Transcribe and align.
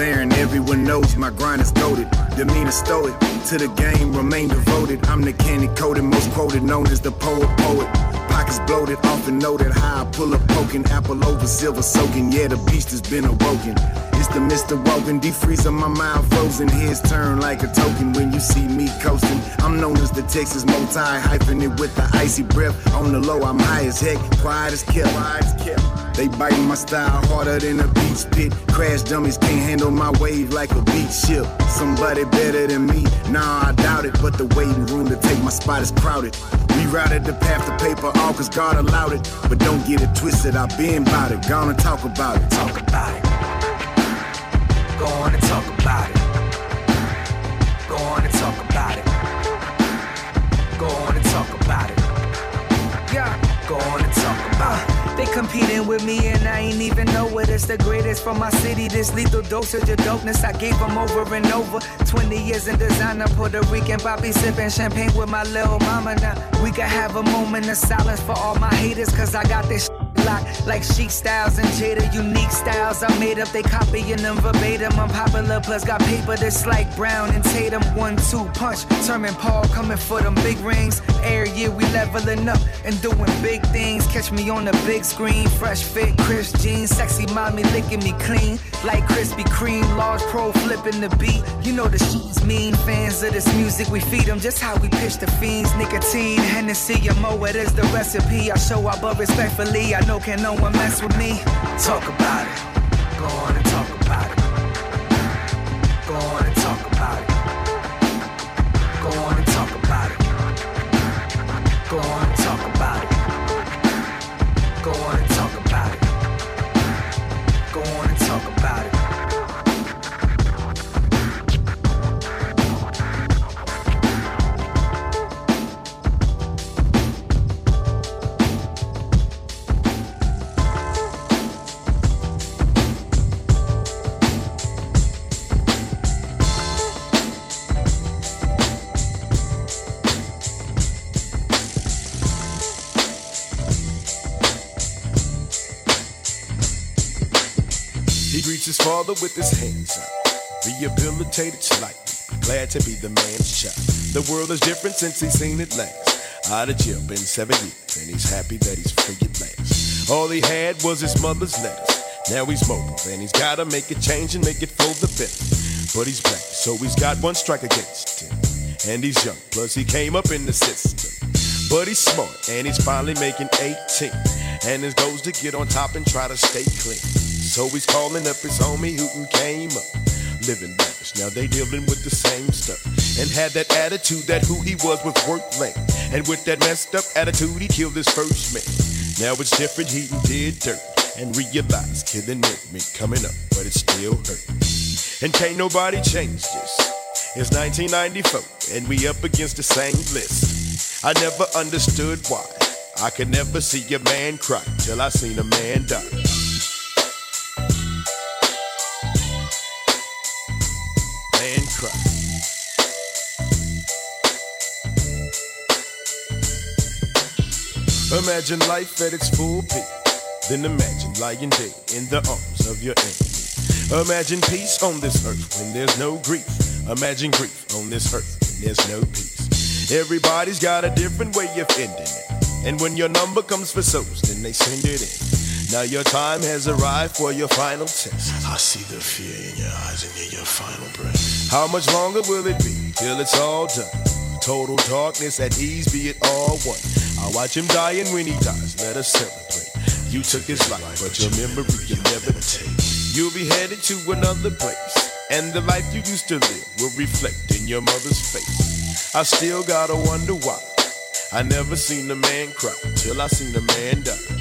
Everyone 0.00 0.82
knows 0.82 1.14
my 1.16 1.28
grind 1.28 1.60
is 1.60 1.70
goaded. 1.72 2.08
Demeanor 2.34 2.70
stoic, 2.70 3.12
to 3.48 3.58
the 3.58 3.68
game, 3.76 4.16
remain 4.16 4.48
devoted. 4.48 5.06
I'm 5.06 5.20
the 5.20 5.34
candy 5.34 5.68
coated, 5.68 6.04
most 6.04 6.30
quoted, 6.30 6.62
known 6.62 6.86
as 6.86 7.00
the 7.02 7.12
poet 7.12 7.48
poet. 7.58 7.86
Pockets 8.30 8.58
bloated, 8.60 8.96
often 9.04 9.38
noted 9.38 9.70
how 9.70 10.02
I 10.02 10.10
pull 10.10 10.32
up 10.32 10.40
poking, 10.48 10.86
apple 10.86 11.22
over 11.22 11.46
silver 11.46 11.82
soaking. 11.82 12.32
Yeah, 12.32 12.48
the 12.48 12.56
beast 12.70 12.90
has 12.92 13.02
been 13.02 13.26
awoken. 13.26 13.74
It's 14.14 14.28
the 14.28 14.40
Mr. 14.40 14.82
Wogan, 14.86 15.20
defreezing 15.20 15.74
my 15.74 15.88
mind 15.88 16.26
frozen. 16.32 16.68
His 16.68 17.02
turn 17.02 17.40
like 17.40 17.62
a 17.62 17.70
token 17.72 18.14
when 18.14 18.32
you 18.32 18.40
see 18.40 18.66
me 18.66 18.88
coasting. 19.02 19.40
I'm 19.58 19.78
known 19.78 19.98
as 19.98 20.10
the 20.10 20.22
Texas 20.22 20.64
multi, 20.64 20.98
hyping 21.28 21.62
it 21.62 21.78
with 21.78 21.94
the 21.96 22.08
icy 22.14 22.44
breath. 22.44 22.74
On 22.94 23.12
the 23.12 23.20
low, 23.20 23.42
I'm 23.42 23.58
high 23.58 23.84
as 23.84 24.00
heck, 24.00 24.18
quiet 24.40 24.72
as 24.72 24.82
kept. 24.82 25.10
Quiet 25.10 25.44
as 25.44 25.62
kept. 25.62 25.99
They 26.14 26.28
biting 26.28 26.66
my 26.66 26.74
style 26.74 27.24
harder 27.26 27.58
than 27.58 27.80
a 27.80 27.88
beach 27.88 28.24
pit. 28.32 28.52
Crash 28.68 29.02
dummies 29.02 29.38
can't 29.38 29.60
handle 29.60 29.90
my 29.90 30.10
wave 30.20 30.52
like 30.52 30.70
a 30.72 30.82
beach 30.82 31.12
ship. 31.12 31.46
Somebody 31.68 32.24
better 32.24 32.66
than 32.66 32.86
me, 32.86 33.04
nah, 33.28 33.68
I 33.68 33.72
doubt 33.72 34.04
it. 34.04 34.20
But 34.20 34.36
the 34.36 34.46
waiting 34.56 34.86
room 34.86 35.08
to 35.08 35.16
take 35.16 35.42
my 35.42 35.50
spot 35.50 35.82
is 35.82 35.92
crowded. 35.92 36.36
We 36.76 36.86
routed 36.86 37.24
the 37.24 37.34
path 37.34 37.66
to 37.66 37.84
paper, 37.84 38.12
all 38.18 38.34
cause 38.34 38.48
God 38.48 38.76
allowed 38.76 39.12
it. 39.12 39.30
But 39.48 39.58
don't 39.58 39.86
get 39.86 40.02
it 40.02 40.14
twisted, 40.14 40.56
I've 40.56 40.76
been 40.76 41.02
about 41.02 41.32
it. 41.32 41.48
Gonna 41.48 41.74
talk 41.74 42.04
about 42.04 42.36
it. 42.36 42.50
Talk 42.50 42.80
about 42.80 43.16
it. 43.16 43.22
Go 44.98 45.06
on 45.06 45.34
and 45.34 45.42
talk 45.44 45.66
about 45.80 46.10
it. 46.10 46.19
They 55.20 55.26
competing 55.34 55.86
with 55.86 56.02
me 56.02 56.28
and 56.28 56.48
I 56.48 56.60
ain't 56.60 56.80
even 56.80 57.04
know 57.12 57.38
it. 57.40 57.50
It's 57.50 57.66
the 57.66 57.76
greatest 57.76 58.24
from 58.24 58.38
my 58.38 58.48
city. 58.48 58.88
This 58.88 59.12
lethal 59.12 59.42
dosage 59.42 59.86
of 59.90 59.98
dopeness 59.98 60.42
I 60.42 60.52
gave 60.52 60.78
them 60.78 60.96
over 60.96 61.34
and 61.34 61.44
over. 61.52 61.78
20 62.06 62.42
years 62.42 62.66
in 62.68 62.78
designer, 62.78 63.26
Puerto 63.36 63.60
Rican 63.70 64.00
Bobby 64.02 64.32
sipping 64.32 64.70
champagne 64.70 65.14
with 65.14 65.28
my 65.28 65.42
little 65.42 65.78
mama. 65.80 66.14
Now 66.14 66.34
we 66.64 66.70
can 66.70 66.88
have 66.88 67.16
a 67.16 67.22
moment 67.22 67.68
of 67.68 67.76
silence 67.76 68.22
for 68.22 68.32
all 68.32 68.54
my 68.54 68.74
haters, 68.76 69.14
cause 69.14 69.34
I 69.34 69.44
got 69.44 69.68
this 69.68 69.90
locked 70.30 70.66
like 70.66 70.82
chic 70.82 71.10
styles 71.10 71.58
and 71.58 71.68
Jada. 71.78 72.04
Unique 72.14 72.50
styles 72.50 73.02
I 73.02 73.10
made 73.18 73.38
up, 73.38 73.48
they 73.48 73.62
copying 73.62 74.22
them 74.24 74.36
verbatim. 74.36 74.92
I'm 74.98 75.08
popular, 75.08 75.60
plus 75.60 75.84
got 75.84 76.00
paper 76.02 76.36
that's 76.36 76.66
like 76.66 76.88
Brown 76.96 77.30
and 77.34 77.44
Tatum. 77.44 77.82
One, 77.96 78.16
two 78.30 78.44
punch. 78.60 78.80
Termin 79.06 79.36
Paul 79.38 79.64
coming 79.76 79.96
for 79.96 80.20
them 80.20 80.34
big 80.36 80.58
rings. 80.58 81.02
Every 81.22 81.50
year 81.58 81.70
we 81.70 81.84
leveling 81.98 82.48
up 82.48 82.60
and 82.84 82.94
doing 83.02 83.32
big 83.42 83.62
things. 83.76 84.06
Catch 84.06 84.30
me 84.32 84.48
on 84.50 84.64
the 84.64 84.72
big 84.86 85.04
screen, 85.04 85.48
fresh 85.60 85.82
fit, 85.82 86.16
crisp 86.18 86.60
jeans, 86.60 86.90
sexy 86.90 87.26
mommy 87.34 87.64
licking 87.74 88.00
me 88.00 88.12
clean. 88.26 88.58
Like 88.84 89.02
Krispy 89.04 89.44
Kreme, 89.56 89.88
large 89.96 90.22
pro 90.32 90.52
flipping 90.52 91.00
the 91.00 91.10
beat. 91.16 91.42
You 91.66 91.72
know 91.72 91.88
the 91.88 91.98
shit's 91.98 92.44
mean. 92.44 92.74
Fans 92.86 93.22
of 93.22 93.32
this 93.32 93.48
music, 93.56 93.88
we 93.88 94.00
feed 94.00 94.26
them 94.26 94.40
just 94.40 94.60
how 94.60 94.76
we 94.78 94.88
pitch 94.88 95.16
the 95.18 95.26
fiends. 95.38 95.74
Nicotine, 95.76 96.38
Hennessy, 96.38 97.08
and 97.08 97.20
Mo, 97.20 97.44
it 97.44 97.56
is 97.56 97.74
the 97.74 97.82
recipe. 97.98 98.50
I 98.50 98.56
show 98.56 98.86
up, 98.86 99.00
but 99.02 99.18
respectfully, 99.18 99.94
I 99.94 100.00
know 100.06 100.19
can 100.22 100.42
no 100.42 100.52
one 100.54 100.72
mess 100.72 101.02
with 101.02 101.16
me. 101.16 101.38
Talk 101.78 102.06
about 102.06 102.46
it. 102.46 103.18
Go 103.18 103.24
on 103.24 103.56
and 103.56 103.66
talk 103.66 103.88
about 104.02 104.30
it. 104.30 104.38
Go 106.06 106.14
on 106.14 106.59
with 149.22 149.36
his 149.36 149.50
hands 149.52 149.98
up, 149.98 150.08
rehabilitated 150.64 151.62
slightly, 151.62 152.40
glad 152.40 152.70
to 152.70 152.78
be 152.84 152.94
the 152.96 153.10
man's 153.10 153.52
child. 153.52 153.76
The 154.16 154.24
world 154.32 154.50
is 154.50 154.60
different 154.60 154.96
since 154.96 155.20
he's 155.20 155.32
seen 155.32 155.60
it 155.60 155.76
last. 155.76 156.50
Out 156.50 156.70
of 156.70 156.78
jail, 156.78 157.00
been 157.04 157.20
seven 157.20 157.56
years, 157.60 158.00
and 158.00 158.08
he's 158.08 158.28
happy 158.28 158.56
that 158.56 158.76
he's 158.80 158.92
free 158.92 159.20
at 159.20 159.40
last. 159.40 160.10
All 160.10 160.28
he 160.28 160.40
had 160.40 160.82
was 160.82 161.00
his 161.00 161.20
mother's 161.20 161.60
letters. 161.62 162.00
Now 162.30 162.46
he's 162.46 162.66
mobile, 162.66 162.96
and 163.08 163.20
he's 163.20 163.32
gotta 163.32 163.64
make 163.66 163.90
a 163.90 163.98
change 164.00 164.34
and 164.34 164.44
make 164.44 164.62
it 164.62 164.72
for 164.72 164.88
the 165.04 165.08
better. 165.20 165.44
But 165.92 166.08
he's 166.08 166.20
black, 166.20 166.40
so 166.40 166.76
he's 166.78 166.96
got 166.96 167.20
one 167.20 167.34
strike 167.34 167.62
against 167.62 168.24
him. 168.24 168.32
And 168.88 169.04
he's 169.04 169.20
young, 169.24 169.36
plus 169.50 169.74
he 169.74 169.84
came 169.84 170.16
up 170.16 170.30
in 170.30 170.46
the 170.46 170.52
system. 170.52 171.12
But 171.68 171.88
he's 171.88 172.00
smart, 172.00 172.48
and 172.48 172.66
he's 172.66 172.82
finally 172.82 173.14
making 173.20 173.48
18. 173.60 174.10
And 174.64 174.82
his 174.82 174.94
goal's 174.94 175.20
to 175.22 175.32
get 175.32 175.54
on 175.54 175.68
top 175.68 175.94
and 175.94 176.06
try 176.06 176.26
to 176.26 176.36
stay 176.36 176.64
clean. 176.80 177.19
So 177.50 177.68
he's 177.68 177.84
calling 177.84 178.28
up 178.28 178.36
his 178.36 178.60
homie 178.60 178.94
who 178.94 179.26
came 179.26 179.70
up. 179.74 179.82
Living 180.46 180.70
lavish, 180.78 181.18
now 181.18 181.28
they 181.30 181.48
dealing 181.48 181.82
with 181.90 182.04
the 182.04 182.14
same 182.14 182.46
stuff. 182.54 182.78
And 183.18 183.28
had 183.28 183.50
that 183.58 183.74
attitude 183.74 184.22
that 184.30 184.46
who 184.46 184.62
he 184.62 184.76
was 184.86 185.02
was 185.02 185.18
lame. 185.58 185.74
And 186.14 186.22
with 186.28 186.44
that 186.44 186.60
messed 186.60 186.94
up 186.94 187.02
attitude, 187.16 187.60
he 187.60 187.66
killed 187.66 187.96
his 187.96 188.06
first 188.06 188.54
man. 188.54 188.62
Now 189.18 189.34
it's 189.34 189.50
different, 189.58 189.90
he 189.90 190.06
did 190.30 190.60
dirt. 190.60 190.78
And 191.18 191.36
realized 191.36 192.06
killing 192.06 192.38
meant 192.38 192.94
coming 192.94 193.26
up, 193.26 193.34
but 193.50 193.66
it 193.66 193.74
still 193.74 194.14
hurt. 194.14 194.46
And 195.20 195.34
can't 195.34 195.58
nobody 195.58 196.00
change 196.02 196.46
this. 196.54 197.34
It's 197.34 197.50
1994, 197.50 198.78
and 198.78 198.86
we 198.86 199.08
up 199.08 199.24
against 199.24 199.56
the 199.56 199.66
same 199.66 199.98
list. 200.14 201.02
I 201.04 201.18
never 201.18 201.50
understood 201.58 202.22
why. 202.30 202.46
I 203.02 203.10
could 203.10 203.28
never 203.28 203.60
see 203.60 203.82
a 203.92 203.98
man 203.98 204.38
cry 204.38 204.62
till 204.78 205.02
I 205.02 205.08
seen 205.08 205.36
a 205.40 205.44
man 205.44 205.86
die. 205.90 206.49
Imagine 218.12 218.58
life 218.68 219.00
at 219.00 219.14
its 219.14 219.30
full 219.34 219.62
peak. 219.62 219.84
Then 220.50 220.64
imagine 220.66 221.14
lying 221.20 221.48
dead 221.48 221.72
in 221.96 222.04
the 222.10 222.20
arms 222.28 222.66
of 222.68 222.82
your 222.82 222.94
enemy. 222.98 224.04
Imagine 224.04 224.40
peace 224.42 224.82
on 224.82 225.00
this 225.00 225.24
earth 225.26 225.58
when 225.58 225.72
there's 225.72 225.98
no 225.98 226.18
grief. 226.18 226.46
Imagine 226.88 227.30
grief 227.30 227.74
on 227.74 227.88
this 227.88 228.12
earth 228.12 228.36
when 228.42 228.66
there's 228.66 228.88
no 228.90 229.00
peace. 229.06 229.90
Everybody's 229.90 230.58
got 230.60 230.84
a 230.84 230.90
different 230.90 231.34
way 231.34 231.46
of 231.60 231.68
ending 231.78 231.96
it. 231.96 232.66
And 232.66 232.78
when 232.80 232.96
your 232.96 233.08
number 233.08 233.40
comes 233.40 233.72
for 233.72 233.80
souls, 233.80 234.20
then 234.22 234.42
they 234.42 234.52
send 234.52 234.84
it 234.84 235.00
in. 235.00 235.39
Now 235.72 235.82
your 235.82 236.02
time 236.02 236.42
has 236.42 236.66
arrived 236.66 237.16
for 237.16 237.30
your 237.30 237.46
final 237.46 237.86
test. 237.86 238.44
I 238.44 238.56
see 238.56 238.82
the 238.92 239.00
fear 239.00 239.30
in 239.30 239.54
your 239.54 239.70
eyes 239.86 240.02
and 240.02 240.10
hear 240.18 240.42
your 240.42 240.44
final 240.44 240.90
breath. 240.98 241.46
How 241.48 241.68
much 241.68 241.86
longer 241.94 242.22
will 242.26 242.44
it 242.48 242.58
be 242.58 242.90
till 242.98 243.20
it's 243.20 243.38
all 243.38 243.68
done? 243.68 243.86
Total 244.42 244.74
darkness 244.90 245.38
at 245.38 245.54
ease, 245.62 245.86
be 245.92 246.10
it 246.10 246.18
all 246.26 246.58
one. 246.66 246.82
I 247.22 247.30
watch 247.38 247.56
him 247.56 247.66
die, 247.70 248.02
and 248.02 248.10
when 248.10 248.26
he 248.26 248.34
dies, 248.42 248.82
let 248.82 248.96
us 248.96 249.14
celebrate. 249.14 249.70
You 250.10 250.22
took 250.22 250.42
his 250.42 250.58
life, 250.74 250.82
but 250.98 251.14
your 251.22 251.30
memory 251.38 251.70
you'll 251.86 252.02
never 252.10 252.34
take. 252.34 252.74
You'll 253.14 253.30
be 253.30 253.46
headed 253.46 253.78
to 253.94 254.10
another 254.10 254.50
place, 254.50 255.30
and 255.30 255.52
the 255.52 255.60
life 255.70 255.86
you 255.94 256.02
used 256.02 256.26
to 256.34 256.42
live 256.42 256.66
will 256.82 256.90
reflect 256.98 257.54
in 257.54 257.68
your 257.68 257.80
mother's 257.80 258.18
face. 258.18 259.14
I 259.14 259.22
still 259.22 259.62
gotta 259.62 259.94
wonder 259.94 260.34
why. 260.34 260.58
I 261.32 261.42
never 261.42 261.76
seen 261.76 262.10
a 262.10 262.16
man 262.16 262.50
cry 262.58 262.74
till 262.96 263.22
I 263.22 263.28
seen 263.28 263.54
a 263.54 263.62
man 263.78 264.02
die. 264.02 264.39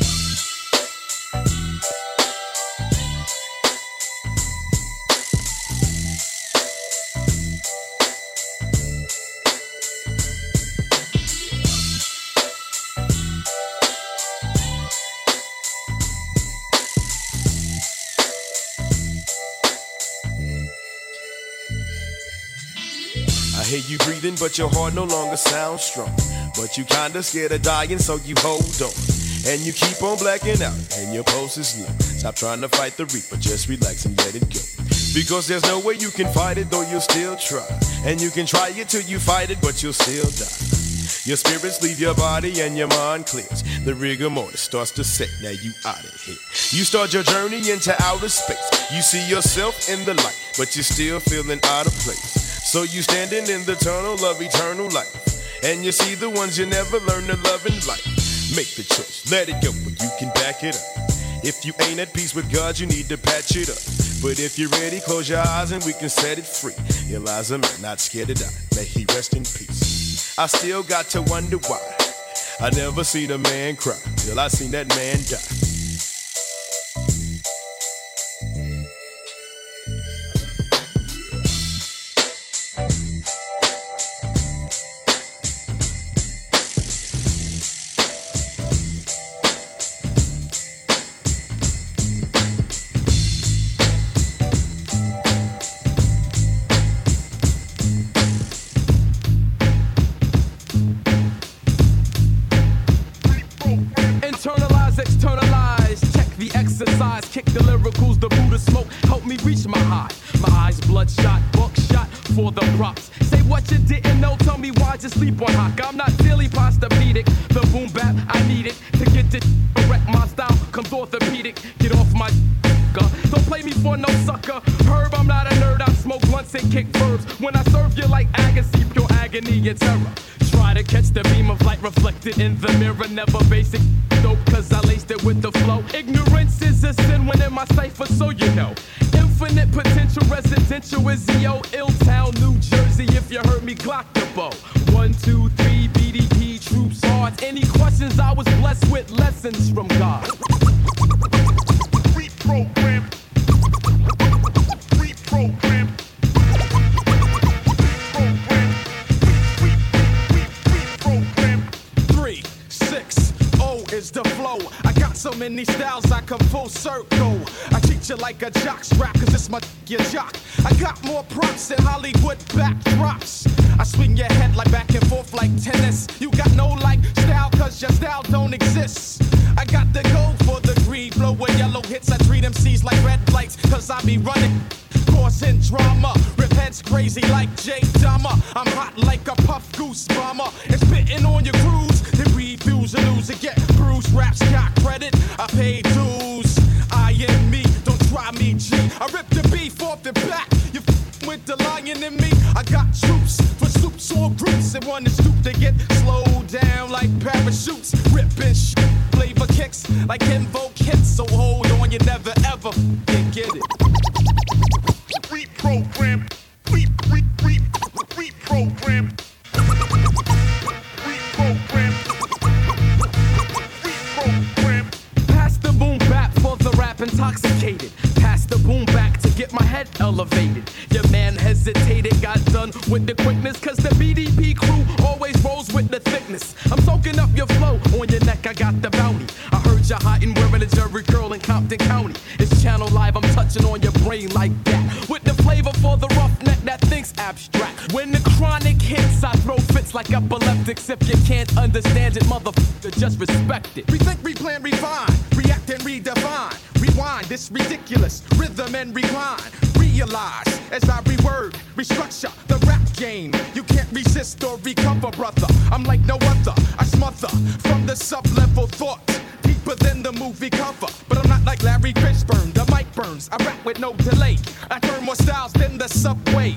Breathing, 24.29 24.47
but 24.47 24.57
your 24.57 24.69
heart 24.69 24.93
no 24.93 25.03
longer 25.03 25.37
sounds 25.37 25.83
strong. 25.83 26.11
But 26.55 26.77
you 26.77 26.85
kinda 26.85 27.23
scared 27.23 27.51
of 27.51 27.61
dying, 27.61 27.99
so 27.99 28.17
you 28.25 28.35
hold 28.39 28.81
on. 28.81 28.91
And 29.47 29.61
you 29.61 29.71
keep 29.73 30.01
on 30.03 30.17
blacking 30.17 30.61
out, 30.61 30.75
and 30.97 31.13
your 31.13 31.23
pulse 31.23 31.57
is 31.57 31.79
low. 31.79 31.87
Stop 31.99 32.35
trying 32.35 32.61
to 32.61 32.69
fight 32.69 32.97
the 32.97 33.05
reaper, 33.05 33.37
just 33.37 33.69
relax 33.69 34.05
and 34.05 34.17
let 34.17 34.35
it 34.35 34.49
go. 34.49 34.59
Because 35.13 35.47
there's 35.47 35.63
no 35.63 35.79
way 35.79 35.95
you 35.95 36.09
can 36.09 36.31
fight 36.33 36.57
it, 36.57 36.69
though 36.69 36.87
you'll 36.89 37.01
still 37.01 37.35
try. 37.37 37.65
And 38.05 38.21
you 38.21 38.29
can 38.29 38.45
try 38.45 38.69
it 38.69 38.89
till 38.89 39.01
you 39.01 39.19
fight 39.19 39.49
it, 39.49 39.59
but 39.61 39.81
you'll 39.81 39.93
still 39.93 40.29
die. 40.29 40.69
Your 41.25 41.37
spirits 41.37 41.81
leave 41.81 41.99
your 41.99 42.15
body 42.15 42.61
and 42.61 42.77
your 42.77 42.87
mind 42.87 43.25
clears. 43.25 43.63
The 43.85 43.95
rigor 43.95 44.29
mortis 44.29 44.61
starts 44.61 44.91
to 44.91 45.03
set, 45.03 45.29
now 45.41 45.49
you 45.49 45.71
out 45.85 46.03
of 46.03 46.21
here. 46.21 46.37
You 46.71 46.83
start 46.83 47.13
your 47.13 47.23
journey 47.23 47.69
into 47.69 47.95
outer 48.03 48.29
space. 48.29 48.69
You 48.91 49.01
see 49.01 49.27
yourself 49.29 49.89
in 49.89 50.03
the 50.05 50.13
light, 50.13 50.39
but 50.57 50.75
you're 50.75 50.83
still 50.83 51.19
feeling 51.19 51.59
out 51.63 51.87
of 51.87 51.93
place. 52.05 52.38
So 52.69 52.83
you 52.83 53.01
standing 53.01 53.49
in 53.49 53.65
the 53.65 53.73
tunnel 53.73 54.23
of 54.29 54.39
eternal 54.39 54.89
life. 54.91 55.65
And 55.65 55.83
you 55.83 55.91
see 55.91 56.13
the 56.13 56.29
ones 56.29 56.55
you 56.55 56.67
never 56.67 56.99
learn 56.99 57.25
to 57.25 57.35
love 57.49 57.65
in 57.65 57.73
life. 57.89 58.05
Make 58.55 58.77
the 58.77 58.85
choice, 58.85 59.25
let 59.31 59.49
it 59.49 59.57
go, 59.65 59.73
but 59.83 59.97
you 59.97 60.09
can 60.19 60.29
back 60.37 60.63
it 60.63 60.77
up. 60.77 61.09
If 61.43 61.65
you 61.65 61.73
ain't 61.81 61.99
at 61.99 62.13
peace 62.13 62.35
with 62.35 62.45
God, 62.53 62.77
you 62.77 62.85
need 62.85 63.09
to 63.09 63.17
patch 63.17 63.57
it 63.57 63.73
up. 63.73 63.81
But 64.21 64.37
if 64.37 64.59
you're 64.59 64.69
ready, 64.69 64.99
close 64.99 65.27
your 65.27 65.39
eyes 65.39 65.71
and 65.71 65.83
we 65.83 65.93
can 65.93 66.09
set 66.09 66.37
it 66.37 66.45
free. 66.45 66.77
Eliza, 67.11 67.57
man, 67.57 67.81
not 67.81 67.99
scared 67.99 68.27
to 68.27 68.35
die. 68.35 68.53
May 68.75 68.85
he 68.85 69.03
rest 69.15 69.33
in 69.33 69.41
peace. 69.41 70.37
I 70.37 70.45
still 70.45 70.83
got 70.83 71.05
to 71.17 71.23
wonder 71.23 71.57
why. 71.57 71.81
I 72.61 72.69
never 72.69 73.03
seen 73.03 73.31
a 73.31 73.39
man 73.39 73.77
cry 73.77 73.97
till 74.17 74.39
I 74.39 74.47
seen 74.47 74.69
that 74.77 74.87
man 74.89 75.17
die. 75.25 75.68
dope, 134.21 134.43
cause 134.45 134.71
I 134.71 134.79
laced 134.81 135.11
it 135.11 135.23
with 135.23 135.41
the 135.41 135.51
flow. 135.51 135.83
Ignorance 135.93 136.61
is 136.61 136.83
a 136.83 136.93
sin 136.93 137.25
when 137.25 137.41
in 137.41 137.53
my 137.53 137.65
cipher, 137.65 138.05
so 138.05 138.29
you 138.29 138.49
know. 138.55 138.73
Infinite 139.13 139.71
potential 139.71 140.23
residential 140.27 141.07
is 141.09 141.27
EO, 141.29 141.61
ill 141.73 141.89
town, 142.05 142.31
New 142.39 142.57
Jersey. 142.59 143.05
If 143.09 143.31
you 143.31 143.39
heard 143.39 143.63
me, 143.63 143.75
clock 143.75 144.11
the 144.13 144.27
bow. 144.35 144.51
One, 144.95 145.13
two, 145.13 145.49
three, 145.49 145.87
BDP 145.89 146.59
troops, 146.67 147.03
hard. 147.05 147.41
Any 147.43 147.65
questions? 147.65 148.19
I 148.19 148.33
was 148.33 148.47
blessed 148.59 148.91
with 148.91 149.09
lessons 149.11 149.71
from 149.71 149.87
God. 149.99 150.38
circle. 166.69 167.39
I 167.71 167.79
treat 167.79 168.07
you 168.09 168.15
like 168.15 168.41
a 168.41 168.51
jock 168.51 168.83
rap, 168.97 169.15
cause 169.15 169.33
it's 169.33 169.49
my 169.49 169.59
your 169.87 170.01
jock. 170.01 170.35
I 170.65 170.73
got 170.75 171.03
more 171.03 171.23
props 171.23 171.67
than 171.69 171.81
Hollywood 171.81 172.37
backdrops. 172.55 173.47
I 173.79 173.83
swing 173.83 174.15
your 174.15 174.27
head 174.27 174.55
like 174.55 174.71
back 174.71 174.89
and 174.93 175.05
forth 175.07 175.33
like 175.33 175.51
tennis. 175.61 176.07
You 176.19 176.31
got 176.31 176.51
no 176.55 176.69
like 176.69 177.03
style, 177.17 177.49
cause 177.51 177.81
your 177.81 177.91
style 177.91 178.23
don't 178.23 178.53
exist. 178.53 179.21
I 179.57 179.65
got 179.65 179.91
the 179.93 180.03
go 180.03 180.33
for 180.45 180.59
the 180.61 180.79
greed, 180.85 181.15
blowing 181.15 181.57
yellow 181.57 181.81
hits. 181.81 182.11
I 182.11 182.17
treat 182.17 182.43
MCs 182.43 182.83
like 182.83 183.03
red 183.03 183.19
lights, 183.33 183.55
cause 183.69 183.89
I 183.89 184.01
be 184.03 184.17
running. 184.17 184.61
Causing 185.11 185.59
drama, 185.59 186.13
repents 186.37 186.81
crazy 186.81 187.21
like 187.29 187.53
Jay 187.57 187.81
Dama. 187.99 188.41
I'm 188.55 188.67
hot 188.73 188.97
like 188.97 189.27
a 189.27 189.35
puff 189.47 189.71
goose 189.77 190.07
bomber. 190.07 190.49
It's 190.65 190.85
spitting 190.85 191.25
on 191.25 191.45
your 191.45 191.55
crews. 191.55 192.01
then 192.11 192.33
refuse 192.35 192.93
to 192.93 193.01
lose 193.11 193.29
again. 193.29 193.55
get 193.55 193.75
bruised. 193.75 194.13
Raps 194.13 194.39
got 194.51 194.73
credit, 194.81 195.15
I 195.39 195.47
paid 195.47 195.83
dues. 195.83 196.18
off 199.89 200.03
the 200.03 200.13
back. 200.13 200.47
You 200.71 200.81
f- 200.87 201.27
with 201.27 201.45
the 201.45 201.55
lion 201.63 202.03
in 202.03 202.15
me. 202.17 202.29
I 202.55 202.63
got 202.63 202.93
troops 202.93 203.41
for 203.57 203.65
soups 203.65 204.11
or 204.15 204.29
grits. 204.31 204.73
that 204.73 204.85
want 204.85 205.05
to 205.05 205.11
stoop 205.11 205.35
to 205.43 205.53
get 205.53 205.73
slowed 206.03 206.47
down 206.47 206.91
like 206.91 207.09
parachutes. 207.19 207.95
Ripping 208.13 208.53
sh- 208.53 208.75
flavor 209.11 209.47
kicks 209.47 209.89
like 210.07 210.21
invoke 210.29 210.77
hits. 210.77 211.15
So 211.15 211.25
hold 211.31 211.71
on, 211.71 211.91
you 211.91 211.99
never 211.99 212.33
ever 212.45 212.71
get, 213.07 213.33
get 213.33 213.55
it. 213.55 213.58
elevated. 229.99 230.69
Your 230.91 231.07
man 231.09 231.35
hesitated, 231.35 232.21
got 232.21 232.43
done 232.45 232.71
with 232.89 233.05
the 233.05 233.15
quickness, 233.15 233.59
cause 233.59 233.77
the 233.77 233.89
BDP 233.89 234.57
crew 234.57 234.83
always 235.05 235.35
rolls 235.43 235.71
with 235.71 235.89
the 235.89 235.99
thickness. 235.99 236.55
I'm 236.71 236.81
soaking 236.81 237.19
up 237.19 237.29
your 237.35 237.47
flow, 237.47 237.79
on 237.99 238.09
your 238.09 238.23
neck 238.25 238.45
I 238.47 238.53
got 238.53 238.81
the 238.81 238.89
bounty. 238.89 239.27
I 239.51 239.57
heard 239.59 239.87
you're 239.87 239.99
hot 239.99 240.23
and 240.23 240.35
wearing 240.37 240.63
a 240.63 240.65
Jheri 240.65 241.05
curl 241.07 241.33
in 241.33 241.39
Compton 241.39 241.77
County. 241.77 242.15
It's 242.39 242.61
Channel 242.61 242.89
Live, 242.89 243.15
I'm 243.15 243.29
touching 243.33 243.65
on 243.65 243.81
your 243.81 243.91
brain 244.03 244.29
like 244.33 244.51
that. 244.65 245.09
With 245.09 245.23
the 245.23 245.33
flavor 245.43 245.71
for 245.73 245.97
the 245.97 246.07
roughneck 246.15 246.59
that 246.63 246.81
thinks 246.81 247.13
abstract. 247.17 247.93
When 247.93 248.11
the 248.11 248.21
chronic 248.37 248.81
hits, 248.81 249.23
I 249.23 249.31
throw 249.43 249.57
fits 249.57 249.93
like 249.93 250.11
epileptics. 250.11 250.89
If 250.89 251.07
you 251.07 251.15
can't 251.25 251.57
understand 251.57 252.17
it, 252.17 252.23
motherfucker, 252.23 252.97
just 252.99 253.19
respect 253.19 253.77
it. 253.77 253.87
Rethink, 253.87 254.17
replan, 254.17 254.63
refine, 254.63 255.15
react 255.35 255.69
and 255.69 255.81
redefine. 255.81 256.57
Rewind 256.81 257.25
this 257.27 257.51
ridiculous 257.51 258.23
rhythm 258.37 258.75
and 258.75 258.95
recline 258.95 259.58
realize 259.99 260.47
as 260.71 260.87
I 260.89 261.01
reword, 261.01 261.51
restructure 261.75 262.31
the 262.47 262.57
rap 262.65 262.81
game. 262.93 263.33
You 263.53 263.63
can't 263.63 263.91
resist 263.91 264.41
or 264.43 264.57
recover, 264.59 265.11
brother. 265.11 265.47
I'm 265.71 265.83
like 265.83 265.99
no 266.01 266.15
other. 266.15 266.53
I 266.77 266.85
smother 266.85 267.27
from 267.67 267.85
the 267.85 267.95
sub-level 267.95 268.67
thoughts 268.67 269.19
deeper 269.41 269.75
than 269.75 270.01
the 270.01 270.13
movie 270.13 270.49
cover. 270.49 270.87
But 271.09 271.17
I'm 271.17 271.29
not 271.29 271.43
like 271.43 271.63
Larry 271.63 271.93
Fishburne, 271.93 272.53
the 272.53 272.65
mic 272.73 272.87
burns. 272.93 273.29
I 273.31 273.43
rap 273.43 273.65
with 273.65 273.79
no 273.79 273.93
delay. 273.93 274.37
I 274.71 274.79
turn 274.79 275.03
more 275.03 275.15
styles 275.15 275.51
than 275.53 275.77
the 275.77 275.89
subway. 275.89 276.55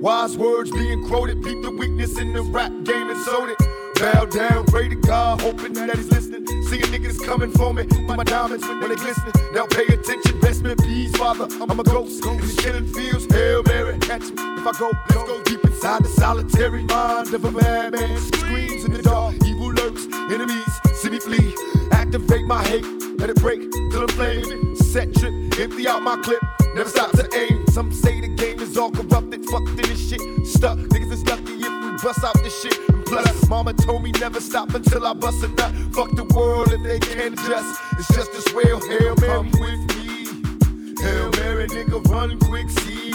Wise 0.00 0.36
words 0.36 0.70
being 0.70 1.06
quoted. 1.06 1.42
Beat 1.42 1.62
the 1.62 1.70
weakness 1.70 2.18
in 2.18 2.32
the 2.32 2.42
rap 2.42 2.72
game 2.84 3.10
and 3.10 3.20
sold 3.20 3.50
it. 3.50 3.58
Bow 4.00 4.24
down, 4.24 4.64
pray 4.66 4.88
to 4.88 4.94
God, 4.96 5.40
hoping 5.40 5.74
that 5.74 5.94
he's 5.94 6.10
listening. 6.10 6.46
Seeing 6.68 6.84
niggas 6.84 7.24
coming 7.24 7.50
for 7.50 7.74
me, 7.74 7.84
my 8.06 8.24
diamonds 8.24 8.66
when 8.66 8.88
they 8.88 8.96
glistening. 8.96 9.34
Now 9.52 9.66
pay 9.66 9.86
attention, 9.86 10.40
best 10.40 10.62
me 10.62 10.74
peace, 10.82 11.14
father. 11.16 11.48
I'm 11.60 11.78
a 11.78 11.84
ghost 11.84 12.24
in 12.24 12.38
these 12.38 12.56
killing 12.56 12.86
fields. 12.86 13.26
Hail 13.32 13.62
Mary, 13.64 13.98
catch 13.98 14.22
me 14.22 14.34
if 14.58 14.66
I 14.66 14.72
go. 14.78 14.90
Let's 15.10 15.28
go 15.28 15.42
deep 15.42 15.64
inside 15.64 16.04
the 16.04 16.08
solitary 16.08 16.84
mind 16.84 17.34
of 17.34 17.44
a 17.44 17.50
madman. 17.50 18.18
Screams 18.18 18.84
in 18.84 18.92
the 18.92 19.02
dark, 19.02 19.34
evil 19.44 19.72
lurks, 19.72 20.06
enemies 20.32 20.80
see 21.00 21.10
me 21.10 21.18
flee. 21.18 21.54
Activate 21.92 22.46
my 22.46 22.62
hate, 22.64 22.84
let 23.18 23.30
it 23.30 23.36
break 23.36 23.60
till 23.90 24.06
the 24.06 24.12
flame. 24.12 24.76
Set 24.76 25.14
trip, 25.14 25.32
empty 25.58 25.88
out 25.88 26.02
my 26.02 26.16
clip. 26.16 26.42
Never 34.20 34.40
stop 34.40 34.74
until 34.74 35.06
I 35.06 35.14
bust 35.14 35.42
a 35.42 35.48
nut. 35.48 35.74
Fuck 35.94 36.10
the 36.14 36.24
world 36.34 36.70
if 36.72 36.82
they 36.82 36.98
can't 36.98 37.32
adjust. 37.32 37.80
It's 37.98 38.14
just 38.14 38.30
as 38.34 38.52
well, 38.52 38.78
Hail 38.80 39.14
Mary. 39.16 39.32
Come 39.32 39.50
with 39.52 39.96
me. 39.96 41.02
Hail 41.02 41.30
Mary, 41.38 41.66
nigga, 41.68 42.04
run 42.10 42.38
quick, 42.38 42.68
see 42.68 43.09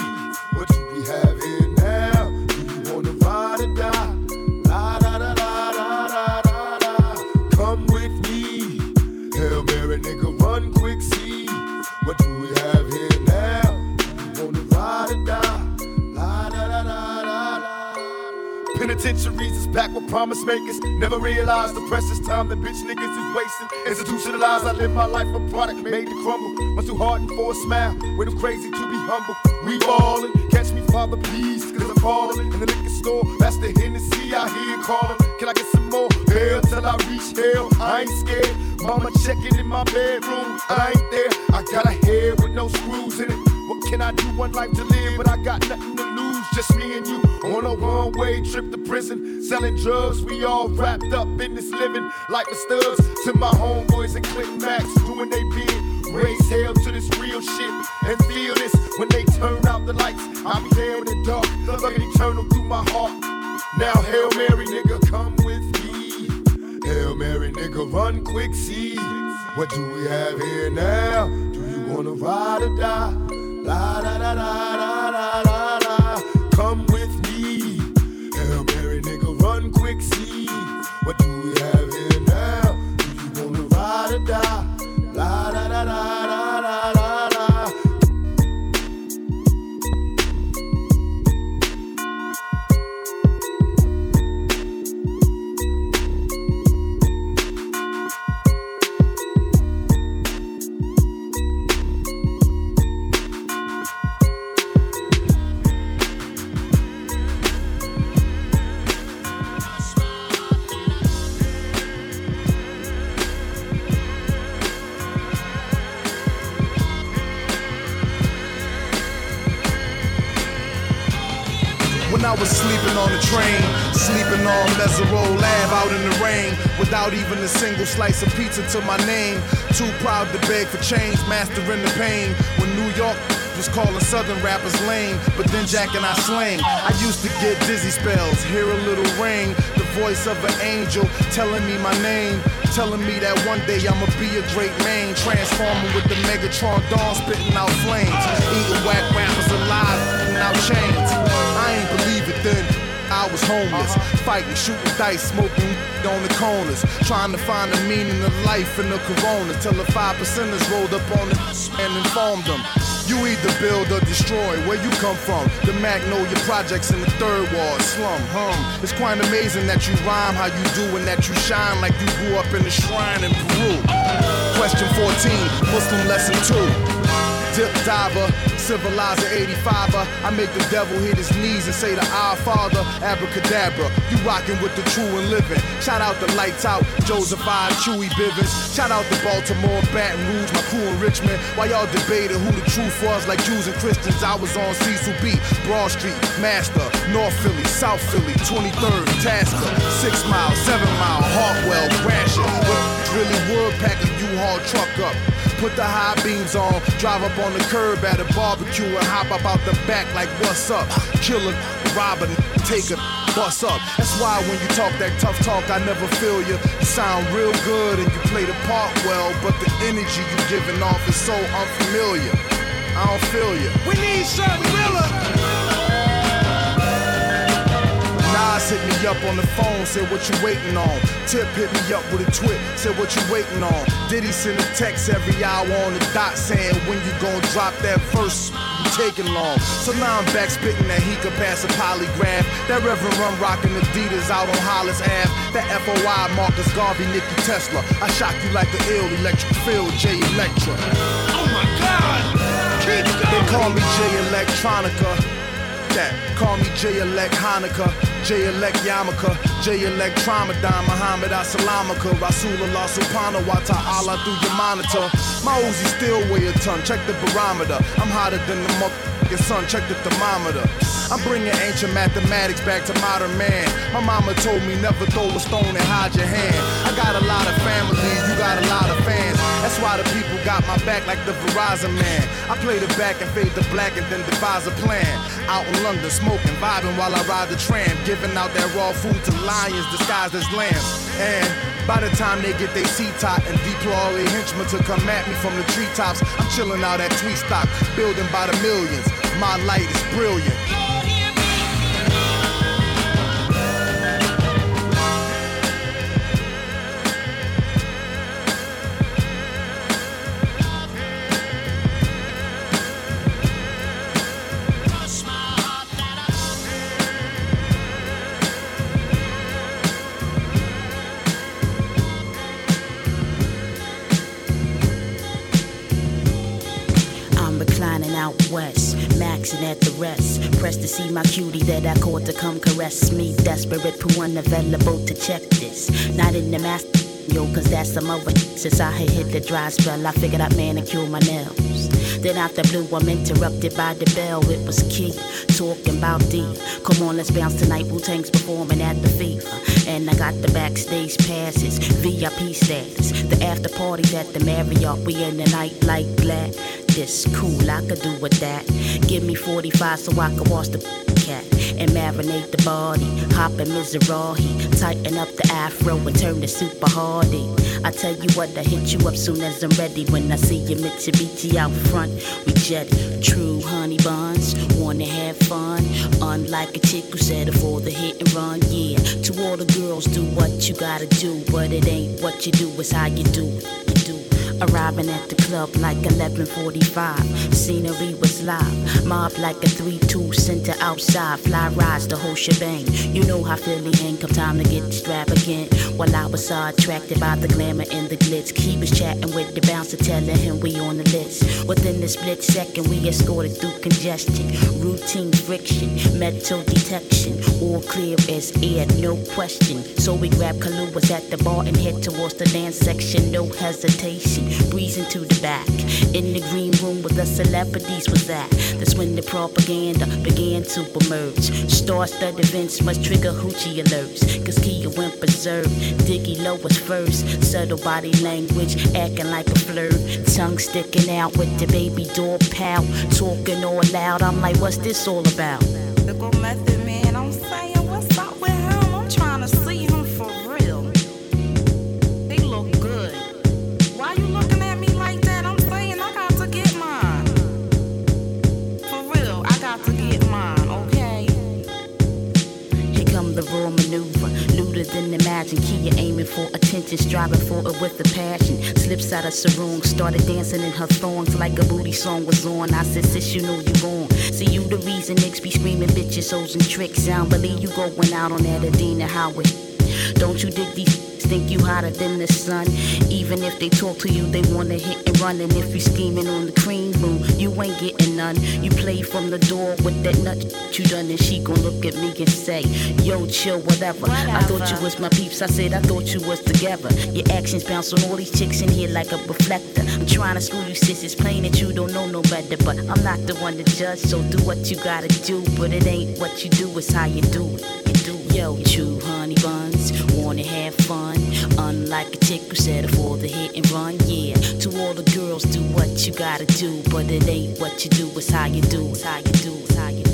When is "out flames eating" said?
147.56-148.84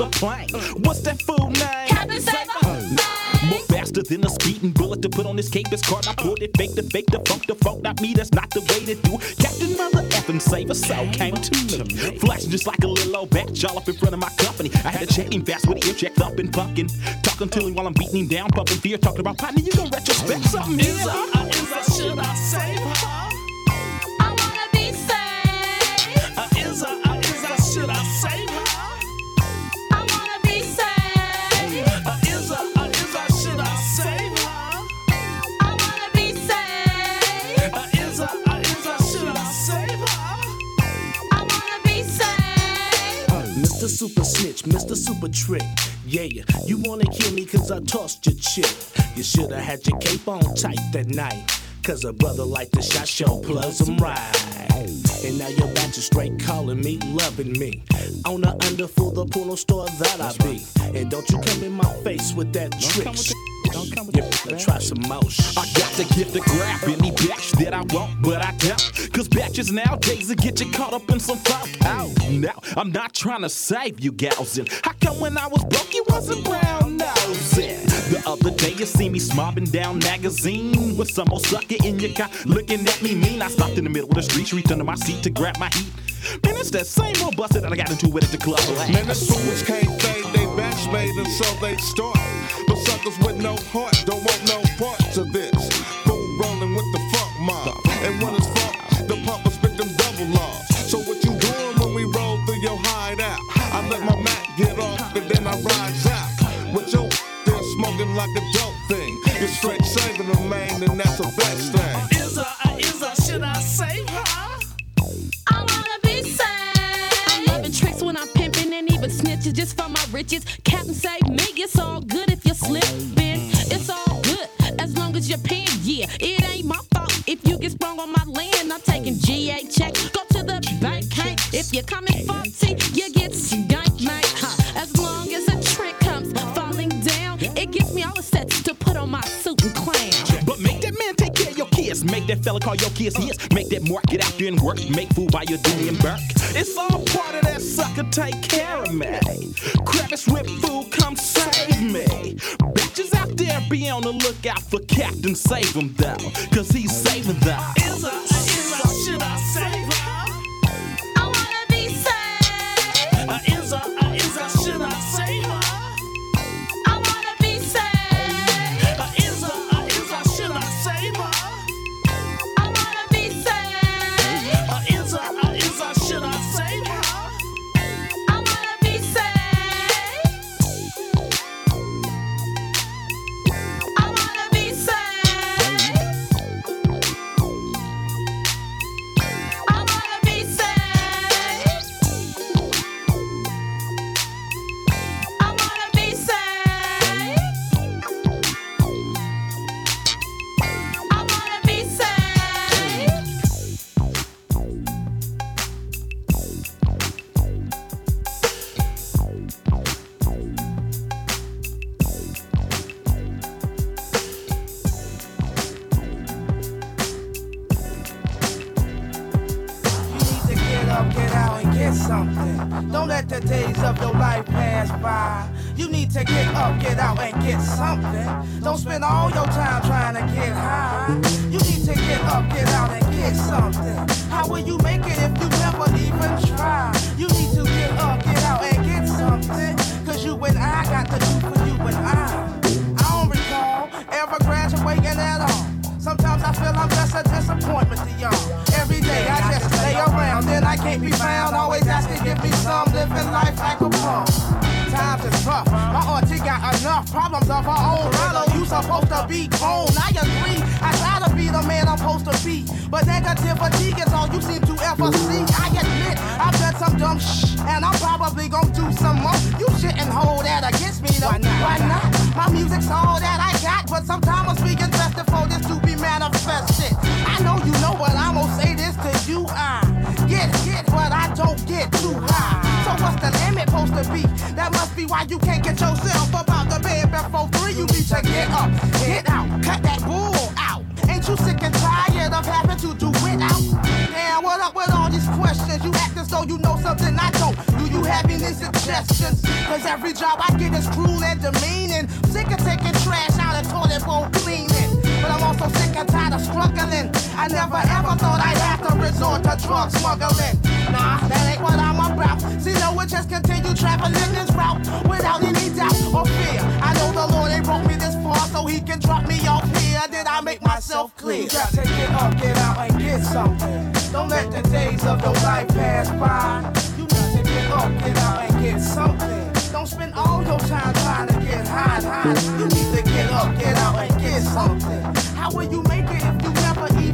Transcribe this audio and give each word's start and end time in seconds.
A 0.00 0.04
bird, 0.04 0.12
it's 0.12 0.16
a 0.16 0.18
plane. 0.18 0.82
What's 0.82 1.00
that 1.00 1.22
fool 1.22 1.50
name? 1.50 1.88
Captain 1.88 2.20
Saber. 2.20 3.02
More 3.48 3.58
faster 3.66 4.02
than 4.02 4.24
a 4.24 4.28
speeding 4.30 4.70
bullet 4.70 5.02
to 5.02 5.08
put 5.08 5.26
on 5.26 5.36
this 5.36 5.48
cape. 5.48 5.68
This 5.70 5.82
card 5.82 6.06
I 6.06 6.14
pulled 6.14 6.42
it, 6.42 6.56
fake 6.56 6.74
the 6.74 6.82
fake 6.84 7.06
the 7.06 7.18
funk 7.26 7.46
the 7.46 7.54
funk. 7.56 7.82
Not 7.82 8.00
me, 8.00 8.14
that's 8.14 8.32
not 8.32 8.50
the 8.50 8.60
way 8.60 8.84
to 8.86 8.94
do. 9.02 9.18
Captain 9.42 9.76
Mother 9.76 10.08
effing 10.10 10.40
saver, 10.40 10.74
so 10.74 10.94
came 11.12 11.34
to 11.34 11.84
me. 11.84 12.18
Flashing 12.18 12.50
just 12.50 12.66
like 12.66 12.82
a 12.84 12.86
little 12.86 13.16
old 13.16 13.30
batch 13.30 13.64
all 13.64 13.78
up 13.78 13.88
in 13.88 13.94
front 13.94 14.14
of 14.14 14.20
my 14.20 14.30
company. 14.38 14.70
I 14.84 14.90
had 14.90 15.08
to 15.08 15.14
check 15.14 15.32
him 15.32 15.44
fast 15.44 15.66
with 15.66 15.84
ear 15.86 15.94
checked 15.94 16.20
up 16.20 16.38
and 16.38 16.52
pumpkin. 16.52 16.88
Talking 17.22 17.48
to 17.48 17.66
him 17.66 17.74
while 17.74 17.86
I'm 17.86 17.94
beating 17.94 18.20
him 18.20 18.28
down, 18.28 18.50
pumping 18.50 18.78
fear. 18.78 18.98
Talking 18.98 19.20
about 19.20 19.38
partner, 19.38 19.60
you 19.60 19.72
gon' 19.72 19.90
retrospect 19.90 20.44
something. 20.44 20.80
Is 20.80 21.06
I, 21.06 21.48
is 21.48 21.72
I, 21.72 21.82
should 21.96 22.18
I 22.18 22.34
save 22.34 22.78
her? 22.78 22.91
Super 44.02 44.24
Snitch, 44.24 44.64
Mr. 44.64 44.96
Super 44.96 45.28
Trick. 45.28 45.62
Yeah, 46.04 46.42
you 46.66 46.76
wanna 46.78 47.04
kill 47.04 47.32
me 47.34 47.44
cause 47.44 47.70
I 47.70 47.78
tossed 47.78 48.26
your 48.26 48.34
chick. 48.34 48.66
You 49.14 49.22
shoulda 49.22 49.60
had 49.60 49.86
your 49.86 49.96
cape 50.00 50.26
on 50.26 50.42
tight 50.56 50.80
that 50.92 51.06
night. 51.06 51.48
Cause 51.84 52.04
a 52.04 52.12
brother 52.12 52.42
like 52.42 52.72
the 52.72 52.82
shot 52.82 53.06
show 53.06 53.40
plus 53.44 53.88
I'm 53.88 53.96
right. 53.98 54.74
And 55.24 55.38
now 55.38 55.46
you're 55.46 55.72
back 55.72 55.92
to 55.92 56.00
straight 56.00 56.36
calling 56.40 56.80
me, 56.80 56.98
loving 57.04 57.52
me. 57.52 57.84
On 58.26 58.40
the 58.40 58.48
underfool, 58.48 59.14
the 59.14 59.24
porno 59.24 59.54
store 59.54 59.86
that 59.86 60.20
I 60.20 60.32
be. 60.42 60.64
And 60.98 61.08
don't 61.08 61.30
you 61.30 61.38
come 61.38 61.62
in 61.62 61.70
my 61.70 61.94
face 62.02 62.34
with 62.34 62.52
that 62.54 62.72
trick. 62.80 63.06
Sh- 63.72 63.90
You 64.14 64.22
better 64.22 64.56
try 64.58 64.78
some 64.78 65.00
more. 65.08 65.28
sh- 65.30 65.56
I 65.56 65.64
got 65.78 65.92
to 65.94 66.04
get 66.14 66.28
the 66.32 66.40
grab 66.40 66.82
any 66.84 67.10
batch 67.10 67.52
that 67.52 67.72
I 67.74 67.82
want, 67.94 68.22
but 68.22 68.42
I 68.42 68.52
don't. 68.58 69.12
Cause 69.12 69.28
batches 69.28 69.70
nowadays 69.72 70.28
will 70.28 70.36
get 70.36 70.60
you 70.60 70.70
caught 70.72 70.92
up 70.92 71.08
in 71.10 71.20
some 71.20 71.38
fuck. 71.38 71.68
Oh, 71.84 72.12
now 72.30 72.60
I'm 72.76 72.90
not 72.92 73.14
trying 73.14 73.42
to 73.42 73.48
save 73.48 74.00
you 74.00 74.12
gals. 74.12 74.58
And 74.58 74.68
how 74.84 74.92
come 75.00 75.20
when 75.20 75.36
I 75.38 75.46
was 75.46 75.64
broke 75.64 75.92
you 75.94 76.04
wasn't 76.08 76.44
brown 76.44 76.96
nosing? 76.96 77.80
The 78.12 78.22
other 78.26 78.50
day 78.50 78.72
you 78.74 78.86
see 78.86 79.08
me 79.08 79.18
smobbing 79.18 79.70
down 79.70 79.98
magazine 80.00 80.96
with 80.96 81.10
some 81.10 81.28
old 81.30 81.46
sucker 81.46 81.76
in 81.84 81.98
your 81.98 82.12
car 82.14 82.28
looking 82.44 82.86
at 82.86 83.02
me 83.02 83.14
mean. 83.14 83.40
I 83.42 83.48
stopped 83.48 83.78
in 83.78 83.84
the 83.84 83.90
middle 83.90 84.08
of 84.08 84.14
the 84.14 84.22
street, 84.22 84.52
reached 84.52 84.70
under 84.70 84.84
my 84.84 84.94
seat 84.96 85.22
to 85.24 85.30
grab 85.30 85.58
my 85.58 85.68
heat. 85.68 85.90
Man, 86.44 86.54
it's 86.56 86.70
that 86.70 86.86
same 86.86 87.14
old 87.24 87.36
busted 87.36 87.62
that 87.64 87.72
I 87.72 87.76
got 87.76 87.90
into 87.90 88.08
with 88.08 88.24
at 88.24 88.30
the 88.30 88.38
club 88.38 88.60
last. 88.76 88.92
Man, 88.92 89.06
the 89.08 89.14
fools 89.14 89.62
can't 89.64 90.00
fade, 90.00 90.21
they 90.42 90.56
batch 90.56 90.90
made 90.92 91.14
and 91.16 91.28
so 91.28 91.44
they 91.60 91.76
start. 91.76 92.18
But 92.66 92.76
suckers 92.78 93.18
with 93.20 93.40
no 93.40 93.56
heart 93.72 93.94
don't 94.06 94.22
want 94.24 94.42
no 94.46 94.60
parts 94.78 95.16
of 95.16 95.32
this. 95.32 95.54
Fool 96.04 96.38
rolling 96.40 96.74
with 96.74 96.88
the 96.92 97.00
funk 97.12 97.32
mob. 97.40 97.80
And 98.02 98.20
when 98.22 98.34
it's 98.34 98.46
funk, 98.58 99.06
the 99.08 99.16
pump 99.24 99.46
spit 99.52 99.76
them 99.76 99.88
double 99.96 100.26
laws. 100.34 100.90
So 100.90 100.98
what 100.98 101.22
you 101.24 101.38
doing 101.38 101.76
when 101.78 101.94
we 101.94 102.04
roll 102.04 102.38
through 102.44 102.60
your 102.60 102.78
hideout? 102.78 103.38
I 103.56 103.86
let 103.88 104.00
my 104.02 104.16
Mac 104.20 104.56
get 104.56 104.78
off 104.78 105.14
and 105.14 105.30
then 105.30 105.46
I 105.46 105.54
rise 105.60 106.06
out. 106.06 106.74
With 106.74 106.92
your 106.92 107.10
still 107.10 107.62
smoking 107.74 108.14
like 108.14 108.30
a 108.36 108.44
dope 108.52 108.78
thing. 108.88 109.20
You're 109.38 109.48
straight 109.48 109.84
saving 109.84 110.28
the 110.28 110.40
main 110.40 110.82
and 110.82 110.98
that's 110.98 111.20
a 111.20 111.28
best 111.38 111.72
thing. 111.72 112.20
Is 112.20 112.38
I, 112.38 112.76
is 112.78 113.02
I, 113.02 113.14
should 113.14 113.42
I 113.42 113.60
save 113.60 113.81
snitches 119.42 119.54
just 119.54 119.76
for 119.76 119.88
my 119.88 120.04
riches. 120.10 120.44
Captain 120.64 120.94
say, 120.94 121.18
me, 121.28 121.44
it's 121.56 121.78
all 121.78 122.00
good 122.00 122.30
if 122.30 122.44
you're 122.44 122.54
slipping. 122.54 123.50
It's 123.70 123.90
all 123.90 124.20
good 124.22 124.48
as 124.80 124.96
long 124.96 125.16
as 125.16 125.28
you're 125.28 125.38
paying. 125.38 125.68
Yeah, 125.82 126.06
it 126.20 126.42
ain't 126.50 126.66
my 126.66 126.78
fault 126.92 127.12
if 127.26 127.46
you 127.46 127.58
get 127.58 127.72
sprung 127.72 127.98
on 127.98 128.12
my 128.12 128.24
land. 128.24 128.72
I'm 128.72 128.80
taking 128.80 129.18
GA 129.18 129.64
check. 129.66 129.94
Go 130.12 130.22
to 130.38 130.44
the 130.44 130.78
bank, 130.80 131.12
hey. 131.12 131.36
If 131.52 131.72
you're 131.72 131.82
coming 131.84 132.26
14, 132.26 132.51
Make 142.04 142.26
that 142.26 142.42
fella 142.44 142.60
call 142.60 142.76
your 142.76 142.90
kids 142.90 143.16
his. 143.16 143.38
Make 143.52 143.68
that 143.70 143.88
mark 143.88 144.04
get 144.06 144.24
out 144.24 144.36
there 144.38 144.48
and 144.48 144.60
work. 144.60 144.78
Make 144.90 145.08
food 145.10 145.32
while 145.32 145.44
you're 145.44 145.58
doing 145.58 145.96
Burke. 145.96 146.20
It's 146.54 146.76
all 146.76 147.04
part 147.06 147.34
of 147.34 147.42
that 147.42 147.60
sucker. 147.60 148.04
Take 148.10 148.42
care 148.42 148.78
of 148.78 148.94
me. 148.94 149.18
Crevice 149.84 150.26
with 150.28 150.48
food, 150.62 150.90
come 150.92 151.16
save 151.16 151.82
me. 151.82 152.34
Bitches 152.74 153.14
out 153.14 153.36
there 153.36 153.60
be 153.70 153.88
on 153.88 154.02
the 154.02 154.12
lookout 154.12 154.62
for 154.62 154.80
Captain 154.80 155.34
Save 155.34 155.74
him 155.74 155.94
though. 155.96 156.16
Cause 156.52 156.70
he's 156.70 156.94
saving 156.94 157.38
them. 157.40 157.60
Is 157.76 158.04
I, 158.04 158.41
I 307.42 307.48
never 307.48 307.74
ever 307.74 308.14
thought 308.22 308.38
I'd 308.38 308.56
have 308.58 308.86
to 308.86 308.94
resort 309.02 309.42
to 309.42 309.58
drug 309.66 309.90
smuggling. 309.90 310.54
Nah, 310.94 311.26
that 311.26 311.42
ain't 311.50 311.60
what 311.60 311.74
I'm 311.74 311.98
about. 311.98 312.38
See, 312.62 312.72
no, 312.74 312.94
we 312.96 313.04
just 313.04 313.28
continue 313.28 313.74
traveling 313.74 314.30
this 314.30 314.48
route 314.54 314.78
without 315.10 315.42
any 315.42 315.74
doubt 315.74 315.90
or 316.14 316.24
fear. 316.24 316.62
I 316.78 316.94
know 316.94 317.10
the 317.10 317.26
Lord 317.34 317.50
ain't 317.50 317.64
brought 317.64 317.84
me 317.84 317.96
this 317.96 318.14
far 318.22 318.38
so 318.46 318.64
he 318.66 318.80
can 318.80 319.00
drop 319.00 319.26
me 319.26 319.44
off 319.48 319.66
here. 319.76 320.00
Did 320.08 320.28
I 320.28 320.40
make 320.40 320.62
myself 320.62 321.16
clear? 321.16 321.42
You 321.42 321.48
got 321.48 321.70
to 321.70 321.82
get 321.82 322.10
up, 322.12 322.38
get 322.38 322.56
out, 322.58 322.78
and 322.78 323.00
get 323.00 323.24
something. 323.24 323.92
Don't 324.12 324.28
let 324.28 324.52
the 324.52 324.62
days 324.70 325.04
of 325.04 325.20
your 325.22 325.34
life 325.42 325.66
pass 325.74 326.10
by. 326.10 326.62
You 326.96 327.08
got 327.08 327.36
to 327.36 327.42
get 327.42 327.70
up, 327.72 327.90
get 328.06 328.18
out, 328.18 328.38
and 328.38 328.62
get 328.62 328.80
something. 328.80 329.52
Don't 329.72 329.88
spend 329.88 330.14
all 330.14 330.44
your 330.44 330.60
time 330.60 330.94
trying 330.94 331.26
to 331.26 331.40
get 331.44 331.66
high, 331.66 332.02
high. 332.02 332.58
You 332.60 332.66
need 332.66 332.96
to 332.96 333.02
get 333.02 333.32
up, 333.32 333.58
get 333.58 333.76
out, 333.78 333.98
and 333.98 334.20
get 334.20 334.42
something. 334.42 335.02
How 335.34 335.50
will 335.50 335.68
you 335.68 335.82
make 335.88 336.01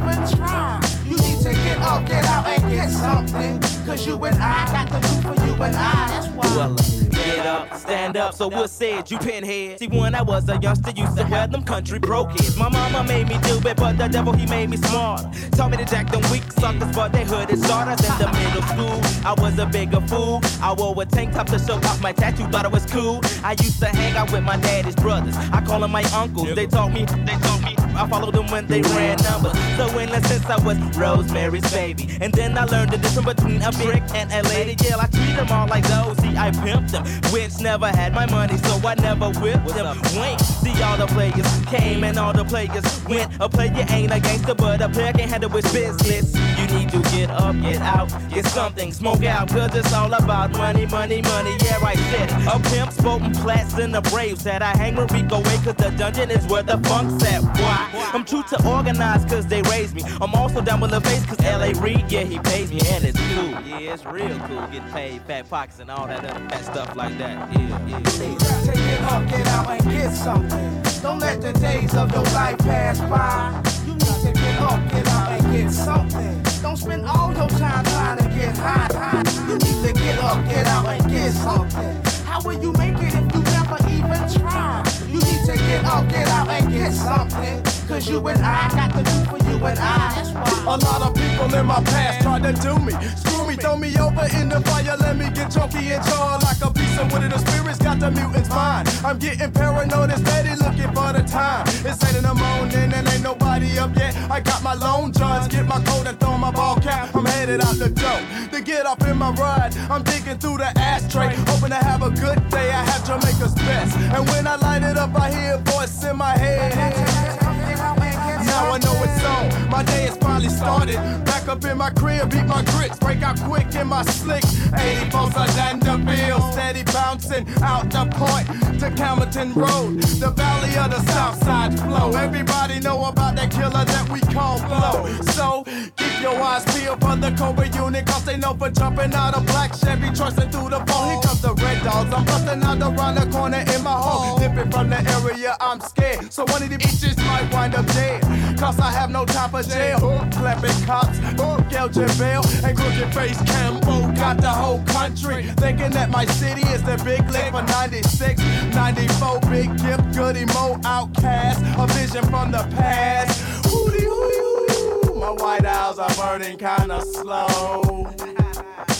even 0.03 0.37
try? 0.37 0.79
You 1.05 1.17
need 1.17 1.39
to 1.43 1.53
get 1.53 1.79
up, 1.79 2.05
get 2.05 2.25
out, 2.25 2.47
and 2.47 2.71
get 2.71 2.89
something. 2.89 3.59
Cause 3.85 4.05
you 4.05 4.15
and 4.23 4.35
I 4.37 4.65
got 4.71 4.87
to 4.87 5.07
do 5.07 5.21
for 5.21 5.45
you 5.45 5.63
and 5.63 5.75
I. 5.75 6.07
That's 6.07 6.27
why. 6.27 6.55
Well, 6.55 7.08
get 7.25 7.45
up, 7.45 7.73
stand 7.75 8.17
up. 8.17 8.33
So 8.33 8.47
what 8.47 8.69
said 8.69 9.09
you 9.11 9.17
pinhead? 9.17 9.79
See, 9.79 9.87
when 9.87 10.15
I 10.15 10.21
was 10.21 10.47
a 10.49 10.57
youngster, 10.57 10.91
used 10.91 11.17
to 11.17 11.25
wear 11.25 11.47
them 11.47 11.63
country 11.63 11.99
broke. 11.99 12.29
My 12.57 12.69
mama 12.69 13.03
made 13.03 13.27
me 13.27 13.37
do 13.43 13.59
it, 13.67 13.77
but 13.77 13.97
the 13.97 14.07
devil 14.07 14.33
he 14.33 14.45
made 14.45 14.69
me 14.69 14.77
smart. 14.77 15.25
Taught 15.51 15.71
me 15.71 15.77
to 15.77 15.85
jack 15.85 16.11
them 16.11 16.21
weak 16.31 16.43
suckers, 16.53 16.95
but 16.95 17.11
they 17.11 17.23
hood 17.23 17.49
is 17.49 17.63
harder 17.69 17.95
than 18.01 18.19
the 18.19 18.27
middle 18.37 18.61
school. 18.63 18.99
I 19.25 19.33
was 19.37 19.57
a 19.59 19.65
bigger 19.65 20.01
fool. 20.01 20.41
I 20.61 20.73
wore 20.73 21.01
a 21.01 21.05
tank 21.05 21.33
top 21.33 21.47
to 21.47 21.59
show 21.59 21.75
off 21.75 22.01
my 22.01 22.13
tattoo, 22.13 22.45
thought 22.47 22.65
it 22.65 22.71
was 22.71 22.85
cool. 22.85 23.21
I 23.43 23.51
used 23.51 23.79
to 23.79 23.87
hang 23.87 24.15
out 24.15 24.31
with 24.31 24.43
my 24.43 24.57
daddy's 24.57 24.95
brothers. 24.95 25.35
I 25.51 25.61
call 25.61 25.81
them 25.81 25.91
my 25.91 26.03
uncles. 26.13 26.55
They 26.55 26.67
taught 26.67 26.93
me, 26.93 27.05
they 27.05 27.37
taught 27.37 27.61
me. 27.63 27.75
I 27.95 28.07
followed 28.07 28.33
them 28.33 28.47
when 28.47 28.65
they 28.67 28.81
ran 28.81 29.17
numbers. 29.23 29.57
So 29.75 29.97
in 29.99 30.09
a 30.09 30.21
sense, 30.23 30.45
I 30.45 30.63
was 30.63 30.77
Rosemary's 30.95 31.69
baby. 31.71 32.07
And 32.21 32.33
then 32.33 32.57
I 32.57 32.63
learned 32.63 32.91
the 32.91 32.97
difference 32.97 33.33
between 33.33 33.61
a 33.61 33.71
brick 33.71 34.03
and 34.13 34.31
a 34.31 34.41
lady. 34.49 34.75
Yeah, 34.83 34.97
I 34.97 35.07
treat 35.07 35.35
them 35.35 35.51
all 35.51 35.67
like 35.67 35.85
those. 35.87 36.17
See, 36.19 36.35
I 36.37 36.51
pimped 36.51 36.91
them. 36.91 37.03
Which 37.31 37.59
never 37.59 37.87
had 37.87 38.13
my 38.13 38.25
money, 38.25 38.57
so 38.57 38.79
I 38.87 38.95
never 38.95 39.29
whipped 39.39 39.67
them. 39.67 40.01
Wink. 40.15 40.39
See, 40.39 40.81
all 40.81 40.97
the 40.97 41.07
players 41.07 41.47
came 41.65 42.03
and 42.03 42.17
all 42.17 42.33
the 42.33 42.43
players 42.43 43.03
went. 43.05 43.31
A 43.39 43.47
player 43.47 43.85
ain't 43.89 44.11
a 44.11 44.19
gangster, 44.19 44.55
but 44.55 44.81
a 44.81 44.89
player 44.89 45.13
can 45.13 45.29
handle 45.29 45.49
his 45.49 45.71
business. 45.71 46.33
You 46.59 46.67
need 46.75 46.89
to 46.89 47.01
get 47.11 47.29
up, 47.29 47.55
get 47.61 47.81
out, 47.81 48.09
get 48.29 48.45
something, 48.45 48.91
smoke 48.91 49.23
out, 49.23 49.49
cause 49.49 49.75
it's 49.75 49.93
all 49.93 50.13
about 50.13 50.51
money, 50.53 50.85
money, 50.87 51.21
money. 51.21 51.55
Yeah, 51.63 51.79
I 51.83 51.95
said 51.95 52.29
it. 52.31 52.47
A 52.47 52.59
pimp, 52.69 52.91
spoken 52.91 53.31
plats, 53.33 53.77
and 53.77 53.93
the 53.93 54.01
braves 54.01 54.43
that 54.43 54.61
I 54.61 54.75
hang 54.75 54.95
with 54.95 55.11
Rico 55.11 55.37
Wade, 55.37 55.63
cause 55.63 55.75
the 55.75 55.93
dungeon 55.97 56.31
is 56.31 56.45
where 56.47 56.63
the 56.63 56.77
funk's 56.79 57.23
at. 57.23 57.43
Why? 57.43 58.09
I'm 58.13 58.25
true 58.25 58.43
to 58.49 58.67
organize, 58.67 59.23
cause 59.25 59.45
they 59.47 59.61
raised 59.63 59.95
me. 59.95 60.03
I'm 60.21 60.33
also 60.33 60.61
down 60.61 60.81
with 60.81 60.91
the 60.91 61.01
face, 61.01 61.25
cause 61.25 61.39
LA 61.41 61.71
Reid, 61.81 62.11
yeah, 62.11 62.23
he 62.23 62.39
pays 62.39 62.71
me, 62.71 62.81
and 62.87 63.05
it's 63.05 63.19
cool. 63.33 63.51
Yeah, 63.67 63.93
it's 63.93 64.05
real 64.05 64.37
cool. 64.39 64.61
Getting 64.67 64.89
paid, 64.91 65.21
fat 65.23 65.49
pockets, 65.49 65.79
and 65.79 65.89
all 65.89 66.07
that 66.07 66.25
other 66.25 66.49
fat 66.49 66.65
stuff 66.65 66.95
like 66.99 67.17
that. 67.17 67.53
Yeah, 67.53 67.87
yeah. 67.87 67.99
To 67.99 68.71
get 68.73 69.01
up, 69.03 69.29
get 69.29 69.47
out, 69.47 69.69
and 69.69 69.89
get 69.89 70.11
something. 70.11 70.69
Don't 71.01 71.19
let 71.19 71.41
the 71.41 71.53
days 71.53 71.95
of 71.95 72.11
your 72.11 72.23
life 72.35 72.57
pass 72.57 72.99
by. 72.99 73.63
You 73.87 73.93
need 73.93 74.19
to 74.25 74.31
get 74.33 74.59
up, 74.59 74.91
get 74.91 75.07
out, 75.07 75.31
and 75.31 75.53
get 75.53 75.71
something. 75.71 76.43
Don't 76.61 76.75
spend 76.75 77.05
all 77.05 77.31
your 77.31 77.47
time 77.47 77.85
trying 77.85 78.17
to 78.17 78.27
get 78.37 78.57
high, 78.57 78.89
high. 78.91 79.23
You 79.47 79.55
need 79.65 79.79
to 79.87 79.93
get 79.93 80.19
up, 80.19 80.45
get 80.49 80.67
out, 80.67 80.87
and 80.87 81.09
get 81.09 81.31
something. 81.31 81.95
How 82.25 82.41
will 82.41 82.61
you 82.61 82.73
make 82.73 82.97
it 82.97 83.13
if 83.15 83.33
you 83.33 83.41
never 83.43 83.77
even 83.95 84.21
try? 84.37 84.88
Get 85.57 85.83
up, 85.85 86.07
get 86.09 86.27
out, 86.27 86.47
and 86.47 86.69
get 86.71 86.93
something. 86.93 87.63
Cause 87.87 88.07
you 88.07 88.19
and 88.27 88.39
I 88.39 88.69
got 88.69 88.93
to 88.93 89.03
do 89.03 89.17
for 89.25 89.37
you 89.49 89.65
and 89.65 89.79
I. 89.79 90.29
A 90.67 90.77
lot 90.77 91.01
of 91.01 91.15
people 91.15 91.53
in 91.55 91.65
my 91.65 91.81
past 91.85 92.21
tried 92.21 92.43
to 92.43 92.53
do 92.61 92.77
me. 92.77 92.93
Screw 93.15 93.47
me, 93.47 93.55
throw 93.55 93.75
me 93.75 93.97
over 93.97 94.27
in 94.37 94.49
the 94.49 94.61
fire, 94.61 94.95
let 94.97 95.17
me 95.17 95.25
get 95.31 95.49
chunky 95.49 95.91
and 95.91 96.05
charred 96.05 96.43
like 96.43 96.61
a 96.61 96.71
piece 96.71 96.99
of 96.99 97.11
wood. 97.11 97.23
The 97.31 97.39
spirits 97.39 97.79
got 97.79 97.99
the 97.99 98.11
mutants 98.11 98.49
mind. 98.49 98.89
I'm 99.03 99.17
getting 99.17 99.51
paranoid 99.51 100.11
and 100.11 100.27
steady 100.27 100.53
looking 100.61 100.93
for 100.93 101.11
the 101.13 101.23
time. 101.25 101.65
It's 101.67 102.03
eight 102.05 102.15
in 102.15 102.23
the 102.23 102.35
morning 102.35 102.93
and 102.93 103.07
ain't 103.09 103.23
nobody 103.23 103.79
up 103.79 103.95
yet. 103.95 104.15
I 104.29 104.41
got 104.41 104.61
my 104.61 104.75
lone 104.75 105.11
judge, 105.11 105.49
get 105.49 105.65
my 105.65 105.81
coat 105.81 106.05
and 106.05 106.19
throw 106.19 106.37
my 106.37 106.51
ball 106.51 106.75
cap. 106.79 107.15
I'm 107.15 107.25
headed 107.25 107.61
out 107.61 107.77
the 107.77 107.89
door 107.89 108.21
to 108.51 108.61
get 108.61 108.85
off 108.85 109.01
in 109.07 109.17
my 109.17 109.31
ride. 109.31 109.75
I'm 109.89 110.03
digging 110.03 110.37
through 110.37 110.57
the 110.57 110.71
ashtray, 110.77 111.33
hoping 111.47 111.71
to 111.71 111.81
have 111.89 112.03
a 112.03 112.11
good 112.11 112.37
day. 112.51 112.58
I 114.49 114.55
light 114.55 114.81
it 114.81 114.97
up, 114.97 115.13
I 115.13 115.29
hear 115.29 115.53
a 115.53 115.57
voice 115.59 116.03
in 116.03 116.17
my 116.17 116.35
head. 116.35 116.73
Now 118.47 118.71
I 118.71 118.79
know 118.79 119.03
it's 119.03 119.23
on. 119.23 119.69
My 119.69 119.83
day 119.83 120.07
has 120.07 120.17
finally 120.17 120.49
started. 120.49 121.28
Up 121.49 121.65
in 121.65 121.79
my 121.79 121.89
crib, 121.89 122.29
beat 122.29 122.45
my 122.45 122.61
grits, 122.61 122.99
break 122.99 123.23
out 123.23 123.39
quick 123.41 123.73
in 123.73 123.87
my 123.87 124.03
slick. 124.03 124.43
84 124.71 125.31
Vanderbilt, 125.31 126.53
steady 126.53 126.83
bouncing 126.83 127.43
out 127.63 127.89
the 127.89 128.05
point 128.13 128.45
to 128.79 128.91
Campbellton 128.91 129.55
Road, 129.55 129.99
the 130.21 130.29
valley 130.29 130.77
of 130.77 130.91
the 130.91 131.01
South 131.11 131.43
Side 131.43 131.73
flow. 131.79 132.11
Everybody 132.11 132.79
know 132.79 133.03
about 133.05 133.35
that 133.37 133.49
killer 133.49 133.83
that 133.83 134.09
we 134.11 134.19
call 134.31 134.59
Flow. 134.59 135.07
So 135.33 135.63
keep 135.97 136.21
your 136.21 136.39
eyes 136.39 136.63
peeled 136.65 137.01
for 137.01 137.15
the 137.15 137.31
Cobra 137.35 137.67
unit, 137.69 138.05
cause 138.05 138.25
they 138.25 138.37
know 138.37 138.53
for 138.53 138.69
jumping 138.69 139.13
out 139.15 139.33
of 139.33 139.43
black 139.47 139.73
Chevy, 139.73 140.13
trusting 140.15 140.51
through 140.51 140.69
the 140.69 140.85
phone. 140.85 141.09
Here 141.09 141.21
comes 141.21 141.41
the 141.41 141.55
red 141.55 141.83
dogs. 141.83 142.13
I'm 142.13 142.25
busting 142.25 142.61
out 142.61 142.79
around 142.79 143.15
the 143.15 143.25
corner 143.35 143.63
in 143.75 143.83
my 143.83 143.91
home. 143.91 144.39
Dipping 144.39 144.69
from 144.69 144.91
the 144.91 145.01
area, 145.17 145.57
I'm 145.59 145.79
scared. 145.81 146.31
So 146.31 146.45
one 146.45 146.61
of 146.61 146.69
the 146.69 146.77
bitches 146.77 147.17
might 147.25 147.51
wind 147.51 147.73
up 147.73 147.87
dead. 147.87 148.21
Cause 148.59 148.77
I 148.77 148.91
have 148.91 149.09
no 149.09 149.25
time 149.25 149.49
for 149.51 149.63
jail. 149.63 149.99
Clapping 150.33 150.85
cops, 150.85 151.17
oh, 151.39 151.65
Elgin 151.71 152.09
Bell, 152.17 152.45
and 152.65 152.77
crooked 152.77 153.13
face 153.13 153.37
Cambo 153.43 154.13
got 154.17 154.35
the 154.41 154.49
whole 154.49 154.83
country 154.83 155.43
thinking 155.57 155.91
that 155.91 156.09
my 156.09 156.25
city 156.25 156.67
is 156.67 156.83
the 156.83 157.01
big 157.05 157.25
lick 157.31 157.51
for 157.51 157.61
96, 157.61 158.41
94, 158.75 159.39
Big 159.49 159.69
Gipp, 159.77 160.01
goody 160.13 160.43
mo, 160.47 160.75
OutKast, 160.83 161.59
a 161.81 161.87
vision 161.93 162.25
from 162.25 162.51
the 162.51 162.67
past. 162.75 163.39
Hootie, 163.63 163.99
hootie, 163.99 164.75
hootie. 164.75 165.19
My 165.19 165.31
white 165.31 165.63
owls 165.63 165.97
are 165.97 166.13
burning 166.15 166.57
kinda 166.57 167.01
slow. 167.13 168.13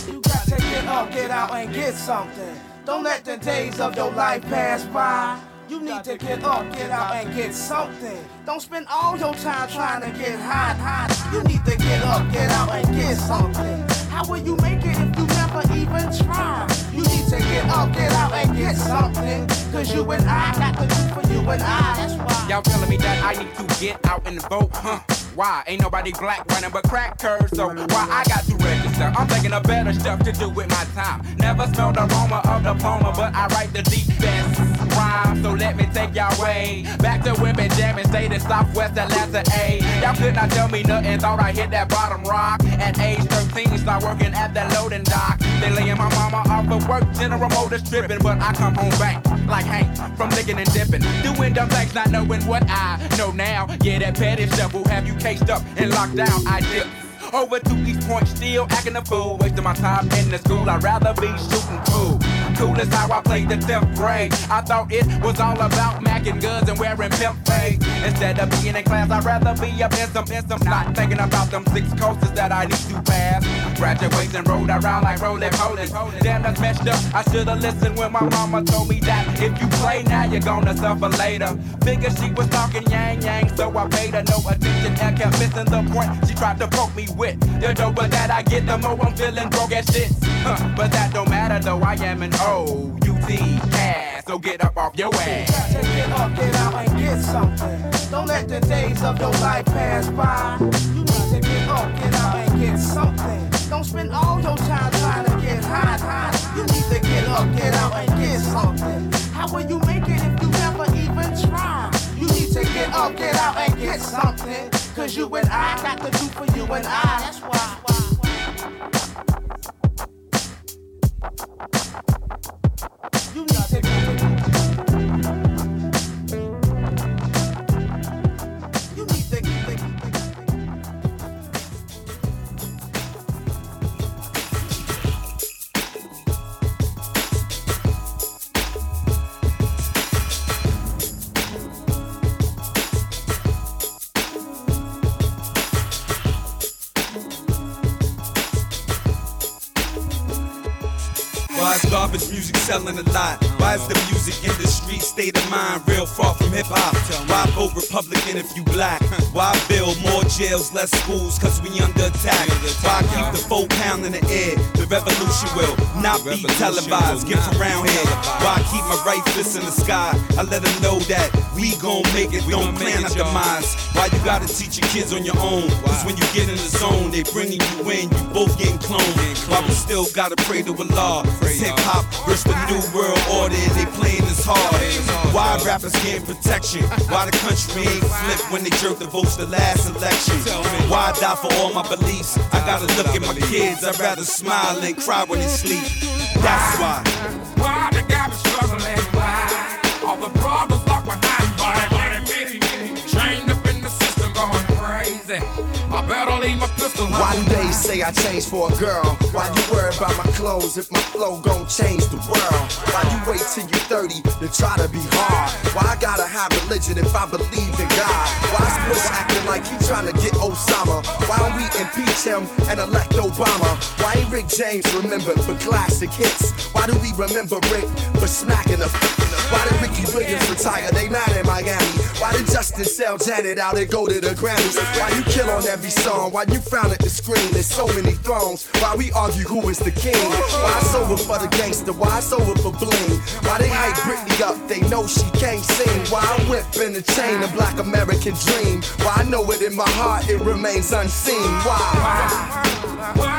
You 0.08 0.22
got 0.22 0.45
to 0.45 0.56
get 0.56 0.86
up, 0.86 1.12
get 1.12 1.32
out, 1.32 1.52
and 1.54 1.74
get 1.74 1.95
something. 1.95 2.56
Don't 2.86 3.04
let 3.04 3.26
the 3.26 3.36
days 3.36 3.82
of 3.82 3.93
your 3.98 4.12
life 4.12 4.41
pass 4.43 4.86
by. 4.86 5.48
You 5.69 5.79
need 5.79 6.03
to 6.05 6.17
get 6.17 6.43
up, 6.43 6.73
get 6.73 6.89
out, 6.89 7.13
and 7.13 7.36
get 7.36 7.53
something. 7.53 8.17
Don't 8.43 8.60
spend 8.60 8.88
all 8.89 9.15
your 9.15 9.36
time 9.36 9.69
trying 9.69 10.01
to 10.01 10.17
get 10.17 10.39
hot, 10.39 10.75
hot. 10.77 11.15
You 11.32 11.43
need 11.43 11.63
to 11.63 11.77
get 11.77 12.03
up, 12.05 12.32
get 12.34 12.49
out, 12.49 12.71
and 12.71 12.95
get 12.95 13.15
something. 13.15 13.88
How 14.10 14.27
will 14.27 14.39
you 14.39 14.55
make 14.58 14.84
it 14.84 14.97
if 14.97 15.15
you 15.15 15.27
never 15.27 15.62
even 15.75 16.12
try? 16.25 16.67
You 16.91 17.03
need 17.03 17.27
to 17.27 17.38
get 17.38 17.69
up, 17.69 17.93
get 17.93 18.12
out, 18.13 18.34
and 18.34 18.58
get 18.58 18.77
something. 18.77 19.47
Cause 19.71 19.93
you 19.93 20.10
and 20.10 20.27
I 20.27 20.55
got 20.58 20.75
to 20.79 20.88
do 20.88 21.13
for 21.13 21.32
you 21.32 21.39
and 21.41 21.62
I. 21.62 21.95
That's 21.97 22.15
why. 22.15 22.47
Y'all 22.49 22.63
telling 22.63 22.89
me 22.89 22.97
that 22.97 23.23
I 23.23 23.43
need 23.43 23.53
to 23.53 23.79
get 23.79 24.03
out 24.08 24.27
and 24.27 24.41
vote, 24.49 24.71
huh? 24.73 25.01
Why? 25.39 25.63
Ain't 25.67 25.82
nobody 25.82 26.12
black 26.12 26.45
running 26.52 26.69
but 26.69 26.84
crack 26.84 27.17
crackers, 27.17 27.52
so 27.52 27.67
why 27.69 28.08
I 28.12 28.25
got 28.28 28.43
to 28.43 28.56
register? 28.56 29.13
I'm 29.17 29.25
thinking 29.25 29.54
of 29.54 29.63
better 29.63 29.93
stuff 29.93 30.19
to 30.25 30.34
do 30.34 30.49
with 30.49 30.67
my 30.69 30.84
time. 30.93 31.25
Never 31.38 31.65
smelled 31.67 31.95
the 31.95 32.04
aroma 32.12 32.41
of 32.43 32.62
diploma, 32.62 33.13
but 33.15 33.34
I 33.34 33.47
write 33.47 33.71
the 33.71 33.82
deep 33.84 34.08
best 34.19 34.60
rhyme, 34.97 35.41
so 35.41 35.54
let 35.54 35.78
me 35.78 35.88
take 35.93 36.13
y'all 36.13 36.36
way 36.43 36.84
back 36.99 37.23
to 37.23 37.41
women 37.41 37.69
jamming, 37.78 38.06
state 38.08 38.34
in 38.34 38.39
Southwest 38.41 38.97
Atlanta, 38.97 39.41
A. 39.58 39.80
Y'all 40.02 40.13
could 40.13 40.36
not 40.36 40.52
tell 40.52 40.67
me 40.67 40.84
nothing, 40.84 41.17
thought 41.21 41.39
I 41.39 41.54
hit 41.54 41.71
that 41.71 41.88
bottom 41.88 42.21
rock. 42.23 42.62
At 42.65 42.99
age 42.99 43.19
13, 43.19 43.78
start 43.78 44.04
working 44.04 44.34
at 44.34 44.54
that 44.56 44.73
loading 44.73 45.04
dock. 45.04 45.39
They 45.62 45.71
laying 45.71 45.97
my 45.97 46.10
mama 46.15 46.43
off 46.49 46.69
of 46.69 46.89
work, 46.89 47.04
General 47.13 47.49
Motors 47.49 47.89
tripping, 47.89 48.19
but 48.19 48.41
I 48.41 48.52
come 48.52 48.75
home 48.75 48.89
back 48.99 49.25
like 49.47 49.65
Hank 49.65 49.89
from 50.15 50.30
licking 50.32 50.58
and 50.58 50.71
dipping, 50.73 51.02
doing 51.23 51.54
dumb 51.54 51.69
things, 51.69 51.95
not 51.95 52.12
knowing 52.12 52.41
what 52.43 52.63
I 52.67 52.99
know 53.17 53.32
now. 53.32 53.67
Yeah, 53.82 53.99
that 53.99 54.15
petty 54.15 54.47
stuff 54.47 54.73
will 54.73 54.88
have 54.88 55.08
you 55.08 55.15
cased 55.29 55.49
up 55.49 55.61
and 55.77 55.91
locked 55.91 56.15
down. 56.15 56.47
I 56.47 56.61
dip. 56.71 56.87
Over 57.33 57.59
to 57.59 57.75
East 57.85 58.07
Point, 58.07 58.27
still 58.27 58.65
acting 58.71 58.95
a 58.95 59.05
fool. 59.05 59.37
Wasting 59.37 59.63
my 59.63 59.73
time 59.75 60.09
in 60.13 60.29
the 60.31 60.39
school, 60.39 60.67
I'd 60.67 60.83
rather 60.83 61.13
be 61.21 61.27
shooting 61.37 61.79
pool. 61.85 62.28
Cool 62.60 62.76
how 62.76 63.10
I 63.10 63.22
played 63.22 63.48
the 63.48 63.56
10th 63.56 63.95
grade. 63.95 64.34
I 64.52 64.60
thought 64.60 64.91
it 64.91 65.06
was 65.24 65.39
all 65.39 65.56
about 65.56 66.04
macking 66.04 66.41
guns 66.41 66.67
and 66.67 66.78
wearing 66.78 67.10
pimp 67.12 67.38
fades. 67.48 67.88
Instead 68.04 68.38
of 68.38 68.52
being 68.52 68.76
in 68.76 68.84
class, 68.84 69.10
I'd 69.10 69.24
rather 69.24 69.56
be 69.62 69.82
up 69.82 69.93
in 69.93 70.10
some, 70.10 70.28
some, 70.28 70.60
not 70.65 70.93
thinking 70.93 71.19
about 71.19 71.50
them 71.52 71.65
six 71.67 71.88
coasters 71.93 72.32
that 72.34 72.52
I 72.52 72.65
need 72.65 72.84
to 72.91 73.02
pass. 73.04 73.48
Graduation 73.80 74.43
rolled 74.43 74.69
around 74.69 75.04
like 75.04 75.22
rolling 75.22 75.52
polies. 75.52 75.89
Damn, 76.22 76.41
that's 76.41 76.60
messed 76.60 76.86
up. 76.86 77.00
I 77.15 77.24
should've 77.32 77.62
listened 77.62 77.98
when 77.98 78.12
my 78.12 78.28
mama 78.28 78.62
told 78.65 78.89
me 78.89 79.00
that 79.02 79.41
if 79.41 79.62
you 79.62 79.67
play 79.80 80.04
now, 80.04 80.26
you're 80.26 80.41
gonna 80.41 80.76
suffer 80.76 81.08
later. 81.17 81.58
Figured 81.84 82.17
she 82.19 82.30
was 82.34 82.50
talking 82.50 82.84
yang 82.91 83.22
yang, 83.22 83.56
so 83.56 83.76
I 83.78 83.88
paid 83.88 84.15
her 84.15 84.24
no 84.24 84.38
attention 84.50 84.98
and 85.00 85.17
kept 85.17 85.39
missing 85.39 85.63
the 85.63 85.82
point 85.93 86.28
she 86.28 86.36
tried 86.36 86.60
to 86.60 86.67
poke 86.67 86.93
me 86.93 87.08
with. 87.15 87.39
The 87.62 87.67
doper 87.67 88.10
that 88.10 88.30
I 88.30 88.41
get, 88.43 88.65
the 88.65 88.78
more 88.78 89.00
I'm 89.02 89.15
feeling 89.15 89.50
broke 89.50 89.72
as 89.72 89.86
shit. 89.86 90.12
Huh, 90.43 90.74
but 90.76 90.91
that 90.91 91.13
don't 91.13 91.30
matter 91.30 91.63
though, 91.63 91.80
I 91.82 91.93
am 91.95 92.22
an 92.22 92.34
O-U-T 92.49 93.38
ass, 93.73 94.25
so 94.25 94.39
get 94.39 94.63
up 94.63 94.75
off 94.75 94.97
your 94.97 95.13
ass. 95.13 95.73
Get 95.73 96.09
up, 96.12 96.35
get 96.35 96.55
out, 96.55 96.73
and 96.73 96.99
get 96.99 97.21
something. 97.21 98.09
Don't 98.09 98.25
let 98.25 98.47
the 98.49 98.59
days 98.62 99.03
of 99.03 99.19
your 99.19 99.31
life 99.33 99.65
pass 99.65 100.09
by. 100.09 100.57
You 100.95 101.03
need 101.03 101.29
to 101.33 101.39
get 101.41 101.69
up, 101.69 101.95
get 101.99 102.13
out, 102.15 102.35
and 102.38 102.59
get 102.59 102.77
something. 102.79 103.69
Don't 103.69 103.83
spend 103.83 104.12
all 104.12 104.41
your 104.41 104.57
time 104.57 104.91
trying 104.93 105.25
to 105.25 105.45
get 105.45 105.63
high, 105.63 105.97
high. 105.99 106.55
You 106.57 106.63
need 106.63 106.85
to 106.91 106.99
get 106.99 107.27
up, 107.27 107.55
get 107.55 107.73
out, 107.75 107.93
and 107.93 108.09
get 108.19 108.39
something. 108.39 109.12
How 109.31 109.47
will 109.53 109.67
you 109.69 109.79
make 109.81 110.09
it 110.09 110.19
if 110.19 110.41
you 110.41 110.49
never 110.49 110.85
even 110.95 111.29
try? 111.47 111.91
You 112.17 112.27
need 112.29 112.51
to 112.53 112.63
get 112.63 112.91
up, 112.93 113.15
get 113.15 113.35
out, 113.35 113.57
and 113.57 113.79
get 113.79 114.01
something. 114.01 114.71
Cause 114.95 115.15
you 115.15 115.27
and 115.35 115.47
I 115.49 115.79
got 115.83 116.01
to 116.01 116.12
do 116.12 116.25
for 116.33 116.45
you 116.57 116.65
and 116.65 116.85
I. 116.88 117.19
That's 117.21 117.39
why. 117.41 117.98
Selling 152.69 152.99
a 152.99 153.01
lot? 153.13 153.48
Why 153.69 153.75
is 153.75 153.88
the 153.88 153.93
music 154.10 154.49
industry 154.49 154.97
state 154.97 155.38
of 155.38 155.47
mind 155.51 155.88
real 155.88 156.08
far 156.08 156.34
from 156.34 156.49
hip 156.49 156.65
hop? 156.69 156.97
Why 157.29 157.45
vote 157.53 157.75
Republican 157.75 158.38
if 158.38 158.58
you 158.58 158.63
black? 158.63 158.99
Why 159.29 159.53
build 159.69 159.93
more 160.01 160.23
jails, 160.23 160.73
less 160.73 160.89
schools, 160.89 161.38
cause 161.38 161.62
we 161.62 161.69
under 161.77 162.10
attack? 162.10 162.49
Why 162.82 163.05
keep 163.13 163.29
the 163.29 163.38
four 163.38 163.67
pound 163.86 164.05
in 164.10 164.13
the 164.13 164.25
air? 164.25 164.58
The 164.73 164.89
revolution 164.89 165.53
will 165.53 165.77
not 166.01 166.25
be 166.25 166.41
televised. 166.58 167.29
Get 167.29 167.38
from 167.45 167.62
around 167.62 167.86
here. 167.86 168.10
Why 168.41 168.58
keep 168.73 168.82
my 168.89 168.97
right 169.05 169.21
fist 169.38 169.55
in 169.55 169.62
the 169.62 169.71
sky? 169.71 170.17
I 170.34 170.41
let 170.49 170.65
them 170.65 170.82
know 170.82 170.97
that 171.05 171.29
we 171.53 171.77
gon' 171.77 172.01
make 172.17 172.34
it, 172.34 172.49
don't 172.49 172.73
plan 172.73 173.05
our 173.05 173.13
demise. 173.13 173.77
Why 173.93 174.10
you 174.10 174.17
gotta 174.25 174.47
teach 174.49 174.82
your 174.82 174.89
kids 174.89 175.13
on 175.13 175.23
your 175.23 175.38
own? 175.38 175.69
Cause 175.86 176.05
when 176.05 176.17
you 176.17 176.25
get 176.34 176.49
in 176.49 176.58
the 176.58 176.71
zone, 176.73 177.12
they 177.12 177.21
bringing 177.21 177.62
you 177.62 177.86
in, 177.91 178.10
you 178.10 178.23
both 178.34 178.58
getting 178.58 178.82
cloned. 178.82 179.13
Why 179.45 179.62
we 179.62 179.77
still 179.77 180.10
gotta 180.17 180.38
pray 180.49 180.63
to 180.63 180.73
Allah? 180.73 181.21
It's 181.45 181.60
hip 181.60 181.77
hop 181.86 182.05
versus 182.25 182.49
the 182.49 182.55
new 182.71 182.82
world 182.95 183.19
order, 183.38 183.59
they 183.76 183.86
playing 183.98 184.24
this 184.26 184.43
hard. 184.45 184.80
Why 185.34 185.62
rappers 185.65 185.93
getting 186.04 186.26
protection? 186.26 186.84
Why 187.10 187.26
the 187.26 187.36
country 187.38 187.84
ain't 187.84 188.04
flipped 188.04 188.52
when 188.52 188.63
they 188.63 188.72
jerked 188.82 189.00
the 189.00 189.08
votes 189.08 189.36
the 189.36 189.48
last 189.48 189.89
election? 189.89 190.38
Why 190.89 191.12
die 191.19 191.36
for 191.36 191.52
all 191.60 191.74
my 191.74 191.88
beliefs? 191.88 192.38
I 192.54 192.60
gotta 192.65 192.88
look 192.98 193.08
at 193.08 193.22
my 193.22 193.36
kids, 193.48 193.84
I'd 193.84 194.00
rather 194.00 194.24
smile 194.24 194.80
than 194.80 194.95
cry 194.95 195.24
when 195.26 195.39
they 195.39 195.48
sleep. 195.48 195.84
That's 196.41 196.80
why. 196.80 197.04
Why 197.58 197.89
the 197.91 198.02
is 198.32 198.39
struggling? 198.39 198.98
Why 199.13 199.80
all 200.06 200.17
the 200.17 200.30
problems 200.39 200.68
Why 206.39 207.36
do 207.36 207.43
they 207.52 207.69
say 207.71 208.02
I 208.02 208.12
changed 208.12 208.47
for 208.47 208.71
a 208.71 208.75
girl? 208.78 209.04
Why 209.36 209.52
you 209.52 209.63
worry 209.75 209.93
about 209.95 210.15
my 210.15 210.32
clothes 210.39 210.78
if 210.78 210.89
my 210.89 210.99
flow 211.12 211.41
gon' 211.41 211.67
change 211.67 212.08
the 212.08 212.15
world? 212.32 212.65
Why 212.95 213.04
you 213.12 213.19
wait 213.30 213.43
till 213.52 213.67
you're 213.67 213.88
30 213.91 214.21
to 214.39 214.47
try 214.47 214.78
to 214.78 214.88
be 214.88 215.04
hard? 215.19 215.52
Why 215.75 215.84
I 215.91 215.97
gotta 215.99 216.23
have 216.23 216.47
religion 216.63 216.97
if 216.97 217.13
I 217.13 217.25
believe 217.30 217.75
in 217.75 217.89
God? 217.91 218.28
Why 218.56 218.63
is 218.63 218.78
Bush 218.88 219.06
acting 219.12 219.45
like 219.52 219.67
he 219.67 219.75
trying 219.86 220.08
to 220.08 220.13
get 220.23 220.32
Osama? 220.39 221.04
Why 221.28 221.43
we 221.60 221.67
impeach 221.75 222.23
him 222.23 222.47
and 222.71 222.80
elect 222.80 223.12
Obama? 223.19 223.75
Why 223.99 224.13
ain't 224.23 224.32
Rick 224.32 224.47
James 224.47 224.88
remembered 224.95 225.43
for 225.43 225.56
classic 225.60 226.10
hits? 226.12 226.56
Why 226.71 226.88
do 226.88 226.95
we 227.04 227.12
remember 227.19 227.60
Rick 227.67 227.88
for 228.15 228.28
smacking 228.28 228.80
a 228.80 228.88
Why 229.52 229.67
did 229.67 229.82
Ricky 229.84 230.08
Williams 230.15 230.49
retire? 230.49 230.89
They 230.91 231.10
mad 231.10 231.36
in 231.36 231.45
Miami. 231.45 231.99
Why 232.19 232.32
did 232.32 232.47
Justin 232.47 232.86
sell 232.86 233.17
Janet 233.17 233.60
out 233.60 233.78
and 233.78 233.89
go 233.89 234.08
to 234.08 234.19
the 234.19 234.36
Grammys? 234.39 234.80
Why 234.99 235.10
you 235.17 235.23
kill 235.23 235.49
on 235.49 235.67
every 235.67 235.89
song? 235.89 236.28
Why 236.31 236.45
you 236.47 236.59
frown 236.59 236.91
at 236.91 236.99
the 236.99 237.09
screen? 237.09 237.51
There's 237.51 237.65
so 237.65 237.87
many 237.87 238.11
thrones. 238.11 238.67
Why 238.79 238.95
we 238.95 239.11
argue 239.13 239.45
who 239.45 239.67
is 239.69 239.79
the 239.79 239.91
king? 239.91 240.13
Why 240.13 240.77
it's 240.79 240.93
over 240.93 241.17
for 241.17 241.39
the 241.39 241.47
gangster? 241.57 241.91
Why 241.91 242.19
it's 242.19 242.31
over 242.31 242.55
for 242.61 242.71
bling? 242.71 243.19
Why 243.41 243.57
they 243.57 243.69
hype 243.69 243.95
Britney 244.05 244.41
up? 244.41 244.55
They 244.67 244.81
know 244.89 245.07
she 245.07 245.27
can't 245.39 245.63
sing. 245.63 245.99
Why 246.13 246.21
I 246.21 246.49
whip 246.49 246.65
in 246.85 246.93
the 246.93 247.01
chain, 247.01 247.41
a 247.41 247.47
black 247.55 247.79
American 247.79 248.33
dream? 248.45 248.81
Why 249.01 249.13
I 249.17 249.23
know 249.23 249.49
it 249.51 249.61
in 249.61 249.75
my 249.75 249.89
heart, 249.89 250.29
it 250.29 250.39
remains 250.41 250.91
unseen. 250.91 251.49
Why? 251.65 251.79
Why 253.15 253.38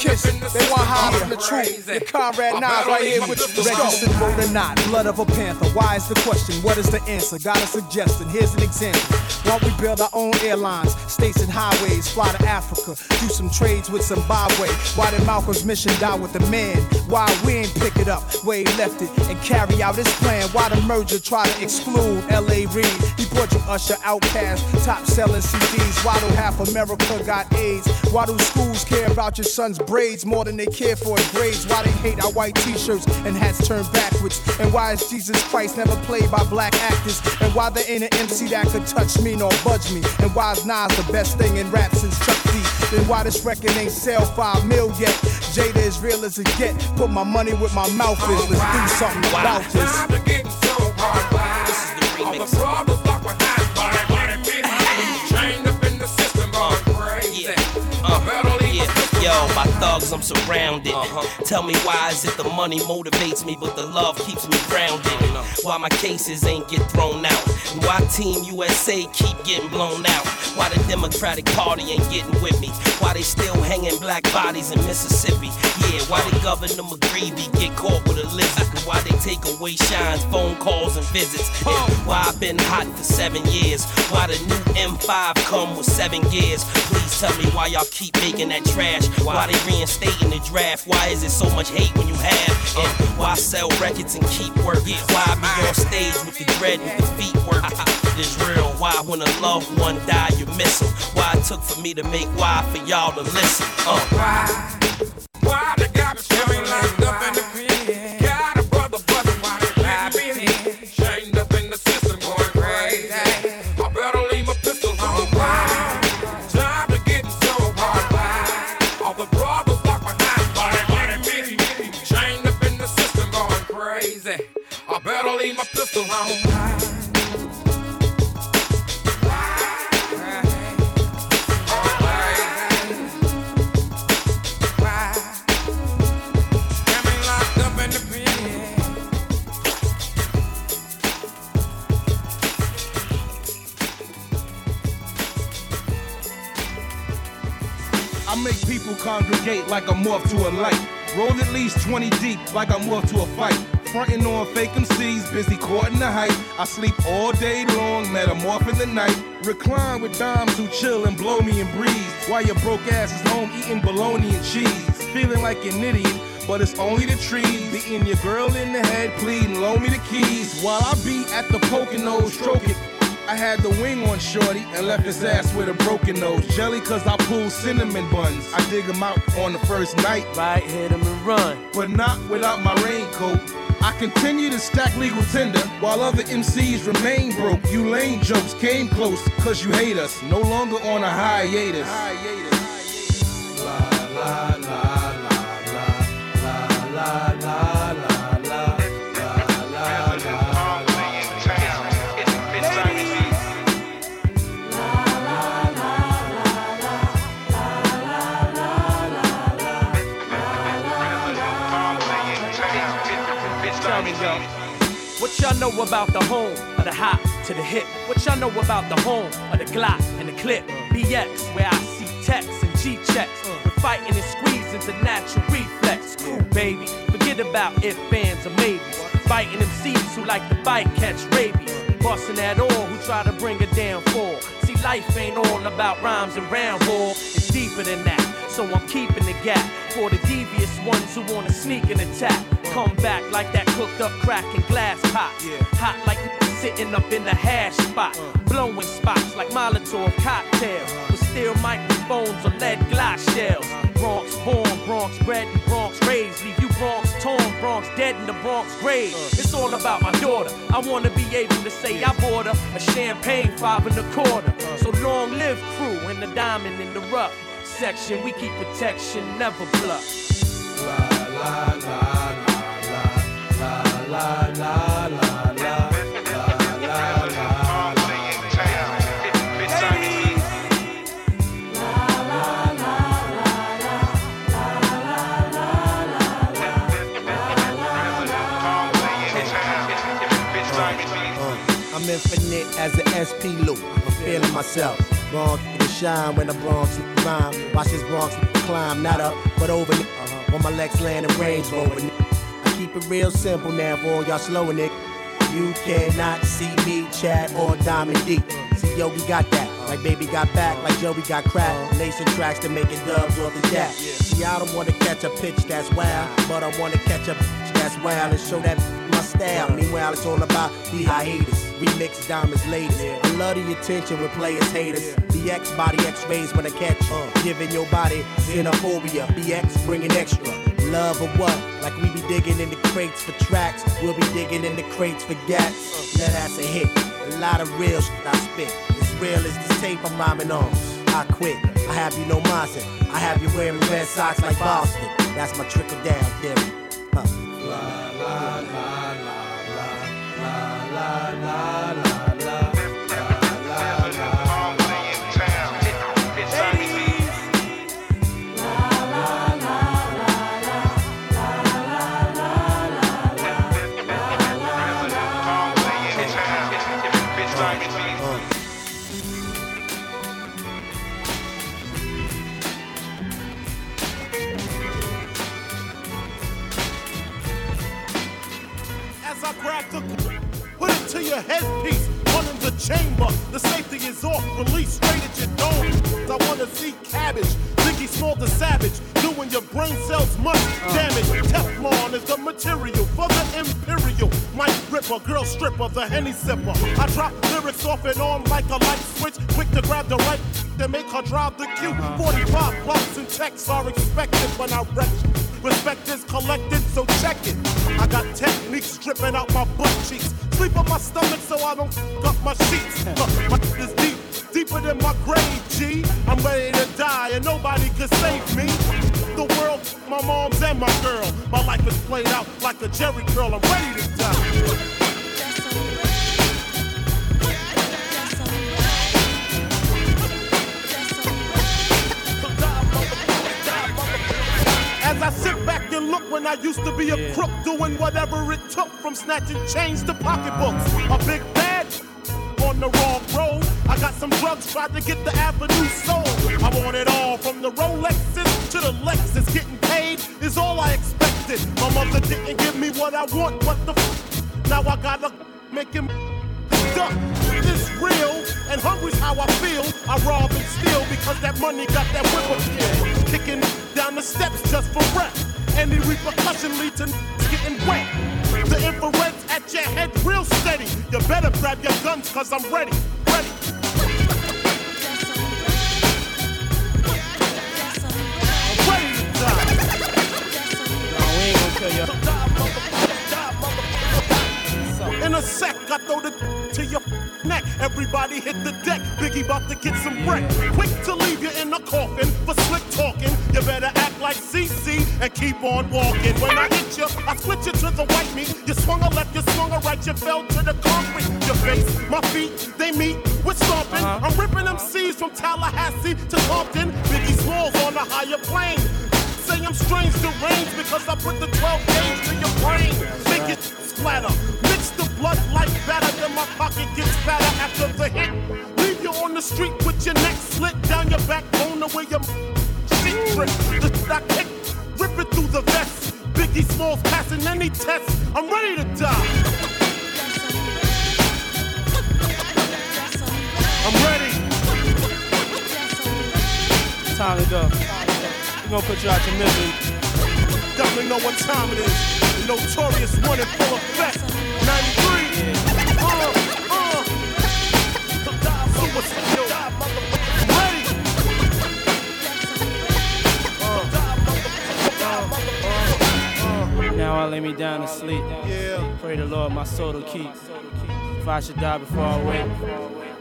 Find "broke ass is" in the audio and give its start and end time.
162.56-163.30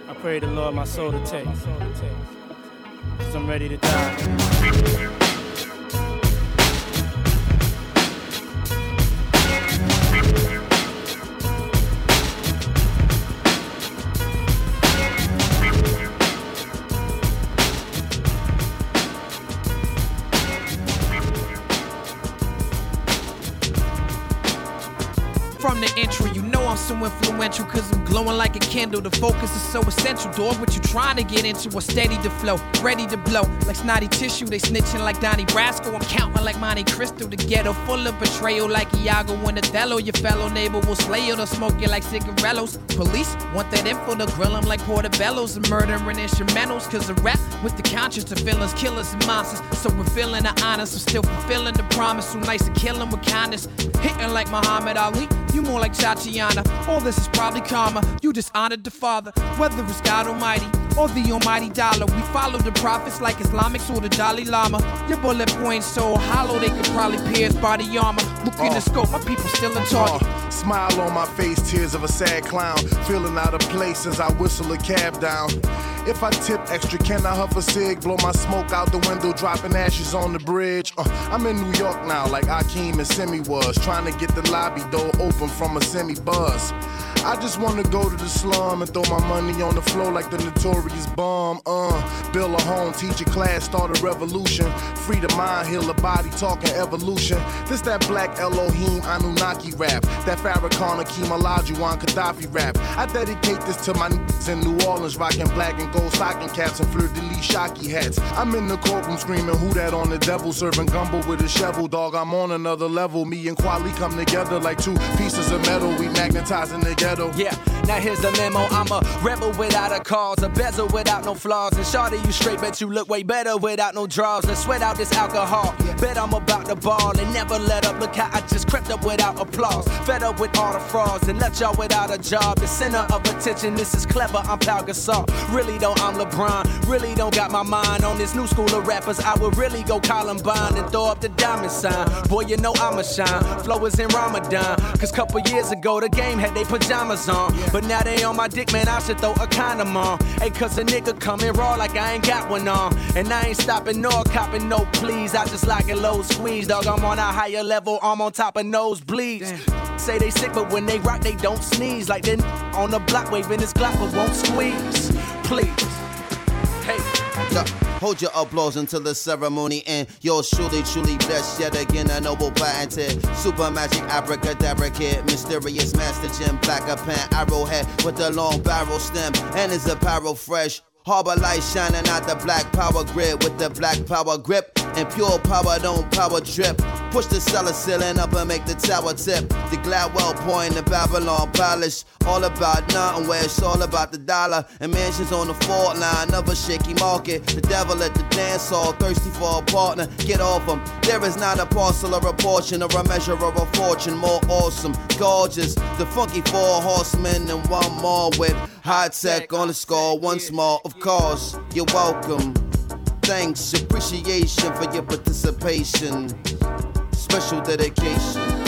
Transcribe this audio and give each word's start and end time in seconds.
I 0.10 0.14
pray 0.14 0.38
the 0.38 0.46
Lord 0.46 0.76
my 0.76 0.86
soul 0.86 1.12
to 1.12 1.26
take. 1.26 1.46
Cause 1.46 3.36
I'm 3.36 3.48
ready 3.50 3.68
to 3.68 3.78
die. 3.78 5.19
Like 28.50 28.64
a 28.64 28.72
candle. 28.72 29.02
The 29.02 29.12
focus 29.12 29.56
is 29.56 29.62
so 29.62 29.82
essential, 29.82 30.32
dog. 30.32 30.60
What 30.60 30.74
you 30.76 30.82
trying 30.82 31.18
to 31.18 31.24
get 31.24 31.46
into? 31.46 31.78
A 31.78 31.82
steady 31.82 32.18
to 32.24 32.30
flow, 32.42 32.58
ready 32.82 33.06
to 33.08 33.18
blow. 33.18 33.44
Like 33.68 33.76
snotty 33.76 34.08
tissue, 34.08 34.46
they 34.46 34.60
snitching 34.60 35.02
like 35.02 35.20
Donnie 35.22 35.46
Brasco. 35.46 35.94
I'm 35.94 36.02
counting 36.02 36.44
like 36.44 36.60
Monte 36.60 36.84
Cristo. 36.86 37.28
The 37.28 37.36
ghetto 37.36 37.74
full 37.86 38.08
of 38.08 38.20
betrayal 38.20 38.68
like 38.68 38.92
Iago 38.96 39.34
and 39.48 39.58
Othello. 39.58 39.98
Your 39.98 40.14
fellow 40.14 40.50
neighbor 40.50 40.80
will 40.80 40.96
slay 40.96 41.28
you, 41.28 41.36
they'll 41.36 41.46
smoke 41.46 41.80
you 41.80 41.88
like 41.88 42.04
cigarillos. 42.04 42.78
Police 42.88 43.36
want 43.54 43.70
that 43.72 43.86
info 43.86 44.16
to 44.16 44.26
grill 44.34 44.54
them 44.54 44.66
like 44.66 44.82
portobellos 44.82 45.56
and 45.56 45.70
murdering 45.70 46.18
instrumentals. 46.18 46.90
Cause 46.90 47.10
a 47.10 47.14
rap 47.16 47.40
with 47.64 47.76
the 47.78 47.84
conscience 47.84 48.32
of 48.32 48.40
villains, 48.40 48.74
killers, 48.74 49.14
and 49.14 49.26
monsters. 49.28 49.62
So 49.78 49.90
we're 49.92 50.04
feeling 50.06 50.44
the 50.44 50.54
honors, 50.64 50.94
I'm 50.94 51.00
still 51.00 51.24
fulfilling 51.24 51.76
the 51.76 51.84
promise. 51.96 52.30
So 52.32 52.40
nice 52.40 52.64
to 52.66 52.72
kill 52.72 53.00
'em 53.02 53.12
with 53.12 53.22
kindness. 53.24 53.68
Hitting 54.02 54.34
like 54.34 54.50
Muhammad 54.50 54.98
Ali, 54.98 55.28
you 55.54 55.62
more 55.62 55.80
like 55.80 55.94
Tatiana. 55.94 56.64
All 56.88 57.00
this 57.00 57.18
is 57.18 57.28
probably 57.30 57.62
karma. 57.62 58.02
You 58.22 58.34
dishonored 58.34 58.84
the 58.84 58.92
Father, 58.92 59.32
whether 59.58 59.84
it's 59.84 60.02
God 60.02 60.28
Almighty 60.28 60.66
or 60.98 61.08
the 61.08 61.32
Almighty 61.32 61.70
Dollar. 61.70 62.06
We 62.06 62.22
follow 62.34 62.60
the 62.60 62.72
prophets 62.74 63.22
like 63.22 63.38
Islamics 63.38 63.94
or 63.94 64.02
the 64.02 64.10
Dalai 64.10 64.46
Lama. 64.46 64.80
Your 65.08 65.18
bullet 65.20 65.50
points 65.64 65.86
so 65.86 66.16
hollow 66.18 66.60
they 66.60 66.70
could 66.70 66.86
probably 66.88 67.20
pierce 67.34 67.56
body 67.56 67.98
armor. 67.98 68.22
Look 68.44 68.60
in 68.60 68.74
the 68.74 68.82
scope, 68.82 69.10
my 69.12 69.20
people 69.20 69.46
still 69.46 69.76
in 69.78 69.86
target. 69.86 70.28
Uh, 70.28 70.50
smile 70.50 71.00
on 71.00 71.14
my 71.14 71.26
face, 71.26 71.60
tears 71.72 71.94
of 71.94 72.04
a 72.04 72.08
sad 72.08 72.44
clown. 72.44 72.78
Feeling 73.08 73.38
out 73.38 73.54
of 73.54 73.62
place 73.70 74.06
as 74.06 74.20
I 74.20 74.32
whistle 74.34 74.72
a 74.74 74.78
cab 74.78 75.20
down. 75.22 75.50
If 76.08 76.24
I 76.24 76.32
tip 76.32 76.60
extra, 76.72 76.98
can 76.98 77.26
I 77.26 77.36
huff 77.36 77.56
a 77.56 77.62
cig? 77.62 78.02
Blow 78.02 78.18
my 78.24 78.32
smoke 78.32 78.72
out 78.72 78.92
the 78.92 78.98
window, 79.08 79.32
dropping 79.32 79.76
ashes 79.76 80.14
on 80.14 80.34
the 80.34 80.40
bridge. 80.40 80.94
Uh, 80.98 81.04
I'm 81.32 81.46
in 81.46 81.56
New 81.62 81.78
York 81.78 82.04
now, 82.08 82.28
like 82.28 82.46
Akeem 82.46 82.94
and 82.94 83.08
Semmi 83.08 83.48
was. 83.48 83.78
Trying 83.80 84.12
to 84.12 84.18
get 84.20 84.34
the 84.36 84.50
lobby 84.52 84.82
door 84.92 85.12
open 85.20 85.39
from 85.48 85.78
a 85.78 85.82
semi 85.82 86.16
buzz. 86.16 86.74
I 87.26 87.36
just 87.42 87.60
wanna 87.60 87.84
go 87.84 88.10
to 88.10 88.16
the 88.16 88.28
slum 88.30 88.82
and 88.82 88.92
throw 88.92 89.04
my 89.04 89.20
money 89.28 89.62
on 89.62 89.76
the 89.76 89.82
floor 89.82 90.12
like 90.12 90.32
the 90.32 90.38
notorious 90.38 91.06
bomb. 91.08 91.62
Uh, 91.66 92.32
build 92.32 92.54
a 92.60 92.64
home, 92.64 92.94
teach 92.94 93.20
a 93.22 93.26
class, 93.26 93.66
start 93.66 93.98
a 93.98 94.02
revolution. 94.04 94.72
Free 94.96 95.20
the 95.20 95.28
mind, 95.36 95.68
heal 95.68 95.82
the 95.82 95.94
body, 95.96 96.30
talking 96.32 96.70
evolution. 96.72 97.38
This 97.68 97.82
that 97.82 98.08
black 98.08 98.40
Elohim 98.40 99.02
Anunnaki 99.04 99.72
rap. 99.74 100.02
That 100.26 100.38
Farrakhan 100.40 101.04
Akeem 101.04 101.28
Olajuwon 101.28 102.00
Gaddafi 102.00 102.54
rap. 102.54 102.78
I 102.98 103.06
dedicate 103.06 103.60
this 103.62 103.78
to 103.86 103.94
my 103.96 104.10
niggas 104.10 104.50
in 104.50 104.60
New 104.62 104.86
Orleans, 104.88 105.18
rocking 105.18 105.48
black 105.50 105.80
and 105.80 105.92
gold 105.92 106.14
stocking 106.14 106.50
caps 106.50 106.80
and 106.80 106.90
fleur 106.90 107.08
de 107.10 107.22
lis 107.22 107.44
shocky 107.44 107.90
hats. 107.90 108.18
I'm 108.38 108.56
in 108.56 108.68
the 108.68 108.78
courtroom 108.78 109.18
screaming, 109.18 109.56
who 109.56 109.70
that 109.74 109.94
on 109.94 110.10
the 110.10 110.18
devil? 110.20 110.54
Serving 110.54 110.88
gumbo 110.88 111.18
with 111.28 111.42
a 111.42 111.50
shovel, 111.50 111.88
dog. 111.88 112.16
I'm 112.16 112.34
on 112.34 112.52
another 112.52 112.88
level. 112.88 113.26
Me 113.26 113.48
and 113.50 113.58
Kweli 113.58 113.96
come 113.98 114.16
together 114.18 114.60
like 114.60 114.78
two 114.82 114.96
pieces 115.30 115.52
of 115.52 115.62
metal. 115.62 115.90
We 115.92 116.08
magnetizing 116.08 116.82
the 116.82 116.96
ghetto. 116.96 117.32
Yeah, 117.36 117.56
now 117.86 118.00
here's 118.00 118.20
the 118.20 118.32
memo. 118.32 118.66
I'm 118.72 118.88
a 118.92 119.00
rebel 119.22 119.52
without 119.60 119.92
a 119.92 120.00
cause, 120.04 120.42
a 120.42 120.50
bezel 120.50 120.88
without 120.88 121.24
no 121.24 121.36
flaws. 121.36 121.74
And 121.74 121.86
shawty, 121.86 122.24
you 122.26 122.32
straight, 122.32 122.60
bet 122.60 122.82
you 122.82 122.88
look 122.88 123.10
way 123.10 123.22
better 123.22 123.56
without 123.56 123.94
no 123.94 124.08
draws. 124.08 124.46
Let's 124.46 124.64
sweat 124.64 124.82
out 124.82 124.98
this 124.98 125.12
alcohol. 125.12 125.76
Bet 126.02 126.18
I'm 126.18 126.34
about 126.34 126.66
to 126.66 126.76
ball 126.76 127.18
and 127.20 127.32
never 127.32 127.60
let 127.60 127.86
up. 127.86 128.00
Look 128.00 128.16
how 128.16 128.30
I 128.34 128.42
just 128.48 128.68
crept 128.68 128.90
up 128.90 129.06
without 129.06 129.40
applause. 129.40 129.88
Fed 130.06 130.24
up 130.24 130.40
with 130.40 130.58
all 130.58 130.74
the 130.74 130.80
frauds 130.80 131.28
and 131.28 131.38
left 131.38 131.60
y'all 131.60 131.76
without 131.78 132.12
a 132.12 132.18
job. 132.18 132.58
The 132.58 132.68
center 132.68 133.06
of 133.14 133.24
attention, 133.26 133.76
this 133.76 133.94
is 133.94 134.06
clever. 134.08 134.42
I'm 134.46 134.58
Pau 134.58 134.82
Gasol. 134.82 135.28
Really 135.54 135.78
though, 135.78 135.94
I'm 135.98 136.16
LeBron. 136.16 136.90
Really 136.90 137.14
don't 137.14 137.36
got 137.36 137.52
my 137.52 137.64
mind 137.64 138.04
on 138.04 138.18
this 138.18 138.34
new 138.34 138.48
school 138.48 138.74
of 138.74 138.88
rappers. 138.88 139.20
I 139.20 139.36
would 139.36 139.58
really 139.58 139.84
go 139.84 140.00
Columbine 140.00 140.76
and 140.78 140.90
throw 140.90 141.06
up 141.06 141.22
the 141.22 141.30
diamond 141.30 141.72
sign. 141.72 142.08
Boy, 142.28 142.42
you 142.42 142.58
know 142.58 142.74
I'ma 142.78 143.04
shine. 143.04 143.44
Flow 143.60 143.86
is 143.86 144.00
in 144.00 144.08
Ramadan. 144.08 144.78
Cause 144.98 145.12
couple 145.20 145.42
years 145.52 145.70
ago, 145.74 146.00
the 146.00 146.08
game 146.08 146.40
had 146.40 146.56
they 146.56 146.64
pajamas 146.64 147.28
on. 147.28 147.54
But 147.74 147.84
now 147.84 148.02
they 148.02 148.24
on 148.24 148.38
my 148.38 148.48
dick, 148.48 148.72
man. 148.72 148.88
I 148.88 149.00
should 149.00 149.20
throw 149.20 149.34
a 149.34 149.48
condom 149.48 149.98
on. 149.98 150.18
Hey, 150.40 150.50
cause 150.50 150.78
a 150.78 150.84
nigga 150.86 151.20
coming 151.20 151.52
raw 151.52 151.76
like 151.76 151.98
I 151.98 152.14
ain't 152.14 152.26
got 152.26 152.50
one 152.50 152.70
on. 152.70 152.98
And 153.18 153.28
I 153.34 153.48
ain't 153.48 153.58
stopping 153.58 154.00
nor 154.00 154.24
copping 154.32 154.70
no 154.70 154.88
please. 154.94 155.36
I 155.36 155.44
just 155.44 155.68
like 155.68 155.90
it 155.90 155.98
low 155.98 156.22
squeeze, 156.22 156.68
dog. 156.68 156.88
I'm 156.88 157.04
on 157.04 157.20
a 157.20 157.24
higher 157.40 157.64
level, 157.64 158.00
I'm 158.02 158.22
on 158.22 158.32
top 158.32 158.56
of 158.56 158.66
nosebleeds. 158.66 160.00
Say 160.00 160.20
they 160.20 160.30
sick, 160.30 160.54
but 160.54 160.72
when 160.72 160.86
they 160.86 161.00
rock, 161.00 161.20
they 161.20 161.36
don't 161.36 161.62
sneeze. 161.62 162.08
Like 162.08 162.24
then 162.24 162.42
on 162.74 162.90
the 162.90 163.00
block 163.00 163.30
waving 163.30 163.60
his 163.60 163.74
Glock, 163.74 164.00
but 164.00 164.14
won't 164.16 164.34
squeeze. 164.34 165.12
Please. 165.44 165.84
Hey, 166.86 166.98
yeah. 167.52 167.89
Hold 168.00 168.22
your 168.22 168.32
applause 168.34 168.78
until 168.78 169.02
the 169.02 169.14
ceremony 169.14 169.84
end. 169.86 170.08
Yours 170.22 170.50
truly, 170.50 170.84
truly 170.84 171.18
blessed 171.18 171.60
yet 171.60 171.80
again. 171.80 172.10
A 172.10 172.22
noble 172.22 172.52
patented. 172.52 173.24
Super 173.36 173.70
magic 173.70 174.04
abracadabra 174.04 174.90
kid. 174.90 175.26
Mysterious 175.26 175.94
master 175.96 176.30
gem. 176.42 176.58
Black 176.62 176.88
a 176.90 176.96
pen, 177.04 177.28
arrowhead 177.34 177.86
with 178.06 178.16
the 178.16 178.32
long 178.32 178.62
barrel 178.62 179.00
stem. 179.00 179.34
And 179.56 179.72
his 179.72 179.86
apparel 179.88 180.36
fresh. 180.36 180.82
Harbor 181.06 181.36
light 181.38 181.64
shining 181.64 182.08
out 182.10 182.28
the 182.28 182.36
black 182.44 182.72
power 182.74 183.06
grid 183.06 183.42
with 183.42 183.58
the 183.58 183.70
black 183.70 184.06
power 184.06 184.38
grip. 184.38 184.72
And 184.96 185.10
pure 185.12 185.40
power 185.40 185.80
don't 185.80 186.12
power 186.12 186.42
trip. 186.42 186.78
Push 187.12 187.28
the 187.28 187.40
cellar 187.40 187.74
ceiling 187.74 188.20
up 188.20 188.34
and 188.34 188.48
make 188.48 188.66
the 188.66 188.74
tower 188.74 189.14
tip. 189.14 189.48
The 189.72 189.78
Gladwell 189.78 190.36
point, 190.42 190.74
the 190.74 190.84
Babylon 190.84 191.52
Palace. 191.54 192.04
All 192.26 192.44
about 192.44 192.92
nothing 192.94 193.28
where 193.28 193.44
it's 193.44 193.62
all 193.62 193.82
about 193.82 194.12
the 194.12 194.18
dollar. 194.18 194.66
And 194.82 194.92
mansions 194.92 195.32
on 195.32 195.48
the 195.48 195.54
fault 195.54 195.98
line 195.98 196.34
of 196.34 196.50
a 196.50 196.56
shaky 196.56 196.94
market. 196.96 197.46
The 197.48 197.62
devil 197.62 198.04
at 198.04 198.14
the 198.14 198.24
dance 198.24 198.70
hall, 198.70 198.92
thirsty 198.94 199.30
for 199.30 199.60
a 199.60 199.66
partner. 199.66 200.08
Get 200.18 200.42
off 200.42 200.66
him. 200.66 200.82
There 201.04 201.24
is 201.24 201.38
not 201.38 201.60
a 201.60 201.66
parcel 201.66 202.14
or 202.14 202.28
a 202.28 202.34
portion 202.34 202.84
or 202.84 202.90
a 202.90 203.08
measure 203.08 203.34
of 203.34 203.56
a 203.56 203.66
fortune 203.78 204.18
more 204.18 204.42
awesome, 204.50 204.94
gorgeous. 205.18 205.76
The 205.98 206.06
funky 206.08 206.42
four 206.42 206.82
horsemen 206.82 207.50
and 207.50 207.66
one 207.70 207.92
more 208.02 208.32
with 208.38 208.54
high 208.84 209.10
tech 209.10 209.54
on 209.54 209.68
the 209.70 209.74
score 209.74 210.20
once 210.20 210.52
more. 210.52 210.82
Of 210.90 211.00
course, 211.00 211.56
you're 211.76 211.86
welcome. 211.94 212.52
Thanks, 213.22 213.74
appreciation 213.74 214.74
for 214.74 214.92
your 214.92 215.04
participation. 215.04 216.30
Special 217.12 217.62
dedication, 217.62 218.66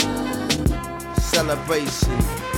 celebration. 1.18 2.51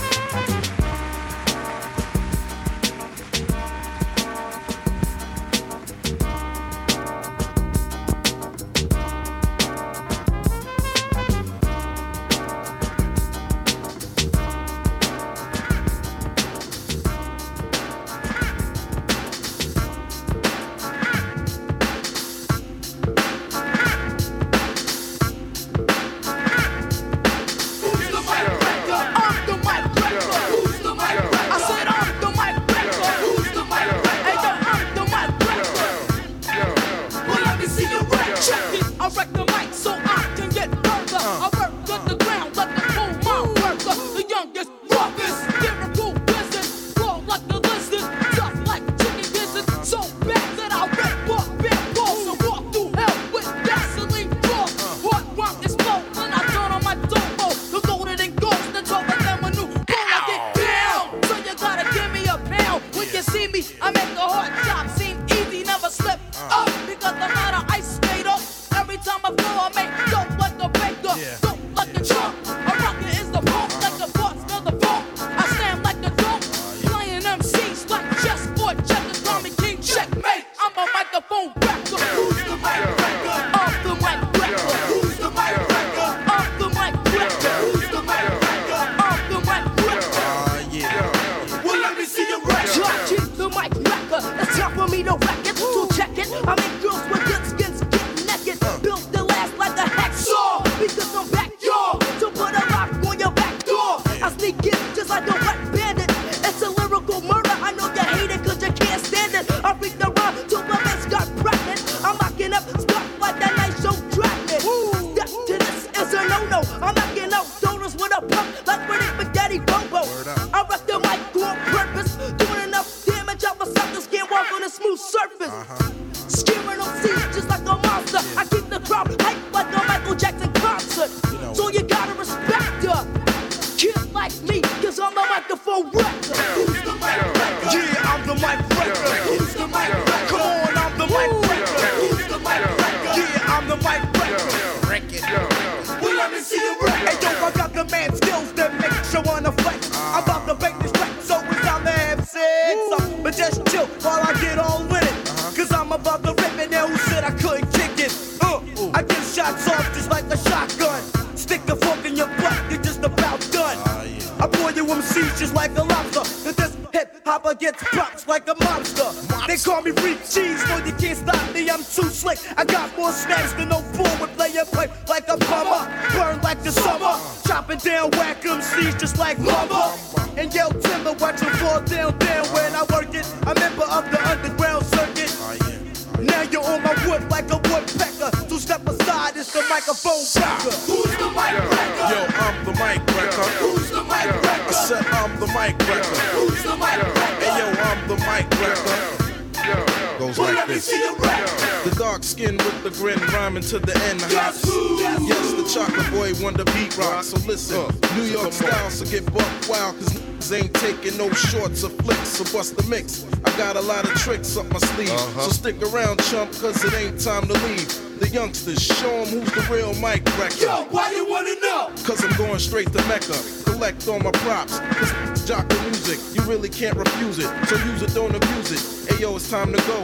You're 186.54 186.62
on 186.62 186.80
my 186.84 186.94
wood 187.04 187.28
like 187.30 187.50
a 187.50 187.58
woodpecker. 187.68 188.30
Two 188.48 188.60
step 188.60 188.86
aside, 188.86 189.36
it's 189.36 189.52
the 189.52 189.62
microphone 189.68 190.22
wrecker. 190.36 190.70
Who's 190.86 191.16
the 191.18 191.28
mic 191.34 191.54
wrecker? 191.70 192.06
Yo, 192.12 192.20
I'm 192.46 192.64
the 192.64 192.72
mic 192.78 193.00
wrecker. 193.14 193.48
Who's 193.58 193.90
the 193.90 194.04
mic 194.04 194.30
wrecker? 194.44 194.68
I 194.68 194.86
said 194.86 195.04
I'm 195.06 195.32
the 195.40 195.48
mic 195.48 195.74
wrecker. 195.88 196.14
Who's 196.38 196.62
the 196.62 196.76
mic 196.76 197.02
wrecker? 197.02 197.42
Hey, 197.42 197.58
yo, 197.58 197.66
I'm 197.82 198.08
the 198.08 198.16
mic 198.22 198.46
wrecker. 198.60 200.13
Goes 200.18 200.38
Well, 200.38 200.54
like 200.54 200.66
this. 200.68 200.84
see 200.84 200.96
you 200.98 201.14
wreck. 201.16 201.46
The 201.84 201.94
dark 201.98 202.22
skin 202.22 202.56
with 202.56 202.82
the 202.84 202.90
grin 202.90 203.18
rhyming 203.32 203.62
to 203.64 203.78
the 203.78 203.94
end. 204.04 204.20
Guess 204.30 204.64
who? 204.64 204.98
Yes, 205.00 205.52
the 205.52 205.64
chocolate 205.68 206.10
boy 206.12 206.32
wonder 206.42 206.64
Pete 206.64 206.96
Rock. 206.96 207.24
So 207.24 207.36
listen, 207.46 207.86
New 208.16 208.22
York 208.24 208.52
style, 208.52 208.90
so 208.90 209.04
get 209.04 209.24
buck 209.32 209.46
wild, 209.68 209.96
cause 209.98 210.08
niggas 210.14 210.62
ain't 210.62 210.74
taking 210.74 211.18
no 211.18 211.30
shorts 211.32 211.84
or 211.84 211.90
flicks. 211.90 212.28
So 212.28 212.44
bust 212.56 212.76
the 212.76 212.84
mix. 212.84 213.26
I 213.44 213.50
got 213.58 213.76
a 213.76 213.80
lot 213.80 214.04
of 214.04 214.14
tricks 214.14 214.56
up 214.56 214.70
my 214.72 214.78
sleeve. 214.78 215.08
So 215.08 215.50
stick 215.50 215.82
around, 215.82 216.22
chump, 216.24 216.52
cause 216.52 216.82
it 216.84 216.94
ain't 216.94 217.20
time 217.20 217.46
to 217.48 217.54
leave. 217.66 217.88
The 218.20 218.28
youngsters, 218.28 218.80
show 218.80 219.10
'em 219.10 219.26
who's 219.26 219.50
the 219.52 219.60
real 219.74 219.92
mic 219.94 220.22
wrecker. 220.38 220.64
Yo, 220.64 220.86
why 220.90 221.10
you 221.10 221.28
wanna 221.28 221.54
know? 221.60 221.90
Cause 222.04 222.24
I'm 222.24 222.32
going 222.36 222.60
straight 222.60 222.90
to 222.92 223.02
Mecca. 223.08 223.36
Collect 223.64 224.06
all 224.08 224.20
my 224.20 224.30
props. 224.30 224.78
Cause 224.78 225.44
jock 225.44 225.68
the 225.68 225.78
music, 225.82 226.18
you 226.32 226.40
really 226.42 226.68
can't 226.70 226.96
refuse 226.96 227.38
it. 227.40 227.50
So 227.68 227.76
use 227.84 228.00
it, 228.02 228.14
don't 228.14 228.34
abuse 228.34 228.70
it. 228.72 228.80
Hey 229.12 229.20
yo, 229.20 229.36
it's 229.36 229.50
time 229.50 229.72
to 229.72 229.78
go. 229.82 230.03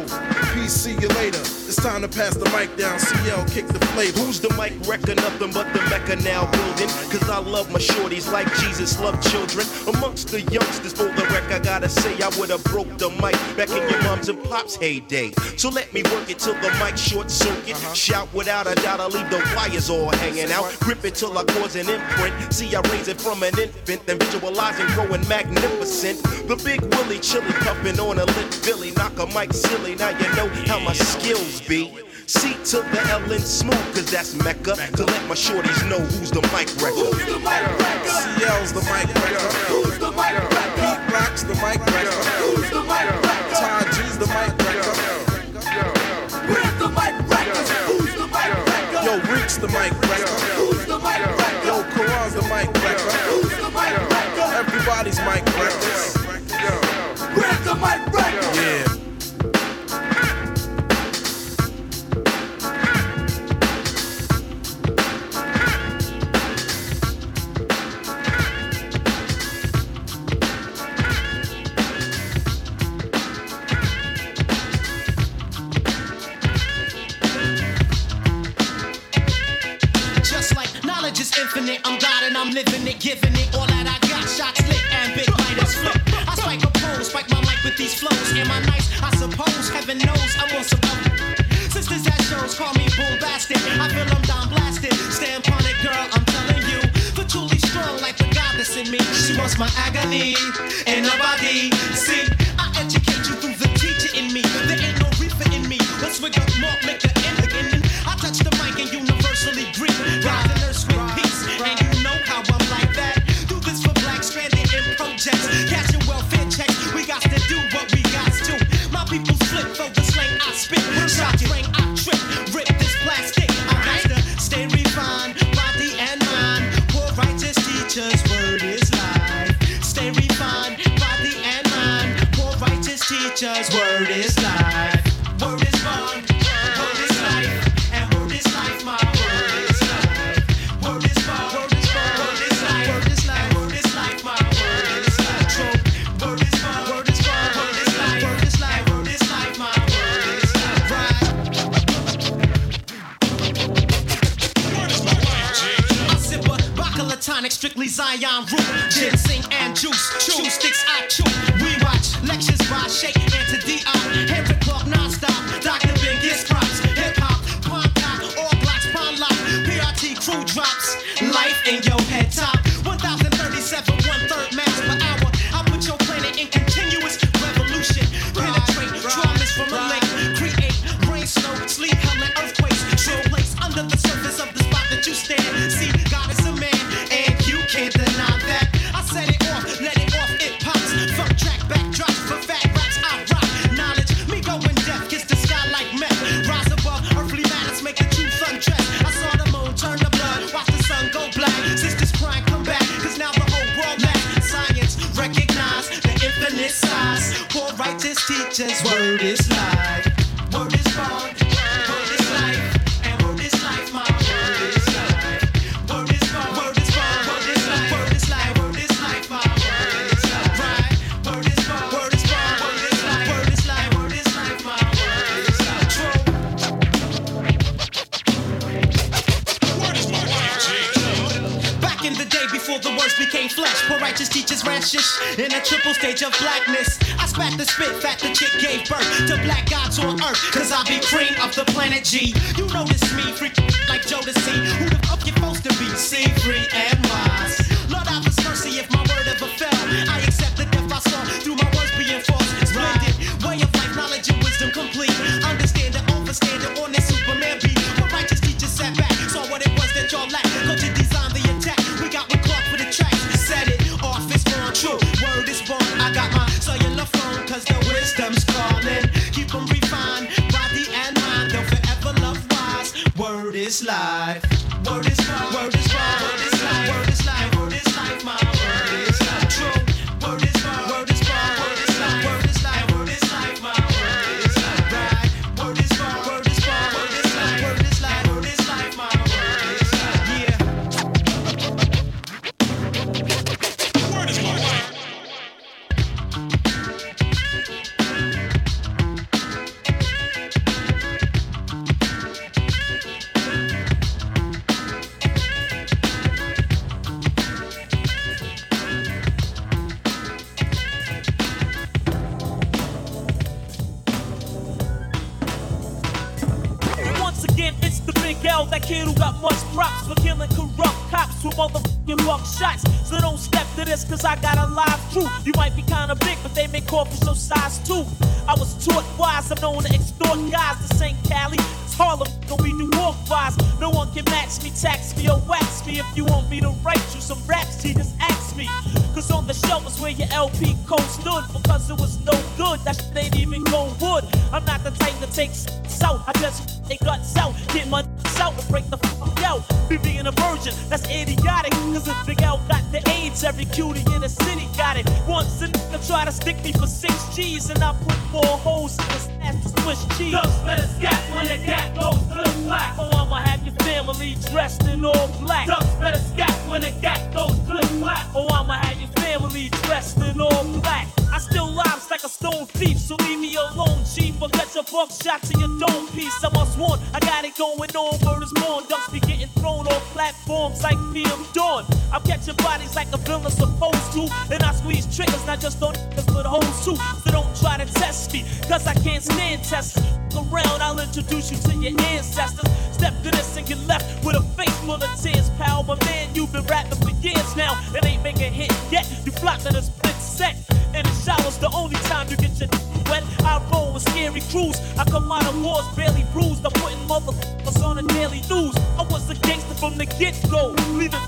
Peace, 0.54 0.72
see 0.72 0.92
you 0.92 1.08
later. 1.08 1.40
It's 1.70 1.76
time 1.76 2.02
to 2.02 2.08
pass 2.08 2.34
the 2.34 2.48
mic 2.50 2.76
down. 2.76 2.98
CL, 2.98 3.44
kick 3.46 3.66
the 3.68 3.78
flavor. 3.94 4.18
Who's 4.20 4.40
the 4.40 4.50
mic 4.54 4.72
wrecker? 4.88 5.14
Nothing 5.14 5.52
but 5.52 5.72
the 5.72 5.80
Mecca 5.90 6.16
now 6.16 6.50
building. 6.50 6.88
Cause 7.10 7.28
I 7.28 7.38
love 7.38 7.70
my 7.70 7.78
shorties 7.78 8.30
like 8.32 8.52
Jesus 8.56 8.98
loved 8.98 9.22
children. 9.30 9.66
Amongst 9.94 10.28
the 10.28 10.40
youngsters 10.42 10.92
for 10.92 11.04
the 11.04 11.24
wreck, 11.30 11.50
I 11.50 11.58
gotta 11.58 11.88
say 11.88 12.20
I 12.22 12.28
would've 12.38 12.64
broke 12.64 12.98
the 12.98 13.10
mic 13.22 13.38
back 13.56 13.70
in 13.70 13.88
your 13.88 14.02
mom's 14.02 14.28
and 14.28 14.42
pops 14.44 14.76
heyday. 14.76 15.32
So 15.56 15.68
let 15.68 15.92
me 15.92 16.02
work 16.04 16.28
it 16.28 16.38
till 16.38 16.54
the 16.54 16.70
mic 16.82 16.96
short 16.96 17.30
circuit. 17.30 17.74
Uh-huh. 17.74 17.94
Shout 17.94 18.32
without 18.34 18.66
a 18.66 18.74
doubt, 18.76 19.00
I 19.00 19.06
leave 19.06 19.30
the 19.30 19.38
wires 19.54 19.90
all 19.90 20.10
hanging 20.10 20.50
out. 20.50 20.64
Grip 20.80 21.04
it 21.04 21.14
till 21.14 21.36
I 21.38 21.44
cause 21.44 21.76
an 21.76 21.88
imprint. 21.88 22.52
See, 22.52 22.74
I 22.74 22.80
raise 22.90 23.08
it 23.08 23.20
from 23.20 23.42
an 23.42 23.58
infant, 23.58 24.06
then 24.06 24.18
visualizing 24.18 24.86
growing 24.88 25.26
magnificent. 25.28 26.22
The 26.48 26.56
big 26.64 26.82
Willie 26.94 27.20
chili 27.20 27.52
puffing 27.64 28.00
on 28.00 28.18
a 28.18 28.24
lit 28.24 28.60
Billy. 28.64 28.90
Knock 28.92 29.18
a 29.18 29.26
mic 29.26 29.52
silly, 29.52 29.89
now 29.96 30.10
you 30.10 30.28
know 30.36 30.48
how 30.66 30.78
my 30.78 30.92
skills 30.92 31.60
be. 31.62 31.92
C 32.26 32.54
to 32.70 32.82
the 32.92 33.00
L 33.10 33.32
and 33.32 33.42
smooth, 33.42 33.94
cause 33.94 34.10
that's 34.10 34.34
Mecca. 34.36 34.76
To 34.76 35.04
let 35.04 35.26
my 35.26 35.34
shorties 35.34 35.82
know 35.90 35.98
who's 35.98 36.30
the 36.30 36.42
mic 36.54 36.70
wrecker. 36.78 37.10
CL's 38.06 38.72
the 38.72 38.82
mic 38.86 39.10
wrecker. 39.18 39.50
Who's 39.66 39.98
the 39.98 40.10
mic 40.12 40.38
wrecker? 40.38 40.78
Pete 40.78 41.02
Rock's 41.12 41.42
the 41.42 41.54
mic 41.58 41.80
wrecker. 41.90 42.22
Who's 42.38 42.70
the 42.70 42.82
mic 42.82 43.10
wrecker? 43.10 43.54
Ty 43.54 43.82
G's 43.90 44.18
the 44.18 44.26
mic 44.26 44.54
wrecker. 44.62 44.94
Where's 46.46 46.76
the 46.78 46.88
mic 46.88 47.14
wreckers? 47.28 47.70
Who's 47.90 48.14
the 48.14 48.26
mic 48.30 48.50
wrecker? 48.70 49.02
Yo, 49.02 49.18
Reek's 49.32 49.56
the 49.58 49.68
mic 49.68 49.92
wrecker. 50.06 50.36
Who's 50.54 50.86
the 50.86 50.98
mic 50.98 51.18
wrecker? 51.18 51.66
Yo, 51.66 51.82
Karan's 51.90 52.34
the 52.34 52.42
mic 52.42 52.70
wrecker. 52.82 53.10
Who's 53.26 53.56
the 53.58 53.70
mic 53.74 53.98
wrecker? 53.98 54.54
Everybody's 54.54 55.18
mic 55.26 55.49
I'm 81.60 82.00
God 82.00 82.22
and 82.24 82.38
I'm 82.38 82.48
living 82.56 82.88
it, 82.88 82.98
giving 83.00 83.36
it 83.36 83.52
all 83.52 83.68
that 83.68 83.84
I 83.84 84.00
got. 84.08 84.24
Shots 84.24 84.64
lit 84.64 84.80
and 84.96 85.12
big 85.12 85.28
lighters 85.28 85.76
flip. 85.76 86.00
I 86.24 86.32
spike 86.32 86.64
a 86.64 86.72
pole, 86.72 87.04
spike 87.04 87.28
my 87.28 87.36
mic 87.44 87.60
with 87.60 87.76
these 87.76 88.00
flows. 88.00 88.32
Am 88.32 88.48
I 88.48 88.64
nice? 88.64 88.88
I 89.04 89.12
suppose. 89.20 89.68
Heaven 89.68 90.00
knows 90.00 90.32
I'm 90.40 90.48
on 90.56 90.64
some. 90.64 90.80
Sisters 91.68 92.08
at 92.08 92.16
shows 92.32 92.56
call 92.56 92.72
me 92.80 92.88
bombastic. 92.96 93.60
I 93.76 93.92
feel 93.92 94.08
I'm 94.08 94.24
down 94.24 94.48
blasted. 94.48 94.96
Stand 95.12 95.44
on 95.52 95.60
it, 95.68 95.76
girl, 95.84 96.00
I'm 96.16 96.24
telling 96.32 96.64
you. 96.64 96.80
For 97.12 97.28
truly 97.28 97.60
strong 97.60 98.00
like 98.00 98.16
the 98.16 98.32
goddess 98.32 98.80
in 98.80 98.88
me. 98.88 99.00
She 99.20 99.36
wants 99.36 99.60
my 99.60 99.68
agony 99.84 100.40
and 100.88 101.04
nobody. 101.04 101.68
See, 101.92 102.24
I 102.56 102.72
educate 102.80 103.28
you 103.28 103.36
through 103.36 103.60
the 103.60 103.68
teacher 103.76 104.16
in 104.16 104.32
me. 104.32 104.40
There 104.64 104.80
ain't 104.80 104.96
no 104.96 105.12
reefer 105.20 105.44
in 105.52 105.68
me. 105.68 105.76
Let's 106.00 106.24
wig 106.24 106.40
up 106.40 106.48
more, 106.56 106.72
make 106.88 107.04
Zion 157.90 158.46
root. 158.46 158.90
Ginseng 158.90 159.42
and 159.50 159.74
juice, 159.74 160.14
chew 160.20 160.44
You 242.56 242.66
notice 242.68 243.12
me, 243.14 243.32
freak 243.32 243.58
like 243.88 244.02
Jodeci. 244.02 244.56
Who 244.78 244.88
the 244.90 245.00
fuck 245.06 245.26
you 245.26 245.32
supposed 245.32 245.64
to 245.64 245.70
be? 245.78 245.88
See, 245.96 246.28
free 246.40 246.66
and 246.74 246.98
wise. 247.06 247.56
Lord, 247.90 248.06
have 248.06 248.24
His 248.24 248.38
mercy 248.44 248.78
if 248.78 248.90
my 248.90 249.00
word 249.00 249.26
ever 249.26 249.50
fell. 249.58 249.80
I 250.08 250.20
accept 250.26 250.56
the 250.56 250.66
death 250.66 250.92
I 250.92 250.98
saw 250.98 251.24
through 251.42 251.56
my 251.56 251.79
Triggers, 385.30 385.46
not 385.46 385.60
just 385.60 385.82
on 385.82 385.94
niggas, 385.94 386.34
but 386.34 386.46
hoes 386.46 386.84
too. 386.84 386.96
So 386.96 387.30
don't 387.30 387.56
try 387.56 387.76
to 387.76 387.86
test 387.94 388.32
me, 388.32 388.44
cause 388.68 388.86
I 388.86 388.94
can't 388.94 389.22
stand 389.22 389.62
tests. 389.62 389.98
Around, 390.34 390.82
I'll 390.82 390.98
introduce 390.98 391.50
you 391.50 391.58
to 391.58 391.76
your 391.76 392.00
ancestors. 392.00 392.70
Step 392.92 393.14
to 393.22 393.30
this 393.30 393.56
and 393.56 393.66
get 393.66 393.78
left 393.86 394.24
with 394.24 394.36
a 394.36 394.42
face 394.54 394.76
full 394.80 394.94
of 394.94 395.20
tears, 395.20 395.50
pal. 395.50 395.82
But 395.82 396.04
man, 396.06 396.34
you've 396.34 396.52
been 396.52 396.64
rapping 396.66 396.98
for 396.98 397.10
years 397.20 397.56
now 397.56 397.80
it 397.94 398.04
ain't 398.04 398.22
making 398.22 398.52
hit 398.52 398.72
yet. 398.90 399.06
You 399.24 399.32
flopped 399.32 399.66
in 399.66 399.76
a 399.76 399.82
split 399.82 400.14
set. 400.16 400.56
And 400.94 401.06
the 401.06 401.14
shower's 401.22 401.58
the 401.58 401.70
only 401.74 401.96
time 402.10 402.28
you 402.28 402.36
get 402.36 402.58
your 402.58 402.68
wet. 403.08 403.22
I 403.40 403.62
roll 403.72 403.92
with 403.92 404.02
scary 404.10 404.40
crews. 404.50 404.80
I 404.98 405.04
come 405.04 405.30
out 405.30 405.46
of 405.46 405.62
wars 405.62 405.86
barely 405.94 406.24
bruised. 406.32 406.64
I'm 406.64 406.72
putting 406.72 406.98
motherfuckers 407.06 407.84
on 407.84 407.96
the 407.96 408.02
daily 408.14 408.42
news. 408.50 408.74
I 408.98 409.02
was 409.02 409.30
a 409.30 409.34
gangster 409.34 409.74
from 409.74 409.96
the 409.96 410.06
get 410.06 410.34
go. 410.50 410.74
Leaving 410.90 411.20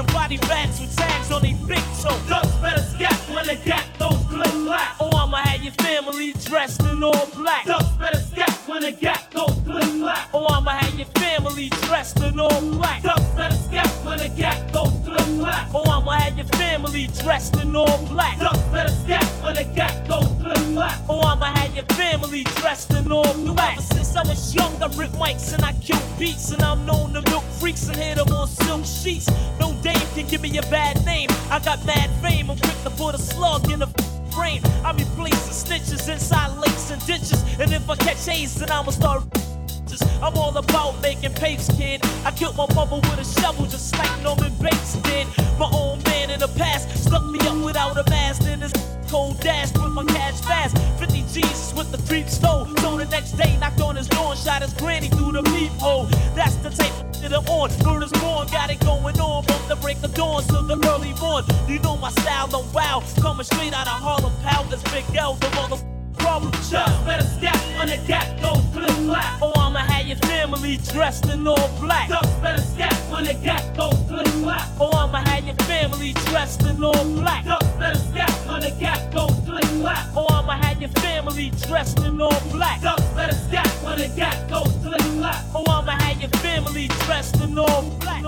some 0.00 0.14
body 0.14 0.38
bags 0.38 0.80
with 0.80 0.96
tags 0.96 1.30
on 1.30 1.42
their 1.42 1.54
big 1.66 1.82
toe. 2.00 2.18
Ducks 2.26 2.54
better 2.62 2.82
scat 2.82 3.18
when 3.34 3.46
they 3.46 3.56
got 3.56 3.84
those 3.98 4.16
clip 4.28 4.52
black. 4.64 4.96
Oh, 4.98 5.10
I'ma 5.14 5.36
have 5.38 5.62
your 5.62 5.74
family 5.74 6.32
dressed 6.44 6.82
in 6.82 7.02
all 7.02 7.26
black. 7.34 7.66
Ducks 7.66 7.90
better 7.98 8.20
scat 8.20 8.50
when 8.66 8.82
they 8.82 8.92
got 8.92 9.30
those 9.30 9.56
clip 9.66 9.92
black. 10.00 10.28
Oh, 10.32 10.46
I'ma 10.46 10.70
have 10.70 10.94
your 10.94 11.06
family 11.24 11.68
dressed 11.82 12.20
in 12.20 12.40
all 12.40 12.60
black. 12.72 13.02
Ducks 13.02 13.28
better 13.36 13.56
scat 13.56 13.90
when 14.04 14.18
they 14.18 14.28
got 14.30 14.72
those 14.72 14.92
clip 15.04 15.19
black. 15.40 15.68
Oh, 15.74 15.90
I'ma 15.90 16.12
have 16.12 16.36
your 16.36 16.46
family 16.46 17.08
dressed 17.22 17.56
in 17.56 17.74
all 17.74 17.98
black. 18.06 18.38
Ducks 18.38 18.58
better 18.72 18.92
scat 18.92 19.24
when 19.42 19.54
they 19.54 19.64
got 19.64 19.92
those 20.06 20.28
clip 20.40 20.64
black. 20.74 20.98
Oh, 21.08 21.20
I'ma 21.20 21.46
have 21.46 21.74
your 21.74 21.84
family 21.96 22.44
dressed 22.60 22.92
in 22.92 23.10
all 23.10 23.34
black. 23.34 23.78
Ever 23.78 23.82
since 23.82 24.16
I 24.16 24.22
was 24.22 24.54
young, 24.54 24.74
I 24.82 24.86
rip 24.96 25.10
mics 25.12 25.52
and 25.54 25.64
I 25.64 25.72
kill 25.74 26.00
beats. 26.18 26.50
And 26.52 26.62
I'm 26.62 26.84
known 26.86 27.12
to 27.14 27.22
milk 27.30 27.44
freaks 27.58 27.88
and 27.88 27.96
hit 27.96 28.16
them 28.16 28.28
on 28.28 28.46
silk 28.46 28.84
sheets. 28.84 29.28
No 29.58 29.72
dame 29.82 30.08
can 30.14 30.26
give 30.26 30.42
me 30.42 30.56
a 30.58 30.62
bad 30.62 31.04
name. 31.04 31.28
I 31.50 31.58
got 31.58 31.84
mad 31.86 32.10
fame, 32.22 32.50
I'm 32.50 32.58
quick 32.58 32.82
to 32.84 32.90
put 32.90 33.14
a 33.14 33.18
slug 33.18 33.70
in 33.70 33.78
the 33.80 33.88
brain. 34.34 34.62
I 34.84 34.92
be 34.92 35.04
placing 35.16 35.56
snitches 35.64 36.08
inside 36.12 36.56
lakes 36.58 36.90
and 36.90 37.04
ditches. 37.06 37.42
And 37.58 37.72
if 37.72 37.88
I 37.88 37.96
catch 37.96 38.28
A's, 38.28 38.54
then 38.54 38.70
I'ma 38.70 38.90
start. 38.90 39.24
I'm 40.22 40.36
all 40.36 40.56
about 40.56 41.00
making 41.02 41.34
papes, 41.34 41.68
kid. 41.76 42.00
I 42.24 42.30
killed 42.30 42.56
my 42.56 42.66
mother 42.74 42.96
with 42.96 43.18
a 43.18 43.40
shovel, 43.40 43.66
just 43.66 43.96
like 43.96 44.22
Norman 44.22 44.52
Bates 44.60 44.94
did. 44.96 45.26
My 45.58 45.68
own 45.72 46.02
man 46.04 46.30
in 46.30 46.40
the 46.40 46.48
past 46.48 46.88
stuck 47.04 47.24
me 47.26 47.38
up 47.40 47.56
without 47.64 47.96
a 47.96 48.08
mask. 48.10 48.42
Then 48.42 48.60
this 48.60 48.72
cold 49.08 49.40
dash 49.40 49.72
with 49.72 49.92
my 49.92 50.04
cash 50.04 50.40
fast. 50.40 50.76
50 50.98 51.24
G's 51.32 51.74
with 51.74 51.90
the 51.90 51.98
creep 52.08 52.28
stole. 52.28 52.66
So 52.78 52.96
the 52.96 53.06
next 53.06 53.32
day, 53.32 53.56
knocked 53.58 53.80
on 53.80 53.96
his 53.96 54.08
door 54.08 54.32
and 54.32 54.38
shot 54.38 54.62
his 54.62 54.72
granny 54.74 55.08
through 55.08 55.32
the 55.32 55.42
peephole. 55.42 56.04
That's 56.34 56.56
the 56.56 56.70
tape 56.70 56.94
that 57.20 57.32
I'm 57.32 57.46
on. 57.46 57.70
Word 57.84 58.04
is 58.04 58.12
born, 58.12 58.46
got 58.48 58.70
it 58.70 58.80
going 58.80 59.18
on 59.20 59.44
from 59.44 59.68
the 59.68 59.76
break 59.76 60.02
of 60.02 60.14
dawn 60.14 60.42
to 60.44 60.62
the 60.62 60.76
early 60.88 61.12
morn. 61.20 61.44
You 61.68 61.78
know 61.80 61.96
my 61.96 62.10
style, 62.10 62.48
I'm 62.54 62.72
wild. 62.72 63.04
Coming 63.20 63.44
straight 63.44 63.74
out 63.74 63.86
of 63.86 64.00
Harlem, 64.00 64.32
pal. 64.42 64.64
This 64.64 64.82
Big 64.92 65.04
L, 65.16 65.34
the 65.34 65.50
mother 65.50 65.76
problem 66.20 66.52
child. 66.70 67.06
Better 67.06 67.24
scat 67.24 67.60
when 67.76 67.88
the 67.88 67.98
gat 68.06 68.40
goes 68.40 68.64
flip 68.72 68.96
black. 68.98 69.38
Oh, 69.42 69.52
I'ma 69.56 69.80
have 69.80 70.06
your 70.06 70.16
family 70.18 70.76
dressed 70.92 71.26
in 71.26 71.46
all 71.46 71.68
black. 71.80 72.08
Ducks 72.08 72.28
better 72.42 72.62
scat 72.62 72.94
when 73.10 73.24
the 73.24 73.34
gat 73.34 73.76
goes 73.76 73.98
flip 74.08 74.26
black. 74.42 74.66
Oh, 74.80 74.90
I'ma 74.92 75.18
have 75.30 75.44
your 75.44 75.56
family 75.66 76.12
dressed 76.26 76.62
in 76.62 76.82
all 76.82 77.04
black. 77.20 77.44
Ducks 77.44 77.66
better 77.78 77.98
scat 77.98 78.30
when 78.48 78.60
the 78.60 78.70
gat 78.78 79.12
goes 79.12 79.38
flip 79.46 79.70
black. 79.80 80.06
Oh, 80.16 80.26
I'ma 80.30 80.52
have 80.52 80.80
your 80.80 80.90
family 81.04 81.50
dressed 81.66 82.00
in 82.00 82.20
all 82.20 82.40
black. 82.52 82.80
Ducks 82.82 83.02
better 83.16 83.34
scat 83.34 83.68
when 83.84 83.98
the 83.98 84.08
gat 84.16 84.48
goes 84.48 84.72
flip 84.82 85.04
black. 85.18 85.44
Oh, 85.54 85.64
I'ma 85.68 85.92
have 85.92 86.20
your 86.20 86.30
family 86.40 86.88
dressed 87.04 87.40
in 87.40 87.58
all 87.58 87.82
black. 88.00 88.24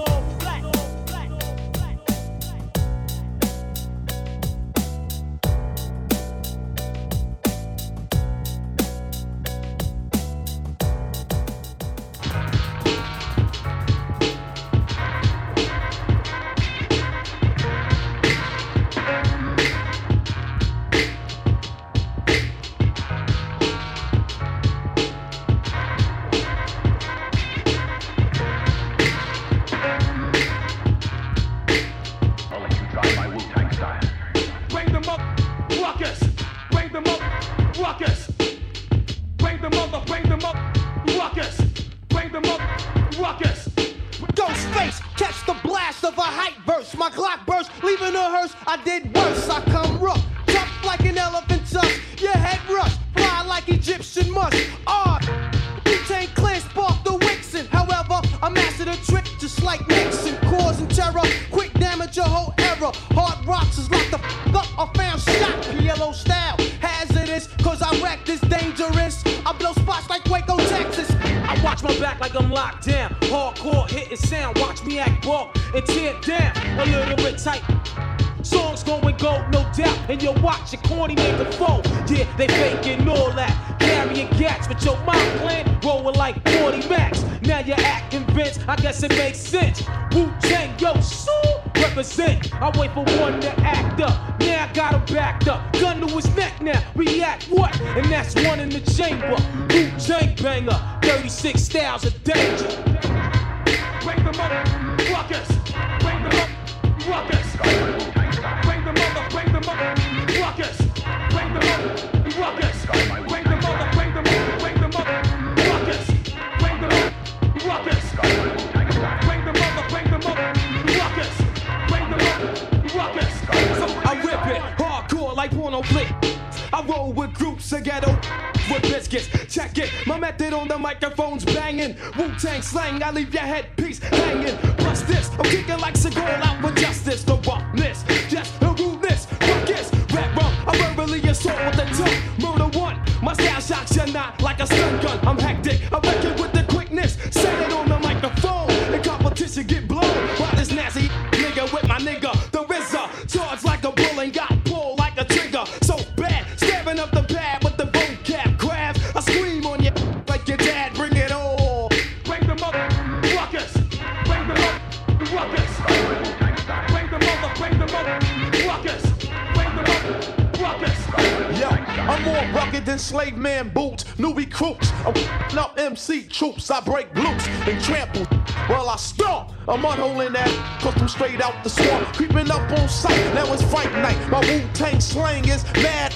I'm 172.09 172.23
more 172.25 172.61
rugged 172.61 172.85
than 172.85 172.99
slave 172.99 173.37
man 173.37 173.69
boots, 173.69 174.05
new 174.19 174.35
recruits. 174.35 174.91
I'm 175.07 175.15
up 175.57 175.79
MC 175.79 176.25
troops, 176.25 176.71
I 176.71 176.81
break 176.81 177.15
loose 177.15 177.47
and 177.47 177.81
trample. 177.81 178.25
While 178.67 178.89
I 178.89 178.97
stomp, 178.97 179.51
hole 179.99 180.21
in 180.21 180.33
that, 180.33 180.81
cause 180.81 181.01
I'm 181.01 181.09
straight 181.09 181.41
out 181.41 181.63
the 181.63 181.71
swamp. 181.71 182.07
Creeping 182.15 182.51
up 182.51 182.71
on 182.73 182.89
sight, 182.89 183.35
now 183.35 183.53
it's 183.53 183.63
fight 183.63 183.93
night. 183.93 184.19
My 184.31 184.41
Wu 184.41 184.67
Tang 184.75 185.01
slang 185.01 185.49
is 185.49 185.65
mad, 185.75 186.12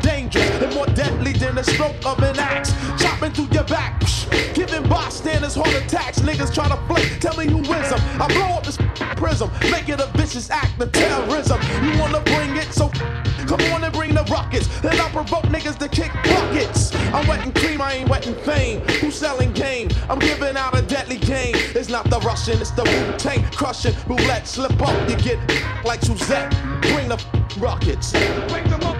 dangerous, 0.00 0.50
and 0.62 0.74
more 0.74 0.86
deadly 0.86 1.32
than 1.32 1.54
the 1.54 1.64
stroke 1.64 1.96
of 2.04 2.18
an 2.22 2.38
axe. 2.38 2.72
Chopping 3.02 3.32
through 3.32 3.48
your 3.52 3.64
back, 3.64 4.02
giving 4.54 4.82
bystanders 4.88 5.54
heart 5.54 5.74
attacks. 5.74 6.20
Niggas 6.20 6.54
try 6.54 6.68
to 6.68 6.76
flake, 6.86 7.20
tell 7.20 7.36
me 7.36 7.46
who 7.46 7.60
is 7.60 7.90
them. 7.90 8.00
I 8.20 8.26
blow 8.28 8.56
up 8.56 8.64
this 8.64 8.76
prism, 9.16 9.50
make 9.70 9.88
it 9.88 10.00
a 10.00 10.06
vicious 10.16 10.50
act 10.50 10.80
of 10.80 10.92
terrorism. 10.92 11.60
You 11.82 11.98
wanna 11.98 12.20
bring 12.20 12.56
it, 12.56 12.72
so 12.72 12.90
Come 13.50 13.60
on 13.72 13.82
and 13.82 13.92
bring 13.92 14.14
the 14.14 14.22
rockets. 14.30 14.68
Then 14.80 15.00
I'll 15.00 15.10
provoke 15.10 15.42
niggas 15.46 15.76
to 15.78 15.88
kick 15.88 16.12
buckets. 16.22 16.94
I'm 17.12 17.26
wetting 17.26 17.52
cream, 17.52 17.80
I 17.80 17.94
ain't 17.94 18.08
wetting 18.08 18.36
fame. 18.36 18.80
Who's 19.00 19.16
selling 19.16 19.52
game? 19.52 19.88
I'm 20.08 20.20
giving 20.20 20.56
out 20.56 20.78
a 20.78 20.82
deadly 20.82 21.18
game. 21.18 21.54
It's 21.74 21.88
not 21.88 22.08
the 22.10 22.20
Russian, 22.20 22.60
it's 22.60 22.70
the 22.70 22.84
Wu 22.84 23.18
Tang 23.18 23.42
crushing. 23.50 23.94
Roulette, 24.06 24.46
slip 24.46 24.80
up, 24.80 25.10
you 25.10 25.16
get 25.16 25.38
like 25.84 26.00
Suzette. 26.02 26.50
Bring 26.82 27.08
the 27.08 27.20
rockets. 27.58 28.12
Them 28.12 28.82
up, 28.84 28.96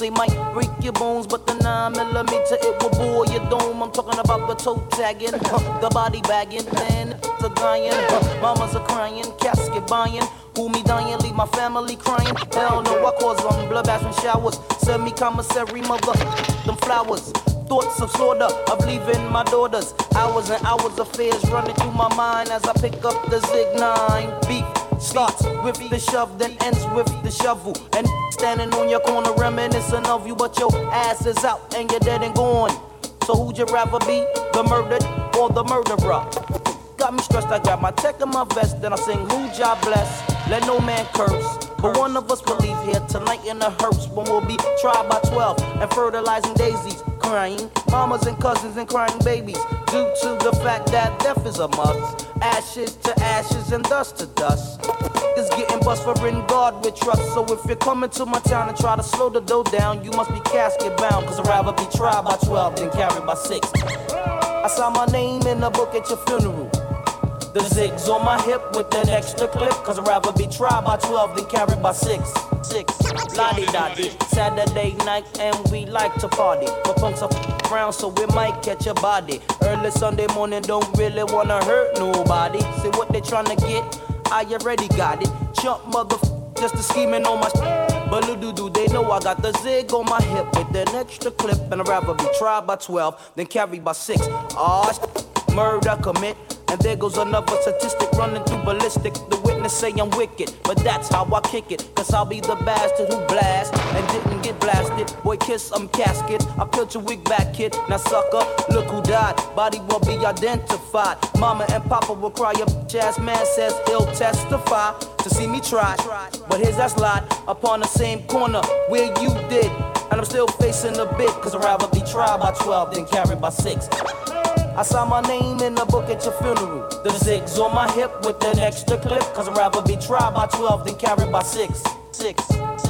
they 0.00 0.10
might 0.10 0.32
break 0.54 0.70
your 0.82 0.94
bones, 0.94 1.26
but 1.26 1.46
the 1.46 1.54
9 1.54 1.92
millimeter 1.92 2.56
it 2.56 2.82
will 2.82 2.90
bore 2.90 3.26
your 3.26 3.44
dome. 3.50 3.82
I'm 3.82 3.92
talking 3.92 4.18
about 4.18 4.48
the 4.48 4.54
toe 4.54 4.82
tagging, 4.92 5.30
the 5.80 5.90
body 5.92 6.22
bagging, 6.22 6.64
man, 6.72 7.12
a 7.44 7.48
dying, 7.54 7.92
mamas 8.40 8.74
are 8.74 8.86
crying, 8.86 9.30
casket 9.38 9.86
buying. 9.86 10.22
Who 10.56 10.70
me 10.70 10.82
dying, 10.82 11.18
leave 11.18 11.34
my 11.34 11.46
family 11.48 11.96
crying. 11.96 12.34
Hell 12.52 12.82
no, 12.82 13.06
I 13.06 13.12
cause 13.20 13.36
them 13.38 13.68
blood 13.68 13.86
baths 13.86 14.04
and 14.04 14.14
showers. 14.16 14.58
Send 14.78 15.04
me 15.04 15.12
commissary, 15.12 15.82
mother, 15.82 16.14
them 16.64 16.76
flowers. 16.78 17.30
Thoughts 17.68 18.00
of 18.00 18.10
slaughter, 18.12 18.52
of 18.72 18.84
leaving 18.86 19.30
my 19.30 19.44
daughters. 19.44 19.94
Hours 20.16 20.48
and 20.50 20.64
hours 20.64 20.98
of 20.98 21.14
fears 21.14 21.44
running 21.50 21.74
through 21.76 21.92
my 21.92 22.12
mind 22.16 22.48
as 22.48 22.64
I 22.64 22.72
pick 22.72 23.04
up 23.04 23.30
the 23.30 23.38
Zig 23.40 23.78
9. 23.78 24.40
Beef 24.48 24.79
starts 25.00 25.42
with 25.64 25.78
the 25.90 25.98
shove, 25.98 26.38
then 26.38 26.56
ends 26.60 26.84
with 26.94 27.06
the 27.22 27.30
shovel. 27.30 27.74
And 27.96 28.06
standing 28.32 28.72
on 28.74 28.88
your 28.88 29.00
corner 29.00 29.32
reminiscing 29.34 30.06
of 30.06 30.26
you, 30.26 30.36
but 30.36 30.58
your 30.58 30.74
ass 30.92 31.26
is 31.26 31.44
out 31.44 31.74
and 31.74 31.90
you're 31.90 32.00
dead 32.00 32.22
and 32.22 32.34
gone. 32.34 32.70
So 33.24 33.34
who'd 33.34 33.58
you 33.58 33.64
rather 33.66 33.98
be, 34.00 34.24
the 34.52 34.64
murdered 34.68 35.04
or 35.36 35.48
the 35.48 35.64
murderer? 35.64 36.24
Got 36.96 37.14
me 37.14 37.22
stressed, 37.22 37.48
I 37.48 37.58
got 37.60 37.80
my 37.80 37.90
tech 37.92 38.20
in 38.20 38.28
my 38.28 38.44
vest, 38.54 38.80
then 38.82 38.92
I 38.92 38.96
sing 38.96 39.18
who 39.18 39.52
job 39.52 39.80
bless. 39.82 40.22
Let 40.48 40.66
no 40.66 40.80
man 40.80 41.06
curse. 41.14 41.66
But 41.78 41.96
one 41.96 42.16
of 42.16 42.30
us 42.30 42.44
will 42.44 42.58
leave 42.58 42.80
here 42.84 43.00
tonight 43.08 43.44
in 43.46 43.60
a 43.62 43.70
hearse 43.70 44.06
when 44.08 44.26
we'll 44.26 44.44
be 44.44 44.56
tried 44.80 45.08
by 45.08 45.20
12 45.30 45.58
and 45.80 45.90
fertilizing 45.92 46.54
daisies, 46.54 47.02
crying 47.18 47.70
mamas 47.90 48.26
and 48.26 48.38
cousins 48.38 48.76
and 48.76 48.88
crying 48.88 49.18
babies 49.24 49.58
due 49.90 50.08
to 50.22 50.38
the 50.44 50.52
fact 50.62 50.86
that 50.92 51.18
death 51.18 51.44
is 51.46 51.58
a 51.58 51.68
must. 51.68 52.26
Ashes 52.40 52.94
to 52.96 53.12
ashes 53.22 53.72
and 53.72 53.82
dust 53.84 54.16
to 54.18 54.26
dust. 54.26 54.80
Is 55.36 55.48
getting 55.50 55.80
bust 55.80 56.04
for 56.04 56.14
in 56.26 56.46
God 56.46 56.84
with 56.84 56.94
trust. 56.94 57.22
So 57.34 57.44
if 57.52 57.64
you're 57.66 57.76
coming 57.76 58.10
to 58.10 58.24
my 58.24 58.38
town 58.40 58.68
and 58.68 58.78
try 58.78 58.96
to 58.96 59.02
slow 59.02 59.28
the 59.30 59.40
dough 59.40 59.64
down, 59.64 60.04
you 60.04 60.10
must 60.12 60.32
be 60.32 60.40
casket 60.40 60.96
bound. 60.96 61.26
Cause 61.26 61.40
I'd 61.40 61.46
rather 61.46 61.72
be 61.72 61.86
tried 61.96 62.22
by 62.22 62.36
12 62.36 62.76
than 62.76 62.90
carried 62.90 63.26
by 63.26 63.34
6. 63.34 63.72
I 64.14 64.68
saw 64.68 64.90
my 64.90 65.06
name 65.06 65.42
in 65.46 65.60
the 65.60 65.70
book 65.70 65.94
at 65.94 66.08
your 66.08 66.18
funeral. 66.26 66.68
The 67.52 67.60
zigs 67.60 68.08
on 68.08 68.24
my 68.24 68.40
hip 68.42 68.62
with 68.76 68.94
an 68.94 69.08
extra 69.08 69.48
clip. 69.48 69.72
Cause 69.84 69.98
I'd 69.98 70.06
rather 70.06 70.32
be 70.32 70.46
tried 70.46 70.84
by 70.84 70.98
12 70.98 71.36
than 71.36 71.46
carried 71.46 71.82
by 71.82 71.92
6. 71.92 72.32
6. 72.62 73.02
Lottie 73.36 73.66
dottie. 73.66 74.10
Saturday 74.28 74.94
night 75.04 75.26
and 75.40 75.56
we 75.72 75.86
like 75.86 76.14
to 76.16 76.28
party. 76.28 76.66
But 76.84 76.96
punks 76.96 77.22
are 77.22 77.59
around 77.70 77.92
so 77.92 78.08
we 78.08 78.26
might 78.26 78.62
catch 78.62 78.86
a 78.86 78.94
body. 78.94 79.40
Early 79.62 79.90
Sunday 79.90 80.26
morning 80.34 80.62
don't 80.62 80.86
really 80.96 81.24
wanna 81.24 81.62
hurt 81.64 81.96
nobody. 81.98 82.60
See 82.82 82.88
what 82.90 83.12
they 83.12 83.20
tryna 83.20 83.56
get? 83.66 83.84
I 84.32 84.44
already 84.44 84.88
got 84.88 85.22
it. 85.22 85.30
Jump 85.62 85.86
mother 85.88 86.16
just 86.56 86.74
a 86.74 86.82
scheming 86.82 87.24
on 87.26 87.40
my 87.40 87.48
but 88.10 88.26
little 88.26 88.52
do 88.52 88.68
they 88.70 88.86
know 88.88 89.10
I 89.10 89.20
got 89.20 89.40
the 89.40 89.52
zig 89.62 89.92
on 89.92 90.04
my 90.06 90.20
hip 90.20 90.46
with 90.56 90.76
an 90.76 90.94
extra 90.94 91.30
clip 91.30 91.58
and 91.70 91.80
I'd 91.80 91.88
rather 91.88 92.14
be 92.14 92.26
tried 92.38 92.66
by 92.66 92.76
12 92.76 93.32
than 93.36 93.46
carried 93.46 93.84
by 93.84 93.92
6. 93.92 94.20
Ah, 94.30 94.46
Aw, 94.56 94.92
sh- 94.92 95.54
murder 95.54 95.96
commit. 96.02 96.36
And 96.68 96.80
there 96.82 96.96
goes 96.96 97.16
another 97.16 97.56
statistic 97.62 98.10
running 98.12 98.44
through 98.44 98.62
ballistic. 98.64 99.14
The 99.14 99.39
say 99.70 99.92
I'm 99.92 100.10
wicked, 100.10 100.52
but 100.64 100.78
that's 100.78 101.08
how 101.08 101.24
I 101.32 101.40
kick 101.40 101.70
it. 101.70 101.88
Cause 101.94 102.12
I'll 102.12 102.24
be 102.24 102.40
the 102.40 102.56
bastard 102.56 103.08
who 103.08 103.18
blast 103.26 103.74
and 103.74 104.08
didn't 104.08 104.42
get 104.42 104.58
blasted. 104.60 105.14
Boy, 105.22 105.36
kiss, 105.36 105.70
I'm 105.72 105.88
casket. 105.88 106.44
I 106.58 106.66
killed 106.66 106.92
your 106.94 107.02
wig 107.02 107.24
back 107.24 107.54
kid. 107.54 107.74
Now, 107.88 107.98
sucker, 107.98 108.44
look 108.72 108.86
who 108.86 109.02
died. 109.02 109.36
Body 109.54 109.80
won't 109.88 110.06
be 110.06 110.16
identified. 110.24 111.18
Mama 111.38 111.66
and 111.72 111.84
Papa 111.84 112.12
will 112.12 112.30
cry. 112.30 112.52
Your 112.52 112.66
ass 113.02 113.18
man 113.18 113.44
says 113.54 113.74
he'll 113.86 114.06
testify 114.06 114.98
to 114.98 115.30
see 115.30 115.46
me 115.46 115.60
try. 115.60 115.94
But 116.48 116.60
here's 116.60 116.76
that 116.76 116.90
slide 116.90 117.24
upon 117.46 117.80
the 117.80 117.86
same 117.86 118.22
corner 118.26 118.60
where 118.88 119.06
you 119.22 119.30
did. 119.48 119.70
And 120.10 120.18
I'm 120.18 120.24
still 120.24 120.48
facing 120.48 120.98
a 120.98 121.06
bit, 121.16 121.30
cause 121.40 121.54
I'd 121.54 121.62
rather 121.62 121.86
be 121.88 122.00
tried 122.10 122.40
by 122.40 122.50
12 122.52 122.94
than 122.94 123.06
carried 123.06 123.40
by 123.40 123.50
6. 123.50 123.88
I 124.80 124.82
saw 124.82 125.04
my 125.04 125.20
name 125.20 125.60
in 125.60 125.74
the 125.74 125.84
book 125.84 126.08
at 126.08 126.24
your 126.24 126.32
funeral. 126.40 126.88
The 127.04 127.10
zigs 127.10 127.58
on 127.58 127.74
my 127.74 127.92
hip 127.92 128.24
with 128.24 128.42
an 128.42 128.60
extra 128.60 128.96
clip, 128.96 129.20
cause 129.34 129.46
I'd 129.46 129.54
rather 129.54 129.82
be 129.82 129.96
tried 129.96 130.32
by 130.32 130.46
12 130.46 130.86
than 130.86 130.94
carried 130.94 131.30
by 131.30 131.42
6. 131.42 131.82
6, 132.12 132.44
6. 132.78 132.89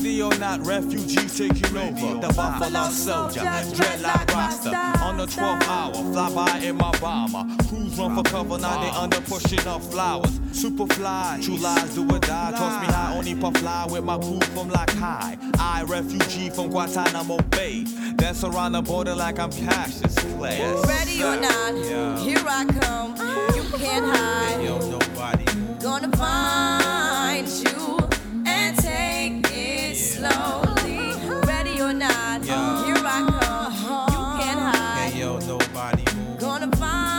Ready 0.00 0.22
or 0.22 0.34
not, 0.38 0.64
refugees 0.64 1.36
taking 1.36 1.76
over. 1.76 2.26
The 2.26 2.32
Buffalo 2.34 2.88
Soldier, 2.88 3.40
dreadlock 3.40 4.28
Rasta. 4.32 4.98
On 5.04 5.18
the 5.18 5.26
12th 5.26 5.68
hour, 5.68 5.92
fly 5.92 6.34
by 6.34 6.58
in 6.60 6.76
my 6.76 6.90
bomber. 7.00 7.44
Crews 7.68 7.98
run 7.98 8.16
for 8.16 8.22
cover, 8.22 8.56
now 8.56 8.80
they 8.80 8.88
under 8.96 9.20
pushing 9.20 9.60
up 9.68 9.82
flowers. 9.82 10.40
Super 10.52 10.86
fly, 10.94 11.38
true 11.42 11.58
lies 11.58 11.94
do 11.94 12.04
or 12.10 12.18
die. 12.18 12.52
Toss 12.52 12.80
me 12.80 12.86
high, 12.90 13.14
only 13.14 13.34
puff 13.34 13.54
fly 13.58 13.86
with 13.90 14.02
my 14.02 14.16
crew 14.16 14.40
from 14.54 14.70
like 14.70 14.90
high. 14.92 15.36
I, 15.58 15.82
refugee 15.86 16.48
from 16.48 16.70
Guantanamo 16.70 17.36
Bay. 17.50 17.84
Dance 18.16 18.42
around 18.42 18.72
the 18.72 18.80
border 18.80 19.14
like 19.14 19.38
I'm 19.38 19.52
Cassius 19.52 20.14
Clay. 20.14 20.62
Ready 20.88 21.22
or 21.22 21.36
not, 21.36 21.76
Yeah. 21.76 22.18
here 22.20 22.42
I 22.48 22.64
come. 22.64 23.10
You 23.54 23.78
can't 23.78 24.16
hide. 24.16 24.64
Yo, 24.64 24.78
nobody. 24.78 25.44
Gonna 25.78 26.10
find 26.16 27.46
you 27.46 27.60
and 27.60 27.68
take 27.68 27.76
it 27.82 27.99
slowly. 30.20 30.98
Ready 31.46 31.80
or 31.80 31.92
not, 31.92 32.44
Yeah. 32.44 32.84
here 32.84 33.02
I 33.16 33.20
come. 33.40 33.72
You 34.12 34.42
can't 34.42 34.60
hide. 34.60 35.12
Hey, 35.12 35.20
yo, 35.20 35.38
nobody. 35.38 36.04
Gonna 36.38 36.70
find 36.76 37.09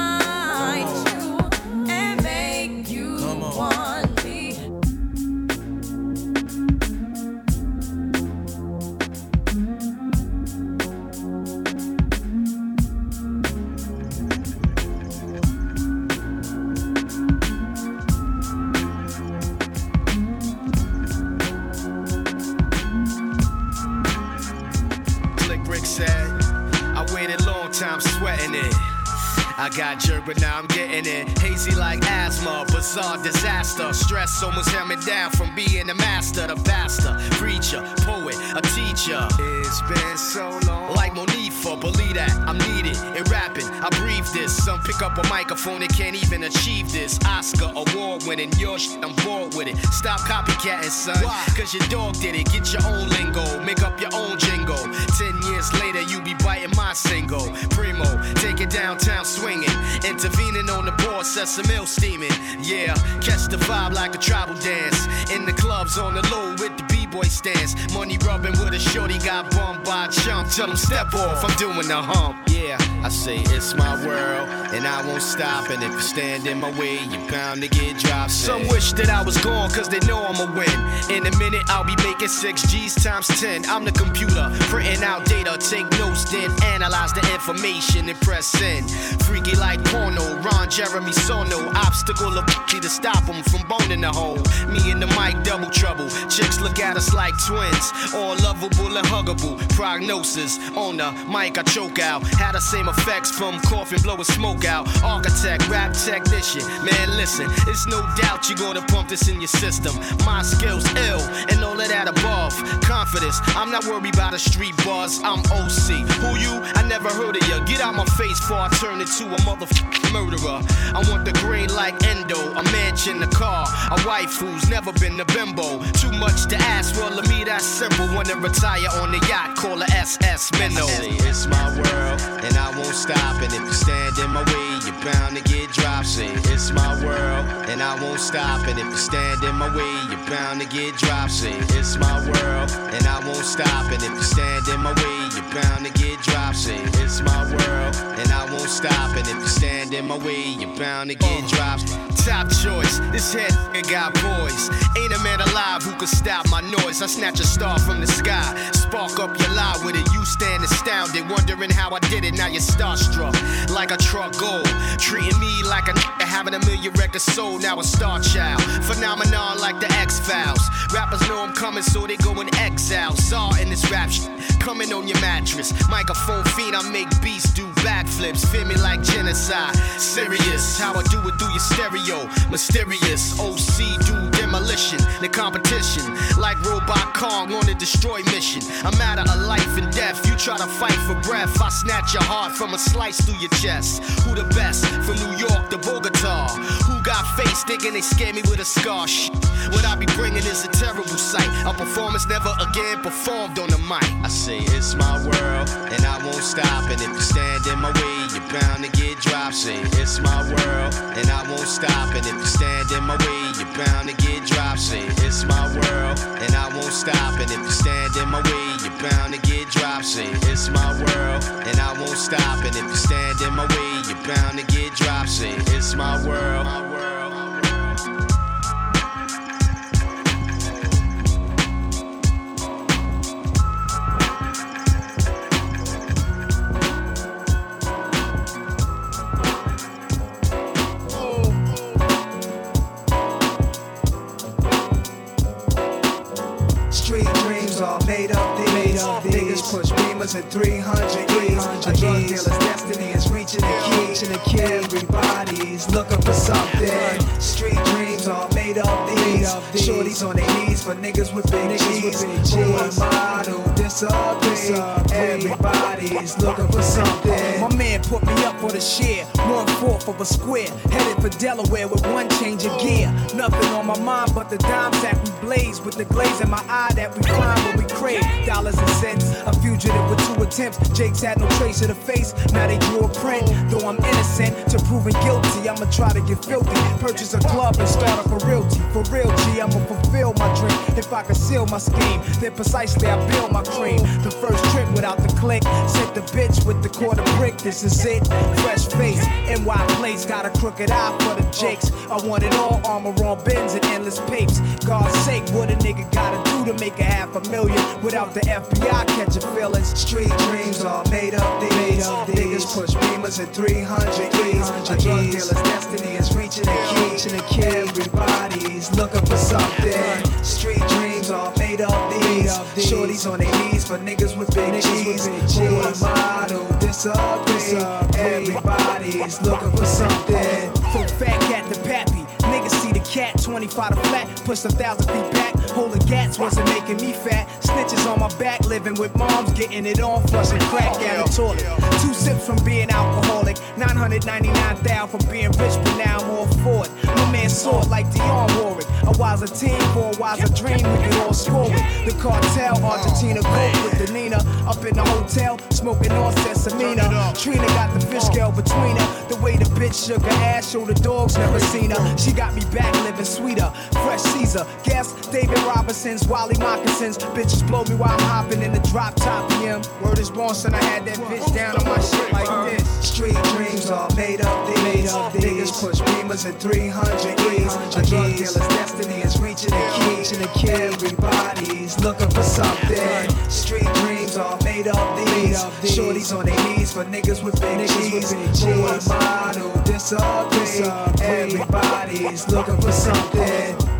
Stress 34.32 34.44
almost 34.44 34.70
held 34.70 34.88
me 34.88 34.95
down 35.06 35.32
from 35.32 35.53
being 35.56 35.88
the 35.88 35.95
master, 35.95 36.48
the 36.48 36.56
pastor, 36.56 37.18
preacher, 37.32 37.82
poet, 38.02 38.36
a 38.56 38.62
teacher. 38.62 39.28
It's 39.40 39.82
been 39.82 40.18
so 40.18 40.60
long. 40.68 40.95
Like 40.95 41.14
Monifa, 41.14 41.80
believe 41.80 42.16
that 42.16 42.32
I'm 42.48 42.58
needed 42.58 42.98
in 43.16 43.24
rapping. 43.26 43.66
I 43.66 43.90
breathe 43.99 44.26
this. 44.34 44.52
Some 44.64 44.80
pick 44.82 45.02
up 45.02 45.18
a 45.18 45.28
microphone 45.28 45.82
and 45.82 45.94
can't 45.94 46.16
even 46.16 46.44
achieve 46.44 46.91
this. 46.91 47.20
Oscar 47.26 47.72
award 47.76 48.24
winning, 48.26 48.52
your 48.58 48.80
shit, 48.80 49.03
I'm 49.03 49.16
bored 49.26 49.53
with 49.56 49.68
it. 49.68 49.78
Stop 49.91 50.22
copycatting, 50.22 50.90
son. 50.90 51.22
Cause 51.56 51.74
your 51.74 51.88
dog 51.88 52.14
did 52.16 52.36
it. 52.36 52.52
Get 52.52 52.72
your 52.74 52.86
own 52.86 53.10
lingo, 53.10 53.44
make 53.64 53.82
up 53.84 53.99
your 53.99 54.12
own 54.14 54.38
jingle. 54.40 54.82
Ten 55.18 55.31
years 55.62 55.82
later, 55.82 56.02
you 56.02 56.22
be 56.22 56.34
biting 56.44 56.76
my 56.76 56.94
single. 56.94 57.52
Primo, 57.70 58.06
take 58.36 58.60
it 58.60 58.70
downtown 58.70 59.26
swinging. 59.26 59.70
Intervening 60.04 60.70
on 60.70 60.86
the 60.86 60.92
board, 61.04 61.26
set 61.26 61.48
some 61.48 61.66
steaming. 61.86 62.32
Yeah, 62.62 62.94
catch 63.22 63.48
the 63.48 63.58
vibe 63.58 63.94
like 63.94 64.16
a 64.16 64.18
tribal 64.18 64.56
dance. 64.56 65.08
In 65.32 65.46
the 65.46 65.54
clubs 65.54 65.98
on 65.98 66.14
the 66.14 66.22
low 66.30 66.52
with 66.52 66.78
the 66.78 66.84
B-boy 66.90 67.24
stance. 67.24 67.76
Money 67.94 68.18
rubbing 68.26 68.54
with 68.54 68.74
a 68.74 68.80
shorty 68.80 69.20
got 69.20 69.52
bummed 69.52 69.84
by 69.84 70.06
a 70.06 70.12
chump. 70.12 70.50
Tell 70.50 70.68
them 70.68 70.78
step 70.78 71.14
off, 71.14 71.44
I'm 71.44 71.56
doing 71.58 71.88
the 71.88 72.02
hump. 72.02 72.38
Yeah, 72.50 72.78
I 73.04 73.10
say 73.10 73.38
it's 73.38 73.74
my 73.76 73.96
world, 74.06 74.48
and 74.74 74.86
I 74.86 75.06
won't 75.08 75.22
stop. 75.22 75.70
And 75.70 75.84
if 75.84 75.92
you 75.92 76.02
stand 76.02 76.48
in 76.48 76.60
my 76.60 76.72
way, 76.80 77.00
you're 77.10 77.32
bound 77.32 77.62
to 77.62 77.68
get 77.68 77.98
dropped. 78.00 78.32
Some 78.32 78.68
wish 78.68 78.94
that 78.94 79.10
I 79.10 79.24
was 79.24 79.38
gone, 79.38 79.70
cause 79.72 79.90
they 79.90 80.00
know 80.08 80.24
I'ma 80.24 80.46
win. 80.56 80.78
In 81.10 81.26
a 81.26 81.38
minute, 81.38 81.64
I'll 81.68 81.84
be 81.84 81.96
making 82.04 82.28
six 82.28 82.62
G's 82.72 82.96
times 82.96 83.28
ten. 83.40 83.66
I'm 83.66 83.86
the 83.86 83.92
computer, 83.92 84.50
printing 84.70 85.04
out 85.04 85.26
data, 85.26 85.51
take 85.57 85.90
notes, 85.99 86.26
then 86.32 86.52
analyze 86.64 87.14
the 87.14 87.22
information 87.34 88.10
and 88.10 88.19
press 88.22 88.60
in. 88.61 88.88
Freaky 89.26 89.56
like 89.56 89.84
porno, 89.86 90.40
Ron 90.41 90.69
Jeremy 90.69 91.11
Sono. 91.11 91.69
Obstacle 91.76 92.38
of 92.38 92.45
to 92.82 92.90
stop 92.90 93.23
them 93.26 93.44
from 93.44 93.61
boning 93.68 94.02
the 94.02 94.10
hole. 94.10 94.41
Me 94.68 94.91
and 94.91 95.02
the 95.02 95.07
mic, 95.19 95.44
double 95.44 95.69
trouble. 95.69 96.07
Chicks 96.30 96.60
look 96.60 96.80
at 96.80 96.98
us 96.98 97.14
like 97.14 97.34
twins, 97.45 97.91
all 98.15 98.36
lovable 98.41 98.98
and 98.98 99.06
huggable. 99.07 99.57
Prognosis 99.76 100.57
on 100.76 100.98
the 100.98 101.11
mic, 101.30 101.57
I 101.57 101.64
choke 101.64 101.99
out. 101.99 102.23
Had 102.40 102.53
the 102.53 102.61
same 102.61 102.88
effects 102.88 103.30
from 103.30 103.60
coughing, 103.61 104.02
blowing 104.02 104.23
smoke 104.23 104.65
out. 104.65 104.88
Architect, 105.03 105.68
rap 105.69 105.94
technician, 105.94 106.65
man, 106.84 107.18
listen, 107.18 107.48
it's 107.68 107.86
no 107.88 108.02
doubt 108.18 108.49
you're 108.49 108.57
gonna 108.57 108.82
pump 108.88 109.10
this 109.10 109.28
in 109.28 109.40
your 109.40 109.48
system. 109.48 109.94
My 110.26 110.41
skills 110.41 110.86
ill, 110.95 111.22
and 111.49 111.64
all 111.64 111.80
of 111.80 111.88
that 111.90 112.07
above. 112.07 112.53
Confidence, 112.82 113.40
I'm 113.56 113.69
not 113.69 113.86
worried 113.86 114.15
about 114.15 114.34
a 114.34 114.40
street 114.40 114.76
buzz. 114.78 115.22
I'm 115.23 115.40
OC. 115.51 116.05
Who 116.22 116.38
you? 116.38 116.61
I 116.76 116.84
never 116.88 117.09
heard 117.09 117.35
of 117.35 117.47
you. 117.47 117.63
Get 117.65 117.81
out 117.81 117.95
my 117.95 118.05
face 118.18 118.39
before 118.39 118.59
I 118.59 118.69
turn 118.69 119.01
into 119.01 119.26
a 119.26 119.38
motherfucking 119.47 120.11
murderer. 120.13 120.61
I 120.93 121.01
want 121.09 121.26
the 121.26 121.34
green 121.43 121.73
like 121.73 122.03
endo, 122.03 122.39
a 122.53 122.63
mansion, 122.72 123.22
a 123.23 123.27
car, 123.27 123.65
a 123.91 124.07
wife 124.07 124.38
who's 124.38 124.69
never 124.69 124.91
been 124.93 125.19
a 125.19 125.26
bimbo. 125.26 125.84
Too 125.93 126.11
much 126.11 126.45
to 126.47 126.57
ask, 126.57 126.95
well, 126.95 127.15
to 127.22 127.27
me 127.30 127.43
that's 127.43 127.65
simple. 127.65 128.07
Wanna 128.13 128.35
retire 128.35 128.89
on 129.01 129.11
the 129.11 129.19
yacht, 129.30 129.55
call 129.55 129.80
her 129.80 129.91
SS 129.95 130.51
Minnow. 130.59 130.88
It's 131.27 131.47
my 131.47 131.68
world, 131.76 132.22
and 132.43 132.57
I 132.57 132.69
won't 132.77 132.95
stop. 132.95 133.41
And 133.41 133.53
if 133.53 133.61
you 133.61 133.73
stand 133.73 134.18
in 134.19 134.30
my 134.31 134.43
way, 134.43 134.68
you're 134.85 135.01
bound 135.03 135.38
to 135.38 135.43
get 135.43 135.72
dropped. 135.72 136.18
It's 136.51 136.72
my 136.72 136.93
world, 137.03 137.45
and 137.69 137.81
I 137.81 137.95
won't 138.01 138.19
stop. 138.19 138.68
And 138.68 138.77
if 138.80 138.85
you 138.85 138.97
stand 138.97 139.43
in 139.43 139.55
my 139.55 139.69
way, 139.76 139.93
you're 140.09 140.26
bound 140.30 140.61
to 140.61 140.68
get 140.68 140.97
dropped. 140.97 141.31
It's 141.43 141.97
my 141.97 142.19
world, 142.27 142.72
and 142.93 143.07
I 143.07 143.19
won't 143.26 143.45
stop. 143.45 143.91
And 143.91 144.01
if 144.03 144.11
you 144.11 144.23
stand 144.23 144.68
in 144.68 144.81
my 144.81 144.93
way, 144.93 145.31
you're 145.36 145.62
bound 145.62 145.86
to 145.86 145.91
get 145.94 146.22
dropped. 146.22 146.58
See, 146.58 146.76
it's 147.02 147.22
my 147.22 147.44
world, 147.44 147.95
and 148.20 148.32
I 148.32 148.45
won't 148.52 148.70
stop. 148.70 149.16
And 149.16 149.28
if 149.28 149.36
you 149.36 149.48
stand 149.48 149.94
in 149.94 150.08
my 150.08 150.18
way, 150.18 150.41
you're 150.60 150.76
bound 150.78 151.10
to 151.10 151.16
get 151.16 151.49
dropped. 151.49 151.88
Top 152.26 152.49
choice, 152.49 152.99
this 153.12 153.34
head 153.34 153.52
got 153.90 154.14
boys. 154.14 154.70
Ain't 154.98 155.14
a 155.14 155.20
man 155.24 155.41
alive 155.41 155.82
who 155.84 155.91
could 155.94 156.10
stop 156.10 156.48
my 156.49 156.62
noise. 156.62 157.02
I 157.02 157.08
snatch 157.08 157.40
a 157.40 157.45
star 157.45 157.80
from 157.80 157.99
the 157.99 158.08
sky, 158.08 158.72
spark 158.74 159.20
up 159.20 159.38
your 159.40 159.49
lie 159.49 159.82
with 159.84 159.95
it. 159.95 160.08
You 160.14 160.24
stand 160.26 160.64
astounded, 160.64 161.30
wondering 161.30 161.72
how 161.72 161.90
I 161.91 161.99
did 161.99 162.24
it. 162.24 162.36
Now 162.36 162.48
you're 162.48 162.62
starstruck, 162.62 163.36
like 163.70 163.91
a 163.91 163.98
truck 163.98 164.38
gold. 164.38 164.66
Treating 164.98 165.40
me 165.40 165.64
like 165.64 165.88
a 165.88 165.94
having 166.32 166.53
a 166.53 166.60
million 166.66 166.94
records 166.94 167.26
sold. 167.26 167.62
Now 167.62 167.80
a 167.80 167.84
star 167.84 168.20
child, 168.22 168.64
phenomenon 168.86 169.60
like 169.60 169.80
the 169.80 169.91
X 169.99 170.20
Files. 170.20 170.64
Rappers 170.94 171.22
know 171.28 171.44
I'm 171.44 171.53
coming, 171.53 171.84
so 171.84 172.08
they 172.08 172.18
go 172.18 172.40
in 172.40 172.48
exile. 172.56 173.16
Saw 173.16 173.53
in 173.62 173.70
this 173.70 173.84
rap 173.91 174.10
shit, 174.10 174.32
coming 174.60 174.94
on 174.94 175.08
your 175.08 175.20
mattress. 175.20 175.74
Microphone 175.90 176.45
fiend, 176.56 176.76
I 176.76 176.82
make 176.90 177.10
beats 177.22 177.52
do 177.52 177.68
backflips. 177.84 178.48
Feel 178.48 178.66
me 178.66 178.76
like 178.76 179.03
genocide. 179.03 179.76
Serious, 179.99 180.80
how 180.80 180.94
I 180.94 181.03
do 181.03 181.20
it 181.28 181.36
through 181.38 181.52
your 181.52 181.66
stereo. 181.72 182.18
Mysterious, 182.49 183.38
OC 183.40 183.78
do 184.08 184.16
demolition. 184.40 184.99
The 185.20 185.30
competition, 185.30 186.06
like 186.40 186.58
Robot 186.64 187.14
Kong 187.14 187.53
on 187.53 187.68
a 187.70 187.76
destroy 187.76 188.24
mission. 188.32 188.62
A 188.86 188.91
matter 188.98 189.22
of 189.22 189.41
life 189.41 189.78
and 189.78 189.91
death. 189.94 190.26
You 190.26 190.36
try 190.38 190.58
to 190.58 190.68
fight 190.68 190.99
for 191.08 191.16
breath. 191.28 191.62
I 191.62 191.70
snatch 191.70 192.14
your 192.14 192.24
heart 192.24 192.53
from 192.53 192.74
a 192.74 192.78
slice 192.78 193.20
through 193.20 193.40
your 193.40 193.53
chest. 193.62 194.02
Who 194.24 194.36
the 194.36 194.45
best? 194.56 194.86
From 195.06 195.16
New 195.26 195.38
York 195.38 195.70
to 195.72 195.78
Bogota. 195.78 196.20
Face 197.38 197.64
thinking 197.64 197.94
they 197.94 198.02
scare 198.02 198.34
me 198.34 198.41
with 198.44 198.60
a 198.60 198.66
scar? 198.66 199.08
Shit. 199.08 199.34
What 199.72 199.86
I 199.86 199.95
be 199.95 200.06
bringing 200.18 200.44
is 200.44 200.66
a 200.66 200.68
terrible 200.70 201.18
sight. 201.18 201.48
A 201.66 201.74
performance 201.74 202.28
never 202.28 202.52
again 202.60 203.02
performed 203.02 203.60
on 203.60 203.70
the 203.70 203.78
mic. 203.78 204.03
I 204.24 204.28
say 204.28 204.60
it's 204.60 204.95
my 204.95 205.16
world, 205.24 205.70
and 205.94 206.03
I 206.06 206.18
won't 206.26 206.44
stop. 206.44 206.90
And 206.90 206.99
if 206.99 207.08
you 207.08 207.22
stand 207.22 207.66
in 207.68 207.80
my 207.80 207.91
way, 207.91 208.16
you're 208.34 208.49
bound 208.52 208.84
to 208.84 208.91
get 208.91 209.20
dropped. 209.22 209.56
Say 209.56 209.80
it's 210.02 210.20
my 210.20 210.44
world, 210.49 210.94
and 211.16 211.30
I 211.30 211.48
won't 211.48 211.68
stop. 211.68 212.14
And 212.16 212.26
if 212.26 212.34
you 212.34 212.45
stand 212.45 212.91
in 212.91 213.03
my 213.03 213.18
way, 213.18 213.41
you're 213.58 213.74
bound 213.80 214.10
to 214.10 214.16
get 214.16 214.45
dropped. 214.45 214.80
Say 214.80 215.06
it's 215.24 215.44
my 215.45 215.68
world, 215.72 216.20
and 216.41 216.56
I 216.56 216.68
won't 216.76 216.94
stop. 216.94 217.40
And 217.40 217.49
if 217.49 217.60
you 217.60 217.72
stand 217.72 218.16
in 218.18 218.30
my 218.30 218.41
way, 218.41 218.66
you're 218.84 219.10
bound 219.10 219.34
to 219.34 219.40
get 219.41 219.70
dropped. 219.70 220.06
Say 220.06 220.28
it's 220.52 220.70
my 220.70 220.91
world, 220.99 221.44
and 221.68 221.80
I 221.80 221.94
won't 221.94 222.18
stop. 222.18 222.61
Are 247.82 247.99
made 248.06 248.32
up 248.32 248.58
these. 248.58 249.02
Niggas 249.02 249.72
push 249.72 249.91
beamers 249.91 250.36
at 250.38 250.52
300 250.52 251.03
E's. 251.49 251.66
A 251.88 251.94
drug 251.98 252.28
dealer's 252.28 252.45
destiny 252.45 253.10
is 253.10 253.31
reaching 253.41 254.30
the 254.30 254.39
key. 254.45 254.61
Everybody's 254.61 255.89
looking 255.89 256.22
for 256.22 256.34
something. 256.34 257.19
Street 257.39 257.80
dreams 257.85 258.27
are 258.27 258.47
made 258.53 258.77
up 258.77 259.09
these. 259.09 259.49
Shorties 259.81 260.27
on 260.27 260.35
their 260.35 260.65
knees 260.65 260.84
for 260.84 260.93
niggas 260.95 261.34
with 261.34 261.49
big 261.49 261.80
G's. 261.80 262.22
Who 262.53 262.61
am 262.61 262.91
I 263.01 263.43
to 263.45 263.73
disagree? 263.76 264.76
Everybody's 265.15 266.38
looking 266.38 266.68
for 266.68 266.81
something. 266.81 267.61
My 267.61 267.76
man 267.76 268.01
put 268.03 268.26
me 268.26 268.34
up 268.43 268.59
for 268.59 268.72
the 268.72 268.81
share, 268.81 269.26
one 269.49 269.68
fourth 269.80 270.07
of 270.07 270.22
a 270.22 270.26
square. 270.26 270.69
Headed 270.91 271.22
for 271.22 271.30
Delaware 271.39 271.88
with 271.88 272.05
one 272.07 272.30
change 272.41 272.65
of 272.65 272.80
gear. 272.80 273.11
Nothing 273.34 273.69
on 273.73 273.88
my 273.88 273.99
mind 273.99 274.31
but 274.35 274.49
the 274.49 274.57
dime 274.57 274.91
that 275.03 275.18
we 275.23 275.47
blaze 275.47 275.81
with 275.81 275.95
the 275.95 276.05
glaze 276.05 276.41
in 276.41 276.49
my 276.49 276.63
eye 276.68 276.91
that 276.95 277.15
we 277.15 277.23
find 277.23 277.59
what 277.65 277.77
we 277.77 277.85
crave 277.95 278.23
dollars 278.45 278.77
and 278.77 278.89
cents. 279.01 279.31
A 279.47 279.53
fugitive 279.61 280.09
with 280.09 280.19
two 280.27 280.43
attempts. 280.43 280.89
Jake's 280.89 281.22
had 281.22 281.39
no 281.39 281.47
trace 281.57 281.81
of 281.81 281.88
the 281.88 281.95
face. 281.95 282.34
Now 282.53 282.68
they 282.68 282.77
drew 282.77 282.99
a 282.99 283.09
print. 283.09 283.31
Though 283.40 283.88
I'm 283.88 283.98
innocent 283.98 284.70
to 284.72 284.80
proving 284.86 285.14
guilty, 285.24 285.70
I'ma 285.70 285.90
try 285.91 286.12
to 286.12 286.22
get 286.22 286.44
filthy. 286.44 286.76
Purchase 286.99 287.34
a 287.34 287.40
club 287.40 287.78
and 287.80 287.88
start 287.88 288.20
up 288.20 288.28
a 288.28 288.45
realty. 288.45 288.80
For 288.91 289.03
real, 289.14 289.30
G, 289.38 289.62
I'ma 289.62 289.80
fulfill 289.86 290.34
my 290.34 290.53
dream. 290.56 290.98
If 290.98 291.14
I 291.14 291.24
conceal 291.24 291.66
my 291.68 291.78
scheme, 291.78 292.22
then 292.40 292.53
precisely 292.53 293.08
I 293.08 293.16
build 293.30 293.52
my 293.52 293.64
cream. 293.64 293.99
The 294.24 294.32
first 294.32 294.64
trip 294.72 294.90
without 294.91 295.18
the 295.18 295.30
click. 295.40 295.64
Sent 295.88 296.14
the 296.14 296.22
bitch 296.36 296.66
with 296.66 296.84
the 296.84 296.90
quarter 296.90 297.24
brick. 297.38 297.58
This 297.58 297.84
is 297.84 298.06
it. 298.06 298.28
Fresh 298.62 298.88
face. 298.88 299.26
NY 299.48 299.86
place. 299.95 300.26
Got 300.26 300.45
a 300.45 300.49
crooked 300.60 300.91
eye 300.91 301.18
for 301.20 301.41
the 301.41 301.49
jakes. 301.52 301.91
I 302.10 302.18
want 302.28 302.44
it 302.44 302.53
all. 302.56 302.82
Armor 302.86 303.12
on 303.24 303.44
bins 303.44 303.74
and 303.74 303.86
endless 303.86 304.20
papes. 304.30 304.60
God's 304.86 305.18
sake, 305.20 305.48
what 305.52 305.72
a 305.72 305.76
nigga 305.76 306.12
gotta 306.12 306.38
do 306.52 306.66
to 306.72 306.78
make 306.80 306.99
a 306.99 307.03
half 307.03 307.36
a 307.36 307.49
million 307.49 307.82
without 308.02 308.34
the 308.34 308.41
FBI 308.41 309.08
catching 309.08 309.56
feelings. 309.56 309.98
Street 309.98 310.32
dreams 310.49 310.84
are 310.84 311.03
made 311.10 311.34
up 311.34 311.62
these. 311.62 312.06
Niggas 312.36 312.66
push 312.74 312.94
beamers 313.22 313.39
at 313.39 313.53
300 313.53 314.10
E's. 314.45 314.69
A 314.89 314.98
drug 314.98 315.31
dealer's 315.31 315.49
destiny 315.49 316.15
is 316.15 316.35
reaching 316.35 316.64
the 316.64 317.43
key. 317.49 317.64
Everybody's 317.65 318.91
looking 318.95 319.26
for 319.26 319.38
something. 319.38 320.43
Street 320.43 320.81
dreams 320.89 321.30
are 321.31 321.53
made 321.57 321.81
up 321.81 322.14
these. 322.14 322.52
Shorties 322.85 323.31
on 323.31 323.39
their 323.39 323.52
knees 323.52 323.85
for 323.85 323.98
niggas 323.98 324.38
with 324.38 324.53
big 324.53 324.81
G's. 324.81 325.27
Who 325.57 325.64
am 325.64 325.93
I 326.03 326.48
to 326.49 326.77
disagree? 326.80 327.77
Everybody's 328.19 329.41
looking 329.41 329.72
for 329.72 329.85
something. 329.85 330.73
Full 330.91 331.07
fat 331.07 331.39
cat 331.41 331.69
the 331.72 331.80
pappy. 331.81 332.26
Niggas 332.52 332.72
see 332.81 332.91
the 332.91 333.01
cat, 333.12 333.42
25 333.44 333.90
to 333.90 333.96
flat, 334.08 334.28
push 334.46 334.64
a 334.64 334.70
thousand 334.70 335.06
feet 335.08 335.34
back. 335.34 335.54
Holding 335.72 336.02
gats 336.08 336.40
wasn't 336.40 336.68
making 336.70 336.98
me 336.98 337.12
fat. 337.12 337.48
Snitches 337.60 338.10
on 338.10 338.20
my 338.20 338.30
back, 338.40 338.62
living 338.68 338.96
with 338.96 339.14
moms, 339.18 339.52
getting 339.52 339.86
it 339.86 340.00
on, 340.00 340.26
flushing 340.28 340.60
crack 340.72 340.94
down 341.00 341.26
the 341.26 341.32
toilet. 341.32 341.60
Two 342.02 342.14
sips 342.14 342.46
from 342.48 342.64
being 342.64 342.90
alcoholic, 342.90 343.58
999,000 343.78 345.10
from 345.10 345.30
being 345.30 345.52
rich, 345.52 345.76
but 345.84 345.98
now 345.98 346.20
I'm 346.20 346.30
all 346.30 346.48
for 346.64 346.86
it. 346.86 346.92
My 347.04 347.32
man 347.32 347.50
saw 347.50 347.82
it 347.82 347.90
like 347.90 348.08
Dionne 348.12 348.64
Warwick. 348.64 348.88
A 349.04 349.18
wiser 349.18 349.48
team 349.48 349.80
for 349.94 350.12
a 350.14 350.18
wiser 350.18 350.48
dream, 350.54 350.78
we 350.78 351.04
could 351.04 351.16
all 351.20 351.34
score 351.34 351.68
it. 351.68 352.06
The 352.06 352.16
cartel, 352.22 352.84
Argentina, 352.84 353.42
gold 353.42 353.84
with 353.84 354.08
the 354.08 354.14
Nina. 354.14 354.38
Up 354.68 354.86
in 354.86 354.96
the 354.96 355.04
hotel, 355.04 355.60
smoking 355.70 356.12
on 356.14 356.34
Sesamina. 356.36 357.38
Trina 357.38 357.68
got 357.68 357.94
the 357.94 358.06
fish 358.06 358.24
scale 358.24 358.52
between 358.52 358.96
her. 358.96 359.28
The 359.28 359.36
way 359.42 359.58
the 359.58 359.66
bitch 359.66 360.08
shook 360.08 360.22
her 360.22 360.44
ass, 360.44 360.72
show 360.72 360.86
the 360.86 360.94
dogs 360.94 361.38
never 361.38 361.60
seen 361.60 361.92
her. 361.92 362.18
She 362.18 362.32
got 362.32 362.54
me 362.54 362.62
back 362.72 362.94
living 363.03 363.26
sweeter. 363.26 363.72
Fresh 364.03 364.22
Caesar, 364.22 364.65
guess 364.84 365.14
David 365.28 365.60
Robinson's, 365.60 366.28
Wally 366.28 366.57
Moccasins. 366.57 367.18
Bitches 367.18 367.65
blow 367.68 367.84
me 367.86 367.95
while 367.95 368.11
I'm 368.11 368.19
hopping 368.22 368.61
in 368.61 368.72
the 368.73 368.80
drop 368.91 369.15
top 369.15 369.49
BM. 369.52 369.82
Word 370.02 370.19
is 370.19 370.30
born, 370.30 370.53
son, 370.53 370.73
I 370.73 370.84
had 370.84 371.06
that 371.06 371.18
bitch 371.18 371.53
down 371.53 371.78
on 371.78 371.86
my 371.86 371.99
shit 371.99 372.32
like 372.34 372.48
this. 372.72 372.88
Street 373.07 373.36
dreams 373.56 373.90
are 373.90 374.10
made 374.15 374.41
up 374.41 374.68
these. 374.68 375.11
Niggas 375.11 375.72
push 375.80 375.99
beamers 376.02 376.45
at 376.48 376.60
300 376.60 377.40
E's. 377.53 377.76
A 377.95 378.02
drug 378.06 378.32
dealer's 378.36 378.56
destiny 378.56 379.22
is 379.22 379.40
reaching 379.40 379.72
the 379.72 380.49
key. 380.56 380.72
Everybody's 380.72 381.99
looking 381.99 382.30
for 382.30 382.44
something. 382.44 383.30
Street 383.49 383.94
dreams 383.95 384.38
are 384.38 384.57
made 384.64 384.88
up 384.88 385.18
these. 385.18 385.64
Shorties 385.91 386.36
on 386.36 386.45
their 386.45 386.56
knees 386.65 386.91
for 386.94 387.03
niggas 387.06 387.44
with 387.44 387.60
big 387.60 387.88
G's. 387.88 388.32
Who 388.64 388.69
am 388.88 388.99
I 389.10 389.52
to 389.53 389.91
disagree? 389.91 390.86
Everybody's 391.26 392.48
looking 392.49 392.80
for 392.91 392.97
something. 392.97 393.90